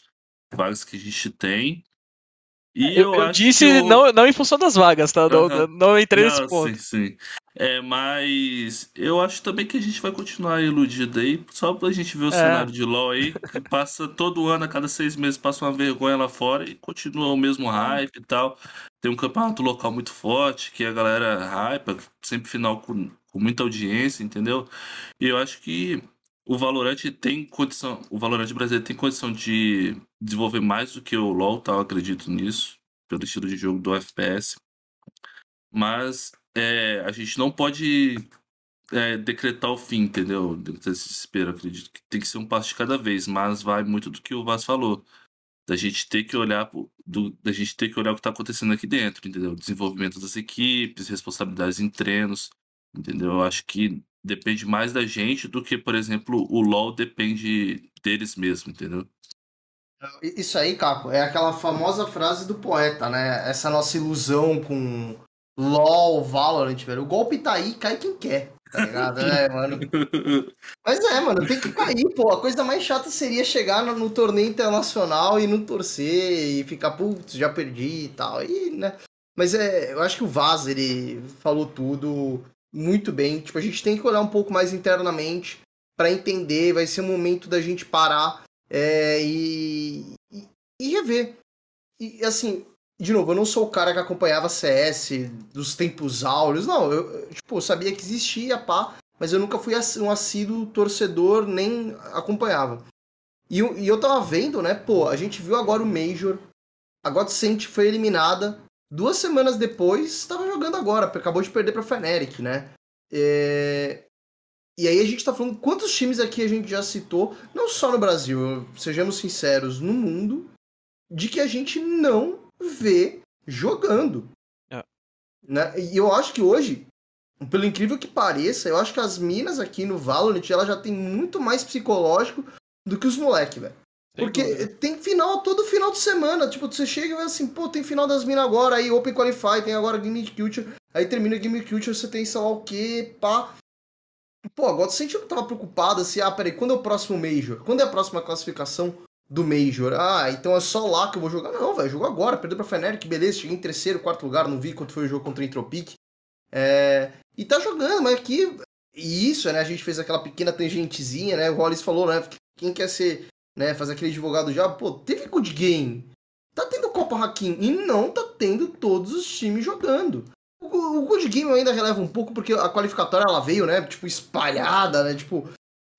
[0.54, 1.84] vagas que a gente tem.
[2.74, 5.28] E eu, eu, eu disse não, não em função das vagas, tá?
[5.30, 5.66] Não, uhum.
[5.66, 6.76] não entrei não, nesse ponto.
[6.76, 7.16] Sim, sim.
[7.54, 12.18] É, mas eu acho também que a gente vai continuar iludido aí, só pra gente
[12.18, 12.32] ver o é.
[12.32, 16.18] cenário de LoL aí, que passa todo ano, a cada seis meses, passa uma vergonha
[16.18, 18.58] lá fora e continua o mesmo hype e tal.
[19.06, 23.62] Tem um campeonato local muito forte, que a galera hype, sempre final com, com muita
[23.62, 24.68] audiência, entendeu?
[25.20, 26.02] E eu acho que
[26.44, 31.30] o Valorant tem condição, o Valorant brasileiro tem condição de desenvolver mais do que o
[31.30, 31.70] LoL, tá?
[31.70, 34.56] Eu acredito nisso, pelo estilo de jogo do FPS.
[35.72, 38.16] Mas é, a gente não pode
[38.90, 40.56] é, decretar o fim, entendeu?
[40.56, 44.20] Desespero, acredito que tem que ser um passo de cada vez, mas vai muito do
[44.20, 45.04] que o Vaz falou.
[45.66, 46.70] Da gente ter que olhar
[47.04, 49.54] do, da gente ter que olhar o que está acontecendo aqui dentro, entendeu?
[49.54, 52.50] Desenvolvimento das equipes, responsabilidades em treinos,
[52.96, 53.32] entendeu?
[53.32, 58.36] Eu acho que depende mais da gente do que, por exemplo, o LoL depende deles
[58.36, 59.06] mesmo, entendeu?
[60.22, 63.48] Isso aí, Caco, é aquela famosa frase do poeta, né?
[63.48, 65.16] Essa nossa ilusão com
[65.58, 67.02] LoL, Valorant, velho.
[67.02, 69.20] O golpe tá aí, cai quem quer, tá ligado?
[69.20, 69.80] é, mano.
[70.84, 72.32] Mas é, mano, tem que cair, pô.
[72.32, 76.92] A coisa mais chata seria chegar no, no torneio internacional e não torcer e ficar,
[76.92, 78.44] putz, já perdi e tal.
[78.44, 78.96] E, né?
[79.36, 82.42] Mas é, eu acho que o Vaz, ele falou tudo
[82.72, 83.40] muito bem.
[83.40, 85.60] Tipo, a gente tem que olhar um pouco mais internamente
[85.96, 86.72] para entender.
[86.72, 90.48] Vai ser um momento da gente parar é, e, e,
[90.80, 91.36] e, rever.
[92.00, 92.64] E assim,
[92.98, 95.10] de novo, eu não sou o cara que acompanhava CS
[95.52, 96.66] dos tempos áureos.
[96.66, 101.96] Não, eu, tipo, sabia que existia, pá, mas eu nunca fui um assíduo torcedor, nem
[102.12, 102.84] acompanhava.
[103.50, 106.38] E, e eu tava vendo, né, pô, a gente viu agora o Major,
[107.04, 108.60] a Godsent foi eliminada,
[108.90, 112.70] Duas semanas depois, estava jogando agora, acabou de perder para Fnatic, né?
[113.12, 114.04] É...
[114.78, 117.90] E aí a gente tá falando quantos times aqui a gente já citou, não só
[117.90, 120.48] no Brasil, sejamos sinceros, no mundo,
[121.10, 124.28] de que a gente não vê jogando.
[124.70, 124.84] É.
[125.46, 125.78] Né?
[125.78, 126.86] E eu acho que hoje,
[127.50, 130.92] pelo incrível que pareça, eu acho que as minas aqui no Valorant, ela já tem
[130.92, 132.44] muito mais psicológico
[132.86, 133.74] do que os moleques, velho.
[134.16, 136.48] Porque tem final todo final de semana.
[136.48, 139.62] Tipo, você chega e vê assim, pô, tem final das minas agora, aí Open Qualify,
[139.62, 143.54] tem agora Game Culture, aí termina Game Culture, você tem sei lá o que, pá.
[144.54, 147.62] Pô, agora você não tava preocupado assim, ah, peraí, quando é o próximo Major?
[147.62, 148.96] Quando é a próxima classificação
[149.28, 149.94] do Major?
[149.94, 151.52] Ah, então é só lá que eu vou jogar?
[151.52, 154.72] Não, velho, jogo agora, perdeu pra Fnatic, beleza, cheguei em terceiro, quarto lugar, não vi
[154.72, 155.94] quanto foi o jogo contra o Entropic.
[156.52, 157.12] É...
[157.36, 158.56] E tá jogando, mas aqui.
[158.94, 159.60] E isso, né?
[159.60, 161.50] A gente fez aquela pequena tangentezinha, né?
[161.50, 162.26] O Rollins falou, né?
[162.58, 163.74] Quem quer ser né?
[163.74, 166.06] Fazer aquele advogado já, pô, teve good game.
[166.54, 170.24] Tá tendo Copa Hakim e não tá tendo todos os times jogando.
[170.62, 173.80] O, o good game eu ainda releva um pouco porque a qualificatória ela veio, né,
[173.82, 175.48] tipo espalhada, né, tipo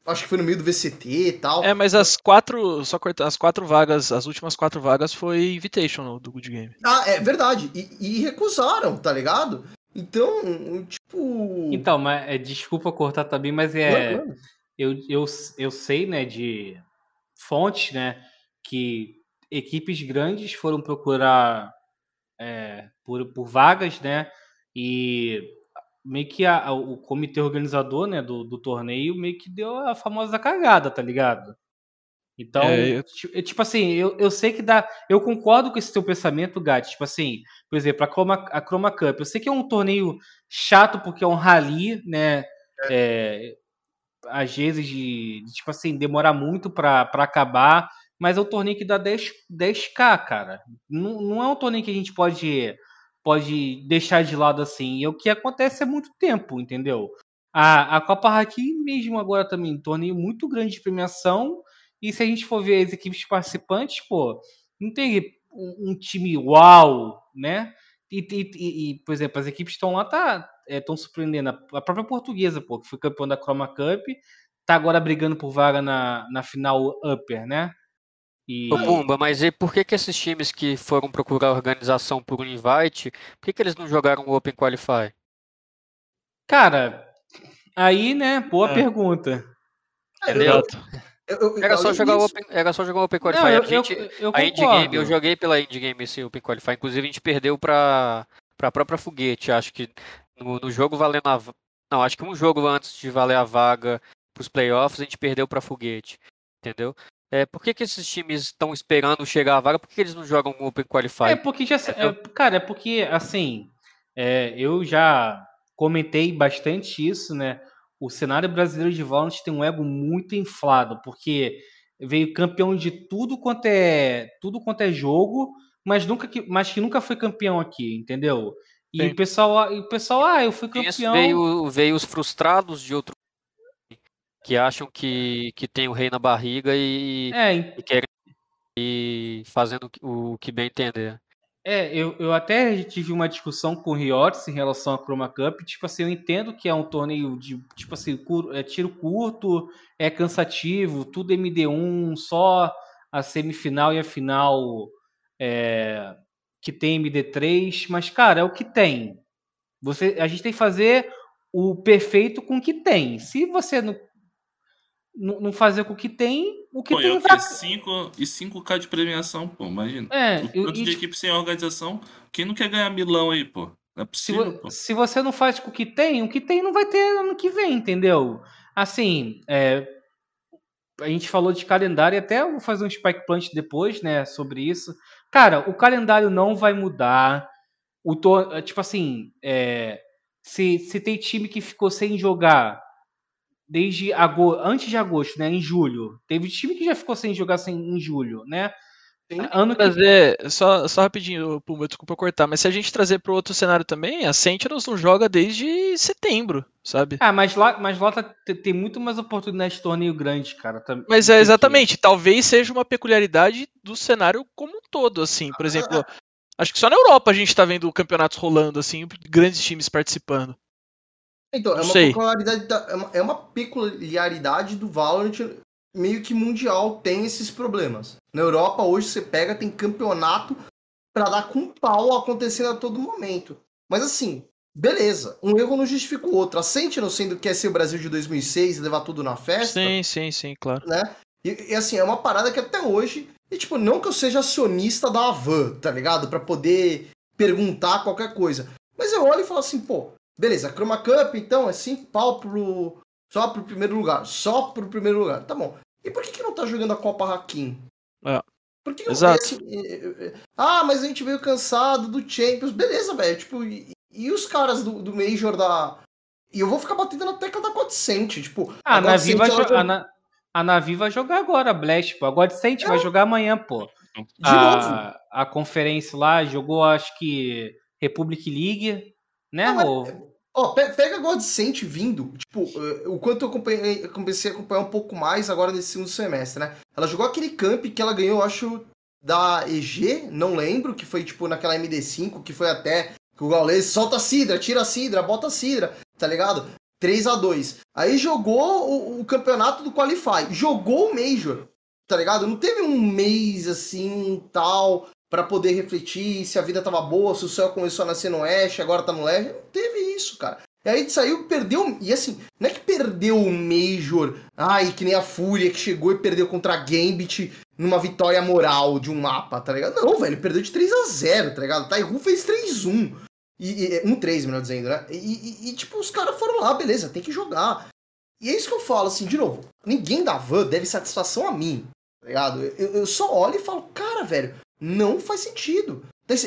[0.07, 1.63] acho que foi no meio do VCT e tal.
[1.63, 6.19] É, mas as quatro, só cortar, as quatro vagas, as últimas quatro vagas foi Invitational
[6.19, 6.75] do Good Game.
[6.83, 7.69] Ah, é verdade.
[7.75, 9.65] E, e recusaram, tá ligado?
[9.93, 11.69] Então, tipo.
[11.71, 14.17] Então, mas é, desculpa cortar também, mas é.
[14.17, 14.35] Não, não.
[14.77, 15.25] Eu, eu,
[15.57, 16.79] eu sei, né, de
[17.35, 18.23] fontes, né,
[18.63, 19.15] que
[19.49, 21.73] equipes grandes foram procurar
[22.39, 24.29] é, por, por vagas, né,
[24.75, 25.41] e
[26.07, 30.39] meio que a, o comitê organizador, né, do, do torneio meio que deu a famosa
[30.39, 31.55] cagada, tá ligado?
[32.37, 33.03] Então, é, eu...
[33.33, 34.87] É, tipo assim, eu, eu sei que dá.
[35.09, 36.87] Eu concordo com esse teu pensamento, Gat.
[36.87, 39.19] Tipo assim, por exemplo, a Chroma, a Chroma Cup.
[39.19, 40.17] Eu sei que é um torneio
[40.47, 42.45] chato porque é um rally, né?
[42.89, 43.55] É.
[44.27, 47.89] Às vezes de, de tipo assim, demorar muito para acabar,
[48.19, 50.61] mas é um torneio que dá 10, 10k, cara.
[50.87, 52.75] Não, não é um torneio que a gente pode,
[53.27, 54.99] pode deixar de lado assim.
[54.99, 57.09] E o que acontece é muito tempo, entendeu?
[57.51, 61.61] A, a Copa Hakim mesmo agora também, um torneio muito grande de premiação.
[62.01, 64.39] E se a gente for ver as equipes participantes, pô,
[64.79, 67.73] não tem um, um time uau, né?
[68.09, 71.49] E, e, e, por exemplo, as equipes estão lá, tá, estão é, surpreendendo.
[71.49, 74.05] A própria portuguesa, pô, que foi campeão da Chroma Cup,
[74.65, 77.73] tá agora brigando por vaga na, na final Upper, né?
[78.47, 78.73] E...
[78.73, 82.45] Ô, Pumba, mas e por que, que esses times que foram procurar organização por um
[82.45, 85.13] invite, por que, que eles não jogaram o Open Qualify?
[86.47, 87.05] Cara,
[87.75, 88.73] aí, né, boa é.
[88.73, 89.43] pergunta.
[90.23, 90.63] Entendeu?
[91.27, 93.43] Eu, eu, era, só jogar open, era só jogar o Open Qualify.
[93.43, 96.41] Não, eu, a, gente, eu, a Indie Game, eu joguei pela Indie Game esse Open
[96.41, 96.71] Qualify.
[96.71, 98.25] Inclusive, a gente perdeu pra,
[98.57, 99.51] pra própria Foguete.
[99.51, 99.89] Acho que
[100.39, 101.41] no, no jogo valendo a.
[101.91, 104.01] Não, acho que um jogo antes de valer a vaga
[104.33, 106.17] pros playoffs, a gente perdeu pra Foguete.
[106.63, 106.95] Entendeu?
[107.31, 109.79] É, por que, que esses times estão esperando chegar à vaga?
[109.79, 111.25] Por que, eles não jogam o Open Qualify?
[111.25, 111.75] É porque já.
[111.75, 113.69] É, cara, é porque, assim.
[114.15, 115.45] É, eu já
[115.75, 117.61] comentei bastante isso, né?
[117.99, 121.57] o cenário brasileiro de Valorant tem um ego muito inflado, porque
[121.99, 125.51] veio campeão de tudo quanto é tudo quanto é jogo,
[125.83, 128.53] mas nunca que, mas que nunca foi campeão aqui, entendeu?
[128.93, 129.09] E Sim.
[129.09, 130.89] o pessoal, o pessoal, ah, eu fui campeão.
[130.89, 133.15] Isso veio, veio os frustrados de outro
[134.47, 138.07] que acham que, que tem o rei na barriga e, é, e querem
[138.79, 141.19] ir fazendo o que bem entender.
[141.65, 145.59] É, eu, eu até tive uma discussão com o Riots em relação à Chroma Cup.
[145.65, 149.67] Tipo assim, eu entendo que é um torneio de, tipo assim, cur, é tiro curto,
[149.99, 152.73] é cansativo, tudo MD1, só
[153.11, 154.87] a semifinal e a final
[155.37, 156.15] é,
[156.61, 157.87] que tem MD3.
[157.89, 159.19] Mas, cara, é o que tem.
[159.81, 161.11] Você, a gente tem que fazer
[161.51, 163.19] o perfeito com o que tem.
[163.19, 164.06] Se você não
[165.17, 167.39] não fazer com o que tem, o que pô, tem é.
[167.39, 170.07] 5 e 5k de premiação, pô, imagina.
[170.11, 171.99] É, o tanto e, de equipe sem organização,
[172.31, 173.71] quem não quer ganhar milão aí, pô?
[173.95, 174.69] Não é possível, se, pô.
[174.69, 177.35] se você não faz com o que tem, o que tem não vai ter ano
[177.35, 178.41] que vem, entendeu?
[178.75, 179.87] Assim, é,
[181.01, 184.61] a gente falou de calendário e até vou fazer um spike punch depois, né, sobre
[184.61, 184.93] isso.
[185.31, 187.49] Cara, o calendário não vai mudar.
[188.03, 188.61] O to...
[188.61, 189.99] Tipo assim, é,
[190.43, 192.86] se, se tem time que ficou sem jogar
[193.67, 196.19] desde agosto, antes de agosto, né, em julho.
[196.27, 198.71] Teve time que já ficou sem jogar sem, em julho, né?
[199.27, 203.19] Tem ano que trazer, só, só rapidinho, Puma, desculpa cortar, mas se a gente trazer
[203.19, 207.17] para outro cenário também, a Sentinels não joga desde setembro, sabe?
[207.19, 208.23] Ah, mas lá, mas lá tá,
[208.63, 210.79] tem muito mais oportunidade de torneio grande, cara.
[210.79, 212.01] Tá, mas é exatamente, que...
[212.01, 215.51] talvez seja uma peculiaridade do cenário como um todo, assim.
[215.57, 216.05] Por exemplo,
[216.57, 220.55] acho que só na Europa a gente tá vendo campeonatos rolando, assim, grandes times participando.
[221.57, 225.39] Então, é uma, peculiaridade da, é, uma, é uma peculiaridade do Valorant
[225.95, 228.17] meio que mundial tem esses problemas.
[228.33, 230.55] Na Europa hoje você pega, tem campeonato
[231.13, 233.57] para dar com pau acontecendo a todo momento.
[233.89, 234.43] Mas assim,
[234.75, 236.59] beleza, um erro não justifica o outro.
[236.59, 239.79] A Sentinel sendo que é ser o Brasil de 2006 e levar tudo na festa.
[239.79, 240.87] Sim, sim, sim, claro.
[240.87, 241.15] Né?
[241.43, 244.39] E, e, assim, é uma parada que até hoje, e tipo, não que eu seja
[244.39, 246.27] acionista da Avan, tá ligado?
[246.27, 248.69] para poder perguntar qualquer coisa.
[248.97, 253.01] Mas eu olho e falo assim, pô, Beleza, Chroma Cup, então, é 5 pau pro,
[253.31, 254.25] só pro primeiro lugar.
[254.25, 255.43] Só pro primeiro lugar.
[255.45, 255.77] Tá bom.
[256.03, 257.81] E por que, que não tá jogando a Copa Hakim?
[258.25, 258.41] É.
[258.83, 259.43] Por que Exato.
[259.43, 259.59] Assim,
[260.55, 262.71] ah, mas a gente veio cansado do Champions.
[262.71, 263.37] Beleza, velho.
[263.37, 265.99] Tipo, e, e, os caras do, do Major da.
[266.53, 268.41] E eu vou ficar batendo na tecla da Godsent.
[268.41, 270.09] Tipo, ah, a Navi vai, a, Na...
[270.53, 272.27] a Navi vai jogar agora, Blast, pô.
[272.27, 272.87] A Godsent é.
[272.87, 273.89] vai jogar amanhã, pô.
[274.15, 275.19] De a, novo.
[275.31, 279.13] a conferência lá jogou, acho que Republic League,
[279.51, 279.71] né?
[279.71, 280.27] Não.
[280.55, 284.89] Ó, pega a Godsent vindo, tipo, eh, o quanto eu comecei, comecei a acompanhar um
[284.89, 286.75] pouco mais agora nesse segundo semestre, né?
[286.95, 288.83] Ela jogou aquele camp que ela ganhou, acho,
[289.23, 293.85] da EG, não lembro, que foi tipo naquela MD5, que foi até que o Gaules
[293.85, 296.65] solta a Sidra, tira a Sidra, bota a Sidra, tá ligado?
[296.99, 301.67] 3 a 2 Aí jogou o, o, campeonato do Qualify, jogou o Major,
[302.07, 302.47] tá ligado?
[302.47, 307.45] Não teve um mês assim, tal, para poder refletir se a vida tava boa, se
[307.45, 309.53] o céu começou a nascer no oeste, agora tá no leste.
[309.53, 310.59] Não teve isso, cara.
[310.85, 311.97] E aí saiu, perdeu.
[311.99, 316.13] E assim, não é que perdeu o Major, ai, que nem a Fúria que chegou
[316.13, 319.95] e perdeu contra a Gambit numa vitória moral de um mapa, tá ligado?
[319.95, 321.89] Não, velho, perdeu de 3 a 0 tá ligado?
[321.89, 323.13] Taihu fez 3-1.
[323.59, 325.05] E, e, 1-3, melhor dizendo, né?
[325.09, 327.89] E, e, e, tipo, os caras foram lá, beleza, tem que jogar.
[328.39, 331.51] E é isso que eu falo, assim, de novo, ninguém da van deve satisfação a
[331.51, 331.87] mim,
[332.21, 332.63] tá ligado?
[332.63, 336.05] Eu, eu só olho e falo, cara, velho, não faz sentido.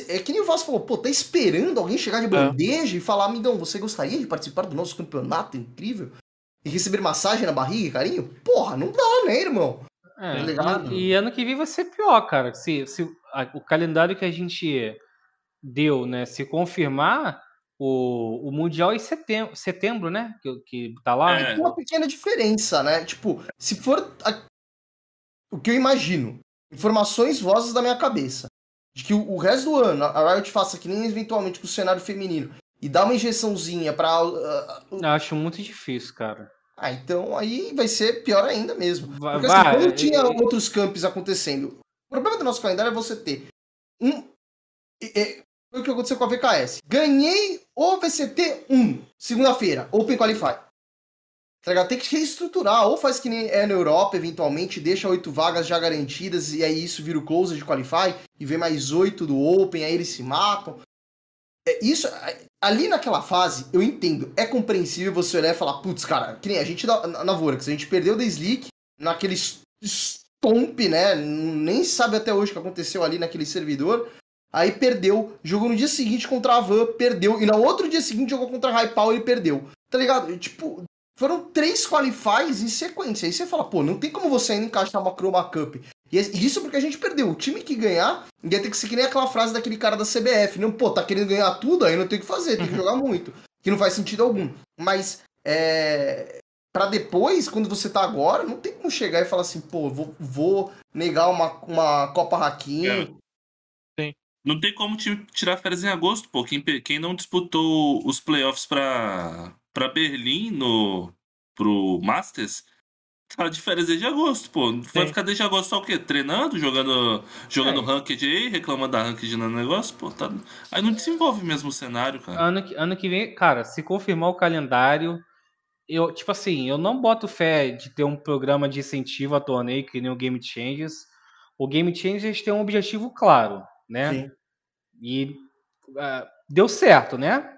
[0.09, 2.29] É que nem o Vasco falou, pô, tá esperando alguém chegar de é.
[2.29, 2.99] bandeja é.
[2.99, 6.13] e falar, amigão, você gostaria de participar do nosso campeonato incrível?
[6.63, 8.35] E receber massagem na barriga e carinho?
[8.45, 9.81] Porra, não dá, né, irmão?
[10.19, 12.53] É, tá e, e, ano que vem vai ser pior, cara.
[12.53, 14.95] Se, se a, o calendário que a gente
[15.63, 17.43] deu, né, se confirmar,
[17.79, 20.35] o, o Mundial é em setembro, setembro né?
[20.43, 21.41] Que, que tá lá.
[21.41, 21.57] É.
[21.57, 23.03] Uma pequena diferença, né?
[23.07, 24.47] Tipo, se for a-
[25.51, 26.39] o que eu imagino,
[26.73, 28.47] informações vozes da minha cabeça,
[28.97, 31.69] de que o, o resto do ano a Riot faça que nem eventualmente com o
[31.69, 34.09] cenário feminino e dá uma injeçãozinha pra.
[34.21, 36.51] ah, Eu acho muito difícil, cara.
[36.77, 39.09] ah, então aí vai ser pior ainda mesmo.
[39.19, 41.79] Vai, Porque assim, vai, quando tinha é- outros campos acontecendo,
[42.09, 43.49] o problema do nosso calendário é você ter
[44.01, 44.25] um.
[45.03, 45.43] é- é-
[45.73, 46.79] Foi o que aconteceu com a VKS.
[46.85, 50.59] Ganhei o VCT 1, segunda-feira, Open Qualify.
[51.63, 51.85] Tá?
[51.85, 55.79] Tem que reestruturar, ou faz que nem é na Europa, eventualmente, deixa oito vagas já
[55.79, 59.85] garantidas, e aí isso vira o close de Qualify, e vem mais oito do Open,
[59.85, 60.81] aí eles se matam.
[61.69, 62.09] É, isso,
[62.63, 66.59] ali naquela fase, eu entendo, é compreensível você olhar e falar, putz, cara, que nem
[66.59, 68.69] a gente na, na Vorax, a gente perdeu da Slick
[68.99, 69.37] naquele
[69.85, 71.15] stomp, né?
[71.15, 74.11] Nem sabe até hoje o que aconteceu ali naquele servidor.
[74.53, 78.31] Aí perdeu, jogou no dia seguinte contra a Van, perdeu, e no outro dia seguinte
[78.31, 79.69] jogou contra a Power e perdeu.
[79.91, 80.37] Tá ligado?
[80.39, 80.83] Tipo,
[81.21, 83.27] foram três qualifies em sequência.
[83.27, 85.77] Aí você fala, pô, não tem como você ainda encaixar uma Chroma Cup.
[86.11, 87.29] E é- isso porque a gente perdeu.
[87.31, 90.05] O time que ganhar ia ter que ser que nem aquela frase daquele cara da
[90.07, 90.59] CBF.
[90.59, 92.97] Não, pô, tá querendo ganhar tudo, aí não tem o que fazer, tem que jogar
[92.97, 93.35] muito.
[93.63, 94.51] Que não faz sentido algum.
[94.81, 96.39] Mas, é.
[96.73, 100.15] Pra depois, quando você tá agora, não tem como chegar e falar assim, pô, vou,
[100.19, 103.19] vou negar uma, uma Copa Raquinho.
[104.43, 106.43] Não tem como ti- tirar férias em agosto, pô.
[106.45, 111.13] Quem, quem não disputou os playoffs pra, pra Berlim no,
[111.55, 112.65] pro Masters,
[113.37, 114.73] tá de férias desde agosto, pô.
[114.73, 115.07] Vai Sim.
[115.09, 115.99] ficar desde agosto só o quê?
[115.99, 117.85] Treinando, jogando, jogando É.
[117.85, 120.11] ranked aí, reclamando da ranked no negócio, pô.
[120.11, 120.31] Tá...
[120.71, 122.41] Aí não desenvolve mesmo o cenário, cara.
[122.41, 125.23] Ano que, ano que vem, cara, se confirmar o calendário,
[125.89, 129.87] eu, tipo assim, eu não boto fé de ter um programa de incentivo a torneio
[129.87, 131.07] que nem o Game Changers.
[131.59, 134.13] O Game Changers tem um objetivo claro, né?
[134.13, 134.31] Sim.
[135.03, 135.37] E
[135.99, 137.57] ah, deu certo, né?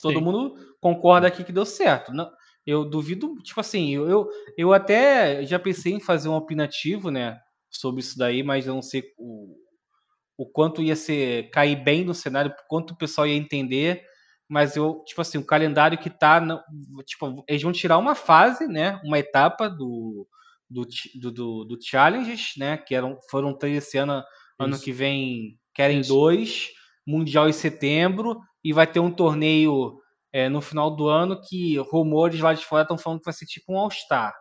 [0.00, 0.24] Todo Sim.
[0.24, 2.12] mundo concorda aqui que deu certo.
[2.12, 2.30] Não,
[2.66, 7.38] eu duvido, tipo assim, eu, eu, eu até já pensei em fazer um opinativo, né?
[7.70, 9.54] Sobre isso daí, mas eu não sei o,
[10.36, 14.02] o quanto ia ser cair bem no cenário, quanto o pessoal ia entender.
[14.48, 16.40] Mas eu, tipo assim, o calendário que tá.
[16.40, 16.60] não-
[17.06, 19.00] Tipo, eles vão tirar uma fase, né?
[19.04, 20.26] Uma etapa do,
[20.68, 20.86] do,
[21.20, 22.76] do, do, do Challenges, né?
[22.76, 24.24] Que eram, foram três esse ano.
[24.58, 24.84] Ano Isso.
[24.84, 26.12] que vem querem Isso.
[26.12, 26.68] dois.
[27.06, 28.40] Mundial em setembro.
[28.62, 29.98] E vai ter um torneio
[30.32, 33.46] é, no final do ano que rumores lá de fora estão falando que vai ser
[33.46, 34.34] tipo um All-Star,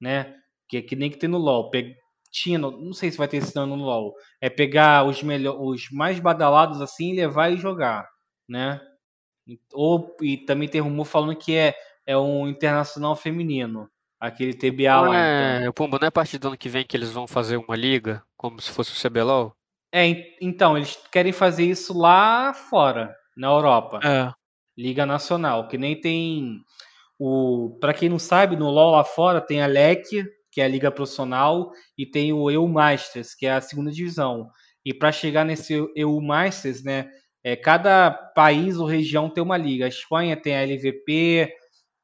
[0.00, 0.34] né?
[0.68, 1.68] Que, que nem que tem no LoL.
[1.70, 1.96] Pe-
[2.30, 4.14] Tinha, não sei se vai ter esse ano no LoL.
[4.40, 8.08] É pegar os, melhor, os mais badalados assim e levar e jogar,
[8.48, 8.80] né?
[9.72, 11.74] Ou, e também tem rumor falando que é,
[12.04, 13.88] é um internacional feminino.
[14.18, 15.08] Aquele TBA Não lá.
[15.08, 15.66] então.
[15.66, 17.56] é, o Pumba, não é a partir do ano que vem que eles vão fazer
[17.56, 19.54] uma liga, como se fosse o CBLOL?
[19.96, 24.00] É, en- então, eles querem fazer isso lá fora, na Europa.
[24.04, 24.30] É.
[24.76, 26.60] Liga Nacional, que nem tem
[27.18, 30.68] o, para quem não sabe, no LoL lá fora tem a LEC, que é a
[30.68, 34.48] liga profissional, e tem o EU Masters, que é a segunda divisão.
[34.84, 37.08] E para chegar nesse EU Masters, né,
[37.44, 39.86] é, cada país ou região tem uma liga.
[39.86, 41.50] A Espanha tem a LVP,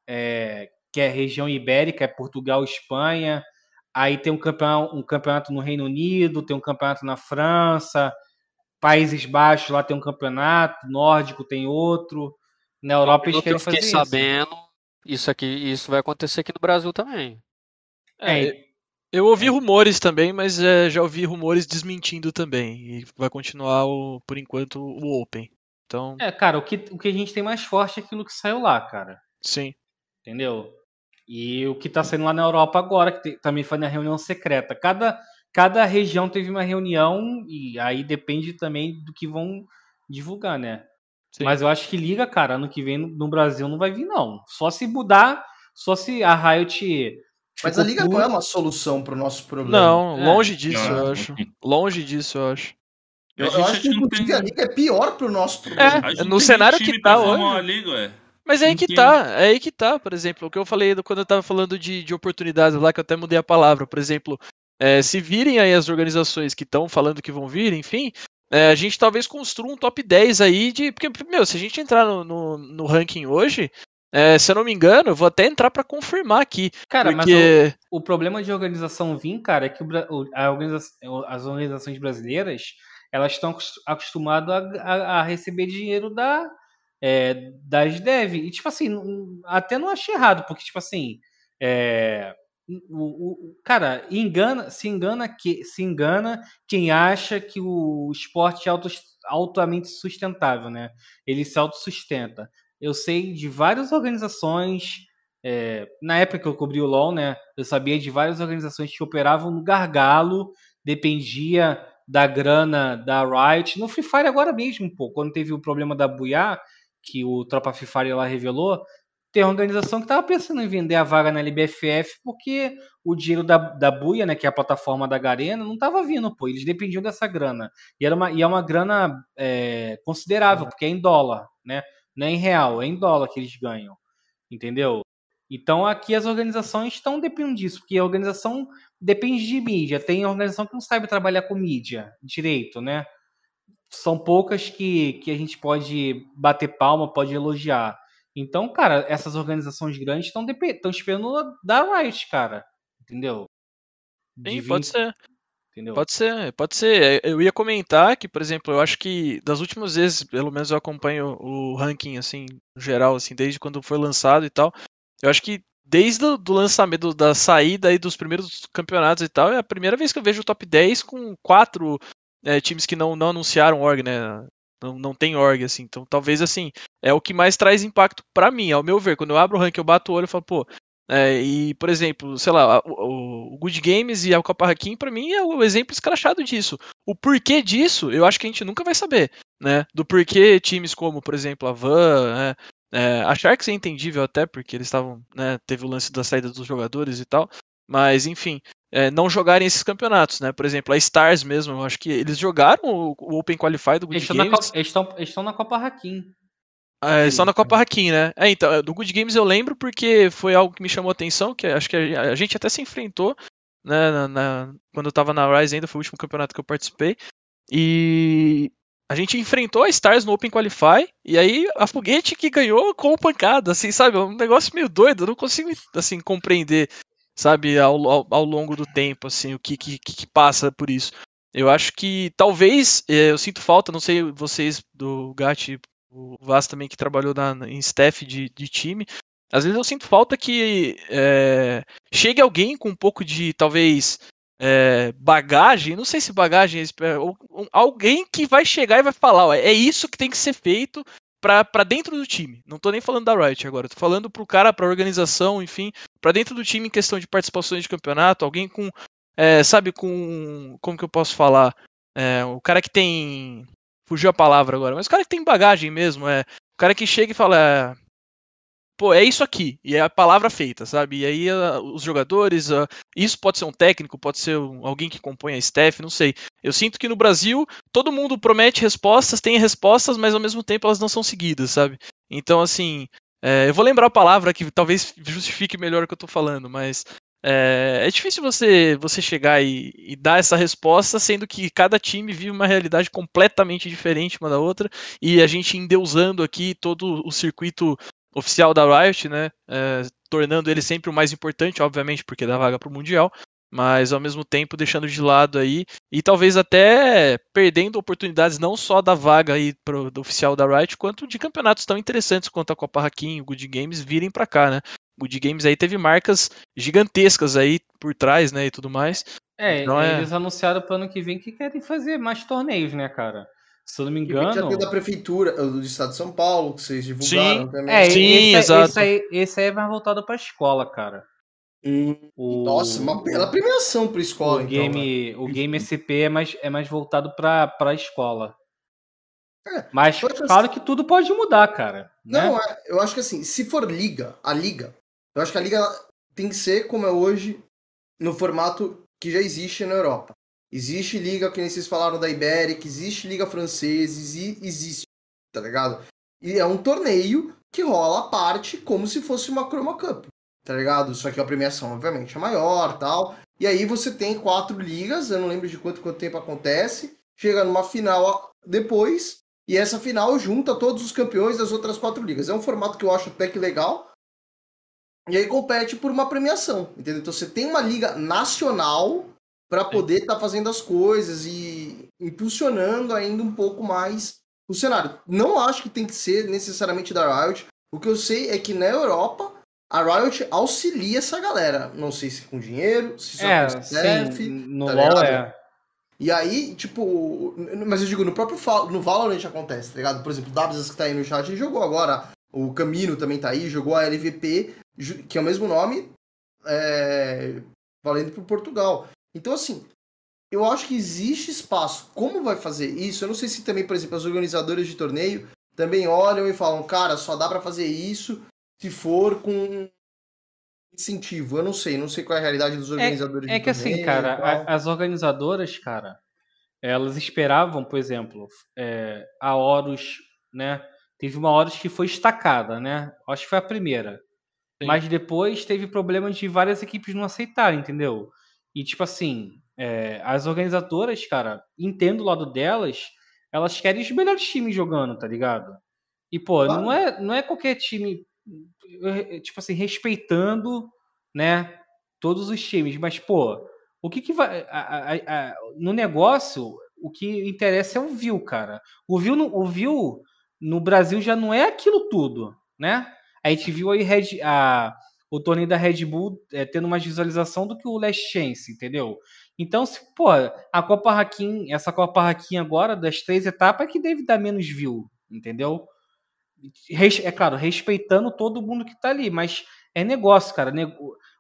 [0.09, 3.43] é, que é a região ibérica, é Portugal, Espanha.
[3.95, 8.13] Aí tem um campeonato, um campeonato no Reino Unido, tem um campeonato na França,
[8.81, 12.37] Países Baixos lá tem um campeonato, Nórdico tem outro.
[12.83, 13.97] Na Europa eles querem eu fiquei fazer isso.
[13.97, 14.57] sabendo,
[15.07, 17.41] isso aqui, isso vai acontecer aqui no Brasil também.
[18.19, 18.65] É, É,
[19.13, 22.99] eu ouvi rumores também, mas é, já ouvi rumores desmentindo também.
[22.99, 25.49] E vai continuar, o, por enquanto, o Open.
[25.87, 28.33] Então, é, cara, o que, o que a gente tem mais forte é aquilo que
[28.33, 29.21] saiu lá, cara.
[29.43, 29.75] sim.
[30.21, 30.73] Entendeu?
[31.35, 34.75] E o que tá saindo lá na Europa agora, que também foi na reunião secreta.
[34.75, 35.19] Cada,
[35.51, 39.65] cada região teve uma reunião e aí depende também do que vão
[40.11, 40.85] divulgar, né?
[41.31, 41.45] Sim.
[41.45, 44.43] Mas eu acho que liga, cara, ano que vem no, Brasil não vai vir, não.
[44.47, 45.43] Só se mudar,
[45.75, 47.17] só se a Riot.
[47.65, 49.79] Mas ficou a liga não puta- é uma solução pro nosso problema.
[49.79, 50.25] Não, É.
[50.27, 50.99] longe disso, Não.
[51.07, 51.35] eu acho.
[51.65, 52.75] Longe disso, eu acho.
[53.39, 56.07] Eu, eu acho que, não inclusive, tem- a liga é pior pro nosso problema.
[56.07, 57.43] A gente não no cenário que tá hoje.
[57.43, 58.13] uma liga, ué.
[58.47, 60.95] Mas é aí que tá, é aí que tá, por exemplo, o que eu falei
[61.03, 63.99] quando eu tava falando de, de oportunidades lá, que eu até mudei a palavra, por
[63.99, 64.39] exemplo,
[64.81, 68.11] é, se virem aí as organizações que estão falando que vão vir, enfim,
[68.51, 70.93] é, a gente talvez construa um top 10 aí de.
[70.93, 73.71] Porque, meu, se a gente entrar no, no, no ranking hoje,
[74.13, 76.71] é, se eu não me engano, eu vou até entrar pra confirmar aqui.
[76.89, 77.73] Cara, mas porque.
[77.91, 80.27] o, o problema de organização vir, cara, é que o
[81.27, 82.75] as organizações brasileiras
[83.11, 86.47] elas estão acos- acostumadas a, a- a receber dinheiro da,
[87.03, 88.35] é, das dev.
[88.37, 88.89] E, tipo assim,
[89.45, 91.19] até não achei errado, porque, tipo assim,
[91.61, 92.33] é,
[92.89, 98.71] o, o, cara, engana, se engana que se engana quem acha que o esporte é
[98.71, 98.89] auto,
[99.27, 100.91] altamente sustentável, né?
[101.27, 102.49] Ele se autossustenta.
[102.81, 105.07] Eu sei de várias organizações,
[105.45, 107.37] é, na época que eu cobri o LoL, né?
[107.57, 110.53] Eu sabia de várias organizações que operavam no gargalo,
[110.85, 113.79] dependia da grana da Riot.
[113.79, 116.61] No Free Fire agora mesmo, pô, quando teve o problema da Buiá,
[117.03, 118.85] que o Tropa Fire lá revelou,
[119.33, 123.57] tem organização que estava pensando em vender a vaga na LBFF porque o dinheiro da,
[123.57, 126.49] da Buia, né, que é a plataforma da Garena, não estava vindo, pô.
[126.49, 127.71] Eles dependiam dessa grana.
[127.99, 131.83] E, era uma, e é uma grana é, considerável, porque é em dólar, né?
[132.15, 133.97] Não é em real, é em dólar que eles ganham.
[134.51, 135.01] Entendeu?
[135.51, 138.69] Então aqui as organizações estão dependendo disso, porque a organização
[139.01, 139.99] depende de mídia.
[139.99, 143.07] Tem organização que não sabe trabalhar com mídia direito, né?
[143.93, 147.99] São poucas que, que a gente pode bater palma, pode elogiar.
[148.35, 152.65] Então, cara, essas organizações grandes estão esperando da Riot, cara.
[153.03, 153.47] Entendeu?
[154.37, 154.67] Sim, 20...
[154.67, 155.15] pode ser.
[155.73, 155.95] Entendeu?
[155.95, 157.03] Pode ser, pode ser.
[157.03, 160.71] É, eu ia comentar que, por exemplo, eu acho que das últimas vezes, pelo menos
[160.71, 162.47] eu acompanho o ranking, assim,
[162.77, 164.73] geral, assim, desde quando foi lançado e tal.
[165.23, 169.59] Eu acho que desde o lançamento, da saída aí dos primeiros campeonatos e tal, é
[169.59, 171.99] a primeira vez que eu vejo o top 10 com quatro
[172.45, 174.47] é, times que não, não anunciaram org, né?
[174.83, 175.83] Não, não tem org, assim.
[175.83, 176.71] Então, talvez, assim,
[177.03, 179.17] é o que mais traz impacto para mim, ao meu ver.
[179.17, 180.67] Quando eu abro o ranking, eu bato o olho e falo, pô.
[181.11, 185.11] É, e, por exemplo, sei lá, o, o Good Games e a Copa Hakim, para
[185.11, 186.79] mim, é o exemplo escrachado disso.
[187.07, 189.85] O porquê disso, eu acho que a gente nunca vai saber, né?
[189.95, 192.55] Do porquê times como, por exemplo, a Van, né?
[192.93, 196.51] É, a Sharks é entendível até, porque eles estavam, né, teve o lance da saída
[196.51, 197.49] dos jogadores e tal,
[197.89, 198.61] mas enfim,
[198.93, 200.53] é, não jogarem esses campeonatos, né?
[200.53, 204.07] Por exemplo, a Stars mesmo, eu acho que eles jogaram o, o Open Qualify do
[204.07, 204.51] Good eles Games.
[204.51, 206.23] Copa, eles, estão, eles estão na Copa Hakim.
[207.03, 208.33] É, estão na Copa Hakim, né?
[208.37, 211.55] É, então, do Good Games eu lembro porque foi algo que me chamou a atenção,
[211.55, 213.35] que acho que a, a gente até se enfrentou,
[213.83, 216.65] né, na, na, quando eu tava na Rise ainda, foi o último campeonato que eu
[216.65, 217.17] participei.
[217.71, 218.71] E
[219.11, 223.17] a gente enfrentou a Stars no Open Qualify e aí a Foguete que ganhou com
[223.17, 224.17] pancada, assim, sabe?
[224.17, 226.89] É um negócio meio doido, eu não consigo, assim, compreender
[227.37, 231.13] sabe, ao, ao, ao longo do tempo, assim, o que, que, que passa por isso.
[231.55, 235.79] Eu acho que talvez, eh, eu sinto falta, não sei vocês do Gat,
[236.11, 239.07] o Vaz também que trabalhou na, em staff de, de time,
[239.53, 244.19] às vezes eu sinto falta que é, chegue alguém com um pouco de, talvez,
[244.59, 246.83] é, bagagem, não sei se bagagem,
[247.71, 251.05] alguém que vai chegar e vai falar, ó, é isso que tem que ser feito
[251.43, 252.63] para dentro do time.
[252.65, 255.91] Não tô nem falando da Riot agora, tô falando pro cara, pra organização, enfim,
[256.21, 258.89] para dentro do time em questão de participações de campeonato, alguém com,
[259.37, 261.75] é, sabe, com, como que eu posso falar?
[262.17, 263.67] É, o cara que tem,
[264.07, 267.07] fugiu a palavra agora, mas o cara que tem bagagem mesmo, é, o cara que
[267.07, 267.95] chega e fala, é,
[269.03, 271.23] pô, é isso aqui, e é a palavra feita, sabe?
[271.23, 275.09] E aí uh, os jogadores, uh, isso pode ser um técnico, pode ser um, alguém
[275.09, 276.35] que compõe a staff, não sei.
[276.63, 280.87] Eu sinto que no Brasil todo mundo promete respostas, tem respostas, mas ao mesmo tempo
[280.87, 281.99] elas não são seguidas, sabe?
[282.31, 283.09] Então, assim,
[283.43, 286.71] é, eu vou lembrar a palavra que talvez justifique melhor o que eu tô falando,
[286.71, 287.05] mas
[287.45, 292.33] é, é difícil você, você chegar e, e, dar essa resposta, sendo que cada time
[292.33, 294.89] vive uma realidade completamente diferente uma da outra,
[295.21, 297.99] e a gente endeusando aqui todo o circuito
[298.35, 299.51] oficial da Riot, né?
[299.69, 303.33] É, tornando ele sempre o mais importante, obviamente, porque dá vaga para o Mundial,
[303.71, 309.01] mas ao mesmo tempo deixando de lado aí e talvez até perdendo oportunidades não só
[309.01, 312.77] da vaga aí pro, do oficial da Riot, quanto de campeonatos tão interessantes quanto a
[312.77, 314.81] Copa Hakim, o Good Games virem para cá, né?
[315.19, 319.25] O Good Games aí teve marcas gigantescas aí por trás, né, e tudo mais.
[319.59, 320.35] É, então, eles é...
[320.35, 323.47] anunciaram para ano que vem que querem fazer mais torneios, né, cara?
[323.87, 324.53] Se eu não me engano.
[324.53, 327.71] Já tem da prefeitura, do estado de São Paulo, que vocês divulgaram sim.
[327.71, 327.95] também.
[327.95, 328.91] É, sim, esse, exato.
[328.91, 331.27] Esse aí, esse aí é mais voltado pra escola, cara.
[331.85, 334.71] Hum, o, Nossa, uma bela premiação pra escola, o então.
[334.71, 335.37] Game, né?
[335.37, 338.57] O Game SP é mais, é mais voltado pra, pra escola.
[339.67, 342.11] É, Mas claro assim, que tudo pode mudar, cara.
[342.25, 342.41] Né?
[342.41, 342.77] Não, né?
[342.87, 344.95] eu acho que assim, se for liga, a liga,
[345.35, 345.81] eu acho que a liga
[346.35, 347.63] tem que ser como é hoje,
[348.21, 350.35] no formato que já existe na Europa.
[350.73, 355.07] Existe liga, que nem vocês falaram da Iberic, existe liga francesa, existe,
[355.53, 356.03] tá ligado?
[356.41, 360.27] E é um torneio que rola a parte como se fosse uma Chroma Cup,
[360.65, 361.15] tá ligado?
[361.15, 363.37] Só que a premiação, obviamente, é maior tal.
[363.61, 367.19] E aí você tem quatro ligas, eu não lembro de quanto, quanto tempo acontece.
[367.37, 372.49] Chega numa final depois, e essa final junta todos os campeões das outras quatro ligas.
[372.49, 374.11] É um formato que eu acho até que legal.
[375.29, 377.21] E aí compete por uma premiação, entendeu?
[377.21, 379.27] Então você tem uma liga nacional
[379.73, 384.35] para poder estar tá fazendo as coisas e impulsionando ainda um pouco mais
[384.69, 385.19] o cenário.
[385.27, 387.65] Não acho que tem que ser necessariamente da Riot.
[387.91, 389.51] O que eu sei é que na Europa
[389.91, 391.91] a Riot auxilia essa galera.
[391.95, 394.47] Não sei se com dinheiro, se só É, com staff.
[394.47, 395.57] no tá LoL é.
[396.21, 397.55] E aí, tipo.
[397.87, 398.59] Mas eu digo, no próprio
[398.91, 400.23] no Valorant acontece, tá ligado?
[400.23, 402.29] Por exemplo, o Dabs que tá aí no chat, ele jogou agora.
[402.53, 404.75] O Camino também tá aí, jogou a LVP,
[405.31, 406.13] que é o mesmo nome,
[406.67, 407.63] é,
[408.05, 409.09] valendo pro Portugal.
[409.35, 409.87] Então, assim,
[410.51, 412.11] eu acho que existe espaço.
[412.15, 413.25] Como vai fazer isso?
[413.25, 416.83] Eu não sei se também, por exemplo, as organizadoras de torneio também olham e falam,
[416.83, 418.43] cara, só dá pra fazer isso
[418.81, 419.89] se for com
[420.93, 421.59] incentivo.
[421.59, 423.83] Eu não sei, não sei qual é a realidade dos organizadores É de que assim,
[423.91, 424.45] torneio cara, e tal.
[424.45, 426.19] a- as organizadoras, cara,
[426.83, 428.47] elas esperavam, por exemplo,
[428.77, 430.17] é, a Horus,
[430.53, 430.85] né?
[431.19, 433.11] Teve uma Horus que foi estacada, né?
[433.29, 434.17] Acho que foi a primeira.
[434.83, 434.89] Sim.
[434.89, 438.29] Mas depois teve problemas de várias equipes não aceitarem, entendeu?
[438.75, 443.09] E tipo assim, é, as organizadoras, cara, entendo o lado delas,
[443.53, 445.77] elas querem os melhores times jogando, tá ligado?
[446.33, 446.83] E, pô, Claro.
[446.83, 448.25] não, é, não é qualquer time,
[449.05, 450.89] eh, tipo assim, respeitando,
[451.35, 451.79] né,
[452.21, 453.67] todos os times, mas, pô,
[454.03, 454.63] o que que vai.
[454.71, 458.81] a- a- a- no negócio, o que interessa é o view, cara.
[459.09, 460.23] O view, no, o view
[460.61, 463.07] no Brasil já não é aquilo tudo, né?
[463.45, 464.95] A gente viu aí Red, a,
[465.33, 469.19] o torneio da Red Bull é, tendo mais visualização do que o Last Chance, entendeu?
[469.59, 473.99] Então, se, pô, a Copa Hakim, essa Copa Hakim agora, das três etapas, é que
[473.99, 475.87] deve dar menos view, entendeu?
[477.23, 479.65] É claro, respeitando todo mundo que tá ali, mas
[479.95, 480.71] é negócio, cara.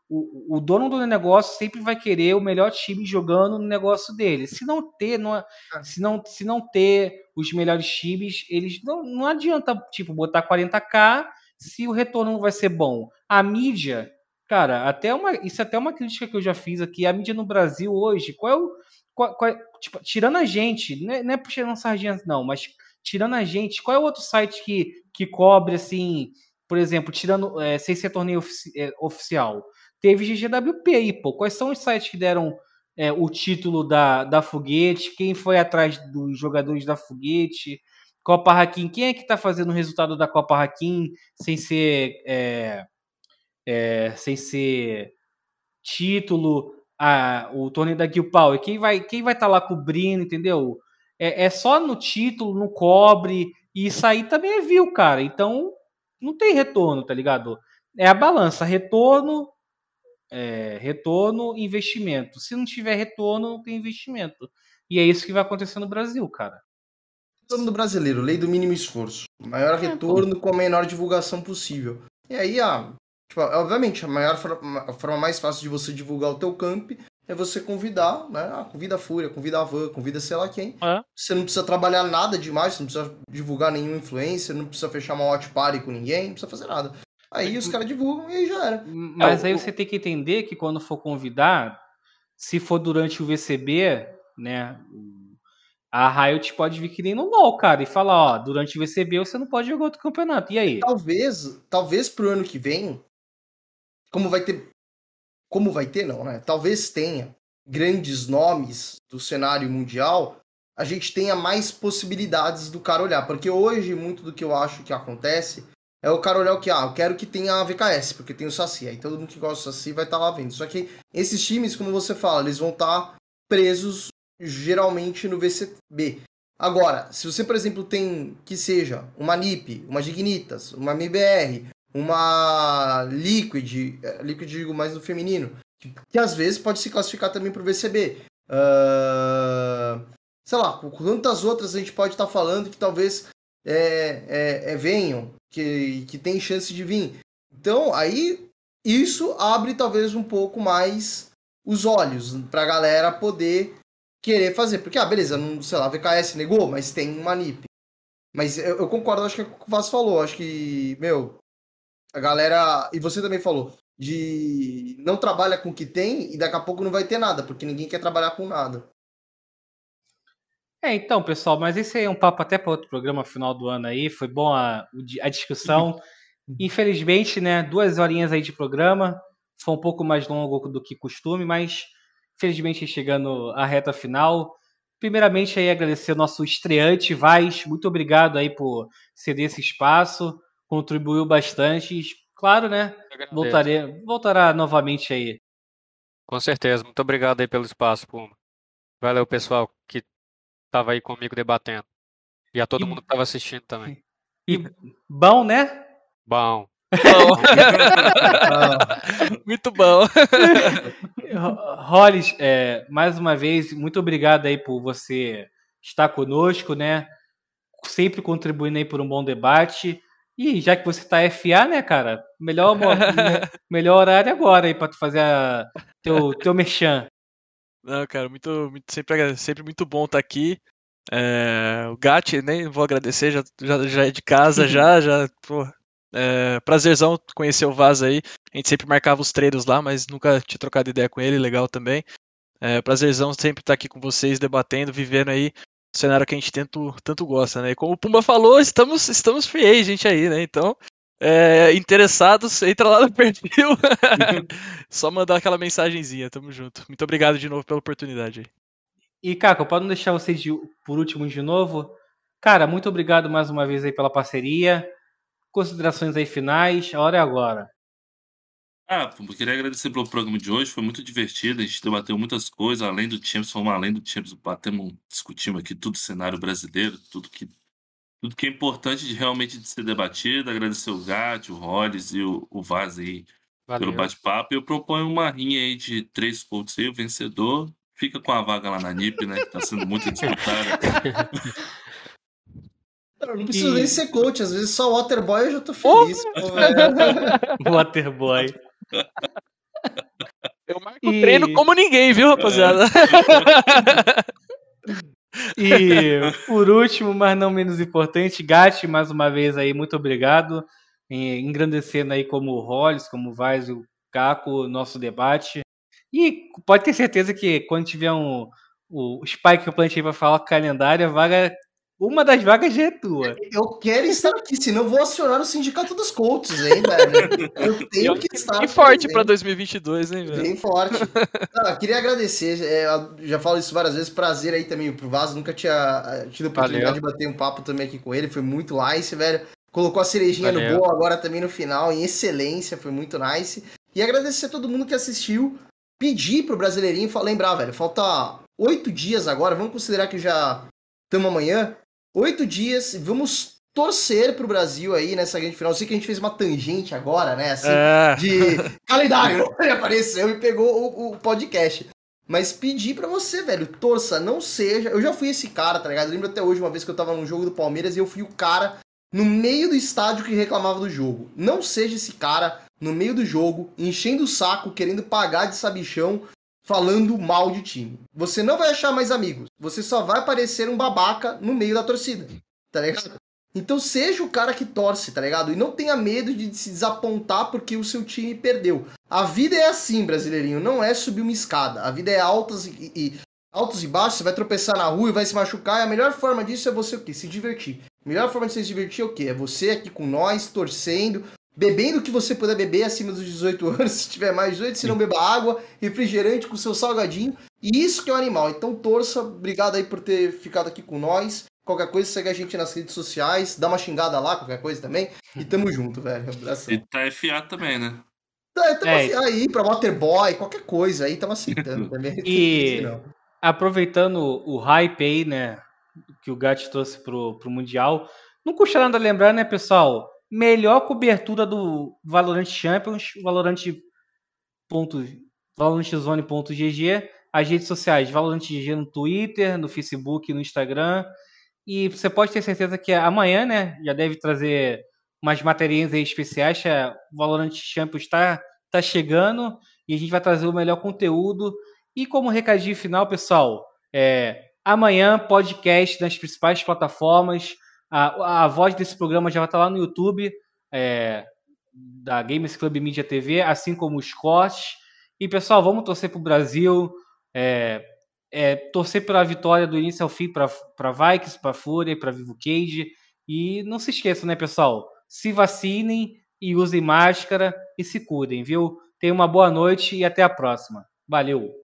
[0.08, 4.46] o, o dono do negócio sempre vai querer o melhor time jogando no negócio dele.
[4.46, 5.44] Se não ter, não, é-
[5.82, 11.26] se não, se não ter os melhores times, eles não, não adianta tipo botar 40k
[11.62, 13.08] se o retorno não vai ser bom.
[13.28, 14.10] A mídia,
[14.48, 17.06] cara, até uma, isso é até uma crítica que eu já fiz aqui.
[17.06, 18.72] A mídia no Brasil hoje, qual é o
[19.14, 22.66] qual- qual é- tipo, tirando a gente, não é, não é puxando sardinha não, mas
[23.02, 26.30] tirando a gente, qual é o outro site que, que cobre assim,
[26.68, 29.62] por exemplo, tirando é, sem ser torneio ofici- é, oficial?
[30.00, 31.34] Teve GGWP aí, pô.
[31.36, 32.56] Quais são os sites que deram
[32.96, 35.14] é, o título da, da Foguete?
[35.16, 37.80] Quem foi atrás dos jogadores da Foguete?
[38.22, 42.86] Copa Hakim, quem é que tá fazendo o resultado da Copa Hakim sem ser é,
[43.66, 45.12] é, sem ser
[45.82, 48.60] título, a, o torneio da Gil Power?
[48.60, 50.78] Quem vai quem vai estar lá cobrindo, entendeu?
[51.18, 55.22] É, é só no título, no cobre, e isso aí também é view, cara.
[55.22, 55.72] Então
[56.20, 57.58] não tem retorno, tá ligado?
[57.98, 59.48] É a balança, retorno,
[60.30, 62.40] é, retorno, investimento.
[62.40, 64.50] Se não tiver retorno, não tem investimento.
[64.88, 66.60] E é isso que vai acontecer no Brasil, cara.
[67.52, 69.24] Retorno do brasileiro, lei do mínimo esforço.
[69.38, 72.00] Maior retorno com a menor divulgação possível.
[72.30, 72.92] E aí, ah,
[73.28, 76.92] tipo, obviamente, a maior forma, a forma mais fácil de você divulgar o teu camp
[77.28, 78.40] é você convidar, né?
[78.54, 80.76] Ah, convida a Fúria, convida a Van, convida sei lá quem.
[80.82, 81.02] É.
[81.14, 85.12] Você não precisa trabalhar nada demais, você não precisa divulgar nenhum influencer, não precisa fechar
[85.12, 86.92] uma watch party com ninguém, não precisa fazer nada.
[87.30, 88.84] Aí os caras divulgam e aí já era.
[88.86, 91.78] Mas É, aí o- você tem que entender que quando for convidar,
[92.34, 94.06] se for durante o VCB,
[94.38, 94.78] né?
[95.94, 99.18] A Riot pode vir que nem no LoL, cara, e falar, ó, durante o VCB
[99.18, 100.50] você não pode jogar outro campeonato.
[100.50, 100.80] E aí?
[100.80, 103.04] Talvez, talvez pro ano que vem,
[104.10, 104.70] como vai ter,
[105.50, 106.38] como vai ter não, né?
[106.38, 107.36] Talvez tenha
[107.68, 110.40] grandes nomes do cenário mundial,
[110.78, 114.82] a gente tenha mais possibilidades do cara olhar, porque hoje muito do que eu acho
[114.82, 115.62] que acontece
[116.02, 118.46] é o cara olhar o que, ah, eu quero que tenha a VKS, porque tem
[118.46, 120.52] o Saci, aí todo mundo que gosta do Saci vai estar lá vendo.
[120.52, 123.14] Só que esses times, como você fala, eles vão estar
[123.48, 124.08] presos
[124.42, 126.22] geralmente no VCB.
[126.58, 133.04] Agora, se você, por exemplo, tem que seja uma NiP, uma Dignitas, uma MBR, uma
[133.10, 135.50] Liquid, eh, Liquid digo mais no feminino,
[135.80, 138.22] que, que às vezes pode se classificar também para o VCB.
[138.48, 140.00] Ah,
[140.44, 143.28] sei lá, quantas outras a gente pode estar falando que talvez
[143.64, 147.18] é, é, é, venham, que, que tem chance de vir.
[147.52, 148.48] Então, aí
[148.84, 151.30] isso abre talvez um pouco mais
[151.64, 153.74] os olhos pra galera poder
[154.22, 154.78] querer fazer.
[154.78, 157.64] Porque, ah, beleza, não, sei lá, a VKS negou, mas tem uma NIP.
[158.34, 160.22] Mas eu, eu concordo, acho que é o que o Vaz falou.
[160.22, 161.38] Acho que, meu,
[162.14, 162.90] a galera.
[162.92, 166.82] E você também falou, de não trabalha com o que tem e daqui a pouco
[166.82, 168.88] não vai ter nada, porque ninguém quer trabalhar com nada.
[170.84, 173.68] É, então, pessoal, mas esse aí é um papo até para outro programa final do
[173.68, 174.10] ano aí.
[174.10, 174.84] Foi bom a,
[175.20, 176.00] a discussão.
[176.58, 179.20] Infelizmente, né, duas horinhas aí de programa.
[179.62, 181.84] Foi um pouco mais longo do que costume, mas
[182.38, 184.54] felizmente chegando à reta final.
[184.98, 191.26] Primeiramente aí agradecer ao nosso estreante Vaz, muito obrigado aí por ceder esse espaço, contribuiu
[191.26, 192.00] bastante.
[192.36, 192.94] Claro, né?
[193.32, 195.40] Voltarei, voltará novamente aí.
[196.26, 196.82] Com certeza.
[196.84, 198.30] Muito obrigado aí pelo espaço, Puma.
[199.00, 200.02] Valeu, pessoal, que
[200.70, 201.84] tava aí comigo debatendo.
[202.54, 204.02] E a todo E- mundo que tava assistindo também.
[204.48, 204.58] E
[205.08, 205.86] bom, né?
[206.26, 206.68] Bom,
[209.46, 210.06] muito bom.
[211.78, 215.48] Hollis, é, mais uma vez, muito obrigado aí por você
[215.82, 217.08] estar conosco, né?
[217.84, 220.00] Sempre contribuindo aí por um bom debate.
[220.36, 222.22] E já que você tá FA, né, cara?
[222.38, 222.76] Melhor,
[223.70, 225.66] melhor horário agora aí pra tu fazer a,
[226.02, 227.06] teu, teu merchan.
[227.82, 230.58] Não, cara, muito, muito sempre, sempre muito bom estar tá aqui.
[231.10, 235.66] É, o Gatti, nem vou agradecer, já, já, já é de casa, já, já, pô,
[236.12, 238.20] é, prazerzão conhecer o Vaz aí.
[238.52, 241.66] A gente sempre marcava os treinos lá, mas nunca tinha trocado ideia com ele, legal
[241.68, 242.04] também.
[242.60, 245.52] É, prazerzão sempre estar aqui com vocês, debatendo, vivendo aí
[245.94, 247.72] o cenário que a gente tanto, tanto gosta, né?
[247.72, 250.42] E como o Pumba falou, estamos, estamos free agent aí, né?
[250.42, 250.76] Então,
[251.20, 253.70] é, interessados, entra lá no perfil.
[254.88, 256.84] Só mandar aquela mensagenzinha, tamo junto.
[256.88, 258.50] Muito obrigado de novo pela oportunidade.
[259.22, 260.50] E, Caco, para não deixar vocês de,
[260.84, 261.94] por último de novo,
[262.40, 264.88] cara, muito obrigado mais uma vez aí pela parceria.
[265.52, 267.70] Considerações aí finais, a hora é agora.
[268.88, 272.86] Ah, queria agradecer pelo programa de hoje, foi muito divertido, a gente debateu muitas coisas,
[272.86, 277.30] além do Champions, fomos além do Champions, batemos, discutimos aqui tudo o cenário brasileiro, tudo
[277.30, 277.48] que,
[278.20, 282.22] tudo que é importante de realmente de ser debatido, agradecer o Gat, o Hollis e
[282.22, 283.24] o, o Vaz aí
[283.66, 283.80] Valeu.
[283.80, 288.32] pelo bate-papo, eu proponho uma rinha aí de três pontos aí, o vencedor fica com
[288.32, 290.78] a vaga lá na NIP, né, que tá sendo muito disputada.
[293.26, 293.74] Não precisa e...
[293.74, 296.22] nem ser coach, às vezes só Waterboy eu já tô feliz.
[297.66, 297.72] Oh!
[297.72, 298.46] Waterboy.
[300.66, 301.20] Eu marco e...
[301.20, 302.84] treino como ninguém, viu, rapaziada?
[305.56, 310.64] e por último, mas não menos importante, Gatti, mais uma vez aí, muito obrigado.
[311.10, 315.60] Engrandecendo aí como o Hollis, como o Vaz o Caco, nosso debate.
[316.12, 318.48] E pode ter certeza que quando tiver um,
[318.90, 321.54] o Spike que eu plantei para falar com o calendário, a vaga
[322.04, 323.36] uma das vagas já é tua.
[323.52, 327.52] Eu quero estar aqui, senão eu vou acionar o sindicato dos Colts, hein, velho?
[327.54, 328.58] Eu tenho que estar.
[328.58, 330.42] Bem forte para 2022, hein, velho?
[330.42, 330.96] Bem forte.
[331.54, 332.86] Não, queria agradecer, é,
[333.20, 336.48] já falo isso várias vezes, prazer aí também pro Vaso, nunca tinha eh, tido a
[336.48, 336.94] oportunidade Valeu.
[336.94, 339.40] de bater um papo também aqui com ele, foi muito nice, velho.
[339.70, 340.72] Colocou a cerejinha Valeu.
[340.72, 343.62] no gol agora também no final, em excelência, foi muito nice.
[343.94, 345.56] E agradecer a todo mundo que assistiu,
[346.00, 350.64] pedir pro Brasileirinho, lembrar, velho, falta oito dias agora, vamos considerar que já
[351.12, 351.76] estamos amanhã,
[352.14, 355.72] Oito dias, vamos torcer pro Brasil aí nessa grande final.
[355.72, 357.52] Eu sei que a gente fez uma tangente agora, né?
[357.52, 358.14] Assim, é.
[358.16, 359.54] de calendário.
[359.58, 361.88] Ele apareceu e pegou o, o podcast.
[362.28, 364.90] Mas pedir para você, velho, torça, não seja.
[364.90, 366.08] Eu já fui esse cara, tá ligado?
[366.08, 368.06] Eu lembro até hoje uma vez que eu tava num jogo do Palmeiras e eu
[368.06, 368.78] fui o cara
[369.10, 371.30] no meio do estádio que reclamava do jogo.
[371.34, 376.22] Não seja esse cara no meio do jogo, enchendo o saco, querendo pagar de sabichão
[376.62, 377.98] falando mal de time.
[378.14, 379.48] Você não vai achar mais amigos.
[379.58, 382.26] Você só vai parecer um babaca no meio da torcida.
[382.70, 383.14] Tá ligado?
[383.54, 385.52] Então seja o cara que torce, tá ligado?
[385.52, 388.86] E não tenha medo de se desapontar porque o seu time perdeu.
[389.10, 390.58] A vida é assim, brasileirinho.
[390.58, 391.82] Não é subir uma escada.
[391.82, 393.20] A vida é altas e, e
[393.52, 394.18] altos e baixos.
[394.18, 395.80] Você vai tropeçar na rua e vai se machucar.
[395.80, 397.12] E a melhor forma disso é você o quê?
[397.12, 397.82] Se divertir.
[398.04, 399.24] A melhor forma de se divertir é o quê?
[399.24, 401.22] É você aqui com nós, torcendo,
[401.54, 404.86] Bebendo o que você puder beber acima dos 18 anos, se tiver mais 18, se
[404.86, 407.36] não beba água, refrigerante com seu salgadinho.
[407.62, 408.50] E isso que é o animal.
[408.50, 411.44] Então torça, obrigado aí por ter ficado aqui com nós.
[411.64, 415.10] Qualquer coisa, segue a gente nas redes sociais, dá uma xingada lá, qualquer coisa também.
[415.36, 416.28] E tamo junto, velho.
[416.28, 416.74] Abração.
[416.74, 418.00] E tá FA também, né?
[418.54, 419.14] Tá, tamo é.
[419.16, 422.20] aí, pra Waterboy, qualquer coisa aí, tamo aceitando também.
[422.24, 422.82] e
[423.40, 425.58] aproveitando o hype aí, né,
[426.22, 428.08] que o Gat trouxe pro, pro Mundial,
[428.44, 430.11] não custa nada lembrar, né, pessoal?
[430.32, 433.54] Melhor cobertura do Valorant Champions, Valorant,
[434.66, 435.04] ponto,
[437.30, 441.04] as redes sociais, Valorant GG no Twitter, no Facebook, no Instagram.
[441.66, 444.82] E você pode ter certeza que amanhã, né, já deve trazer
[445.22, 446.62] umas matérias aí especiais.
[447.12, 451.54] O Valorant Champions está tá chegando e a gente vai trazer o melhor conteúdo.
[451.94, 457.54] E como recadinho final, pessoal, é, amanhã podcast nas principais plataformas.
[457.92, 460.32] A, a voz desse programa já vai estar lá no YouTube,
[460.72, 461.26] é,
[461.74, 464.76] da Games Club Media TV, assim como os cortes.
[465.20, 466.90] E, pessoal, vamos torcer para o Brasil,
[467.34, 467.84] é,
[468.32, 470.46] é, torcer pela vitória do início ao fim para
[470.90, 472.90] Vikings, para Fúria, para Vivo Cage.
[473.28, 474.88] E não se esqueçam, né, pessoal?
[475.06, 478.78] Se vacinem e usem máscara e se cuidem, viu?
[478.98, 480.86] Tenham uma boa noite e até a próxima.
[481.06, 481.61] Valeu!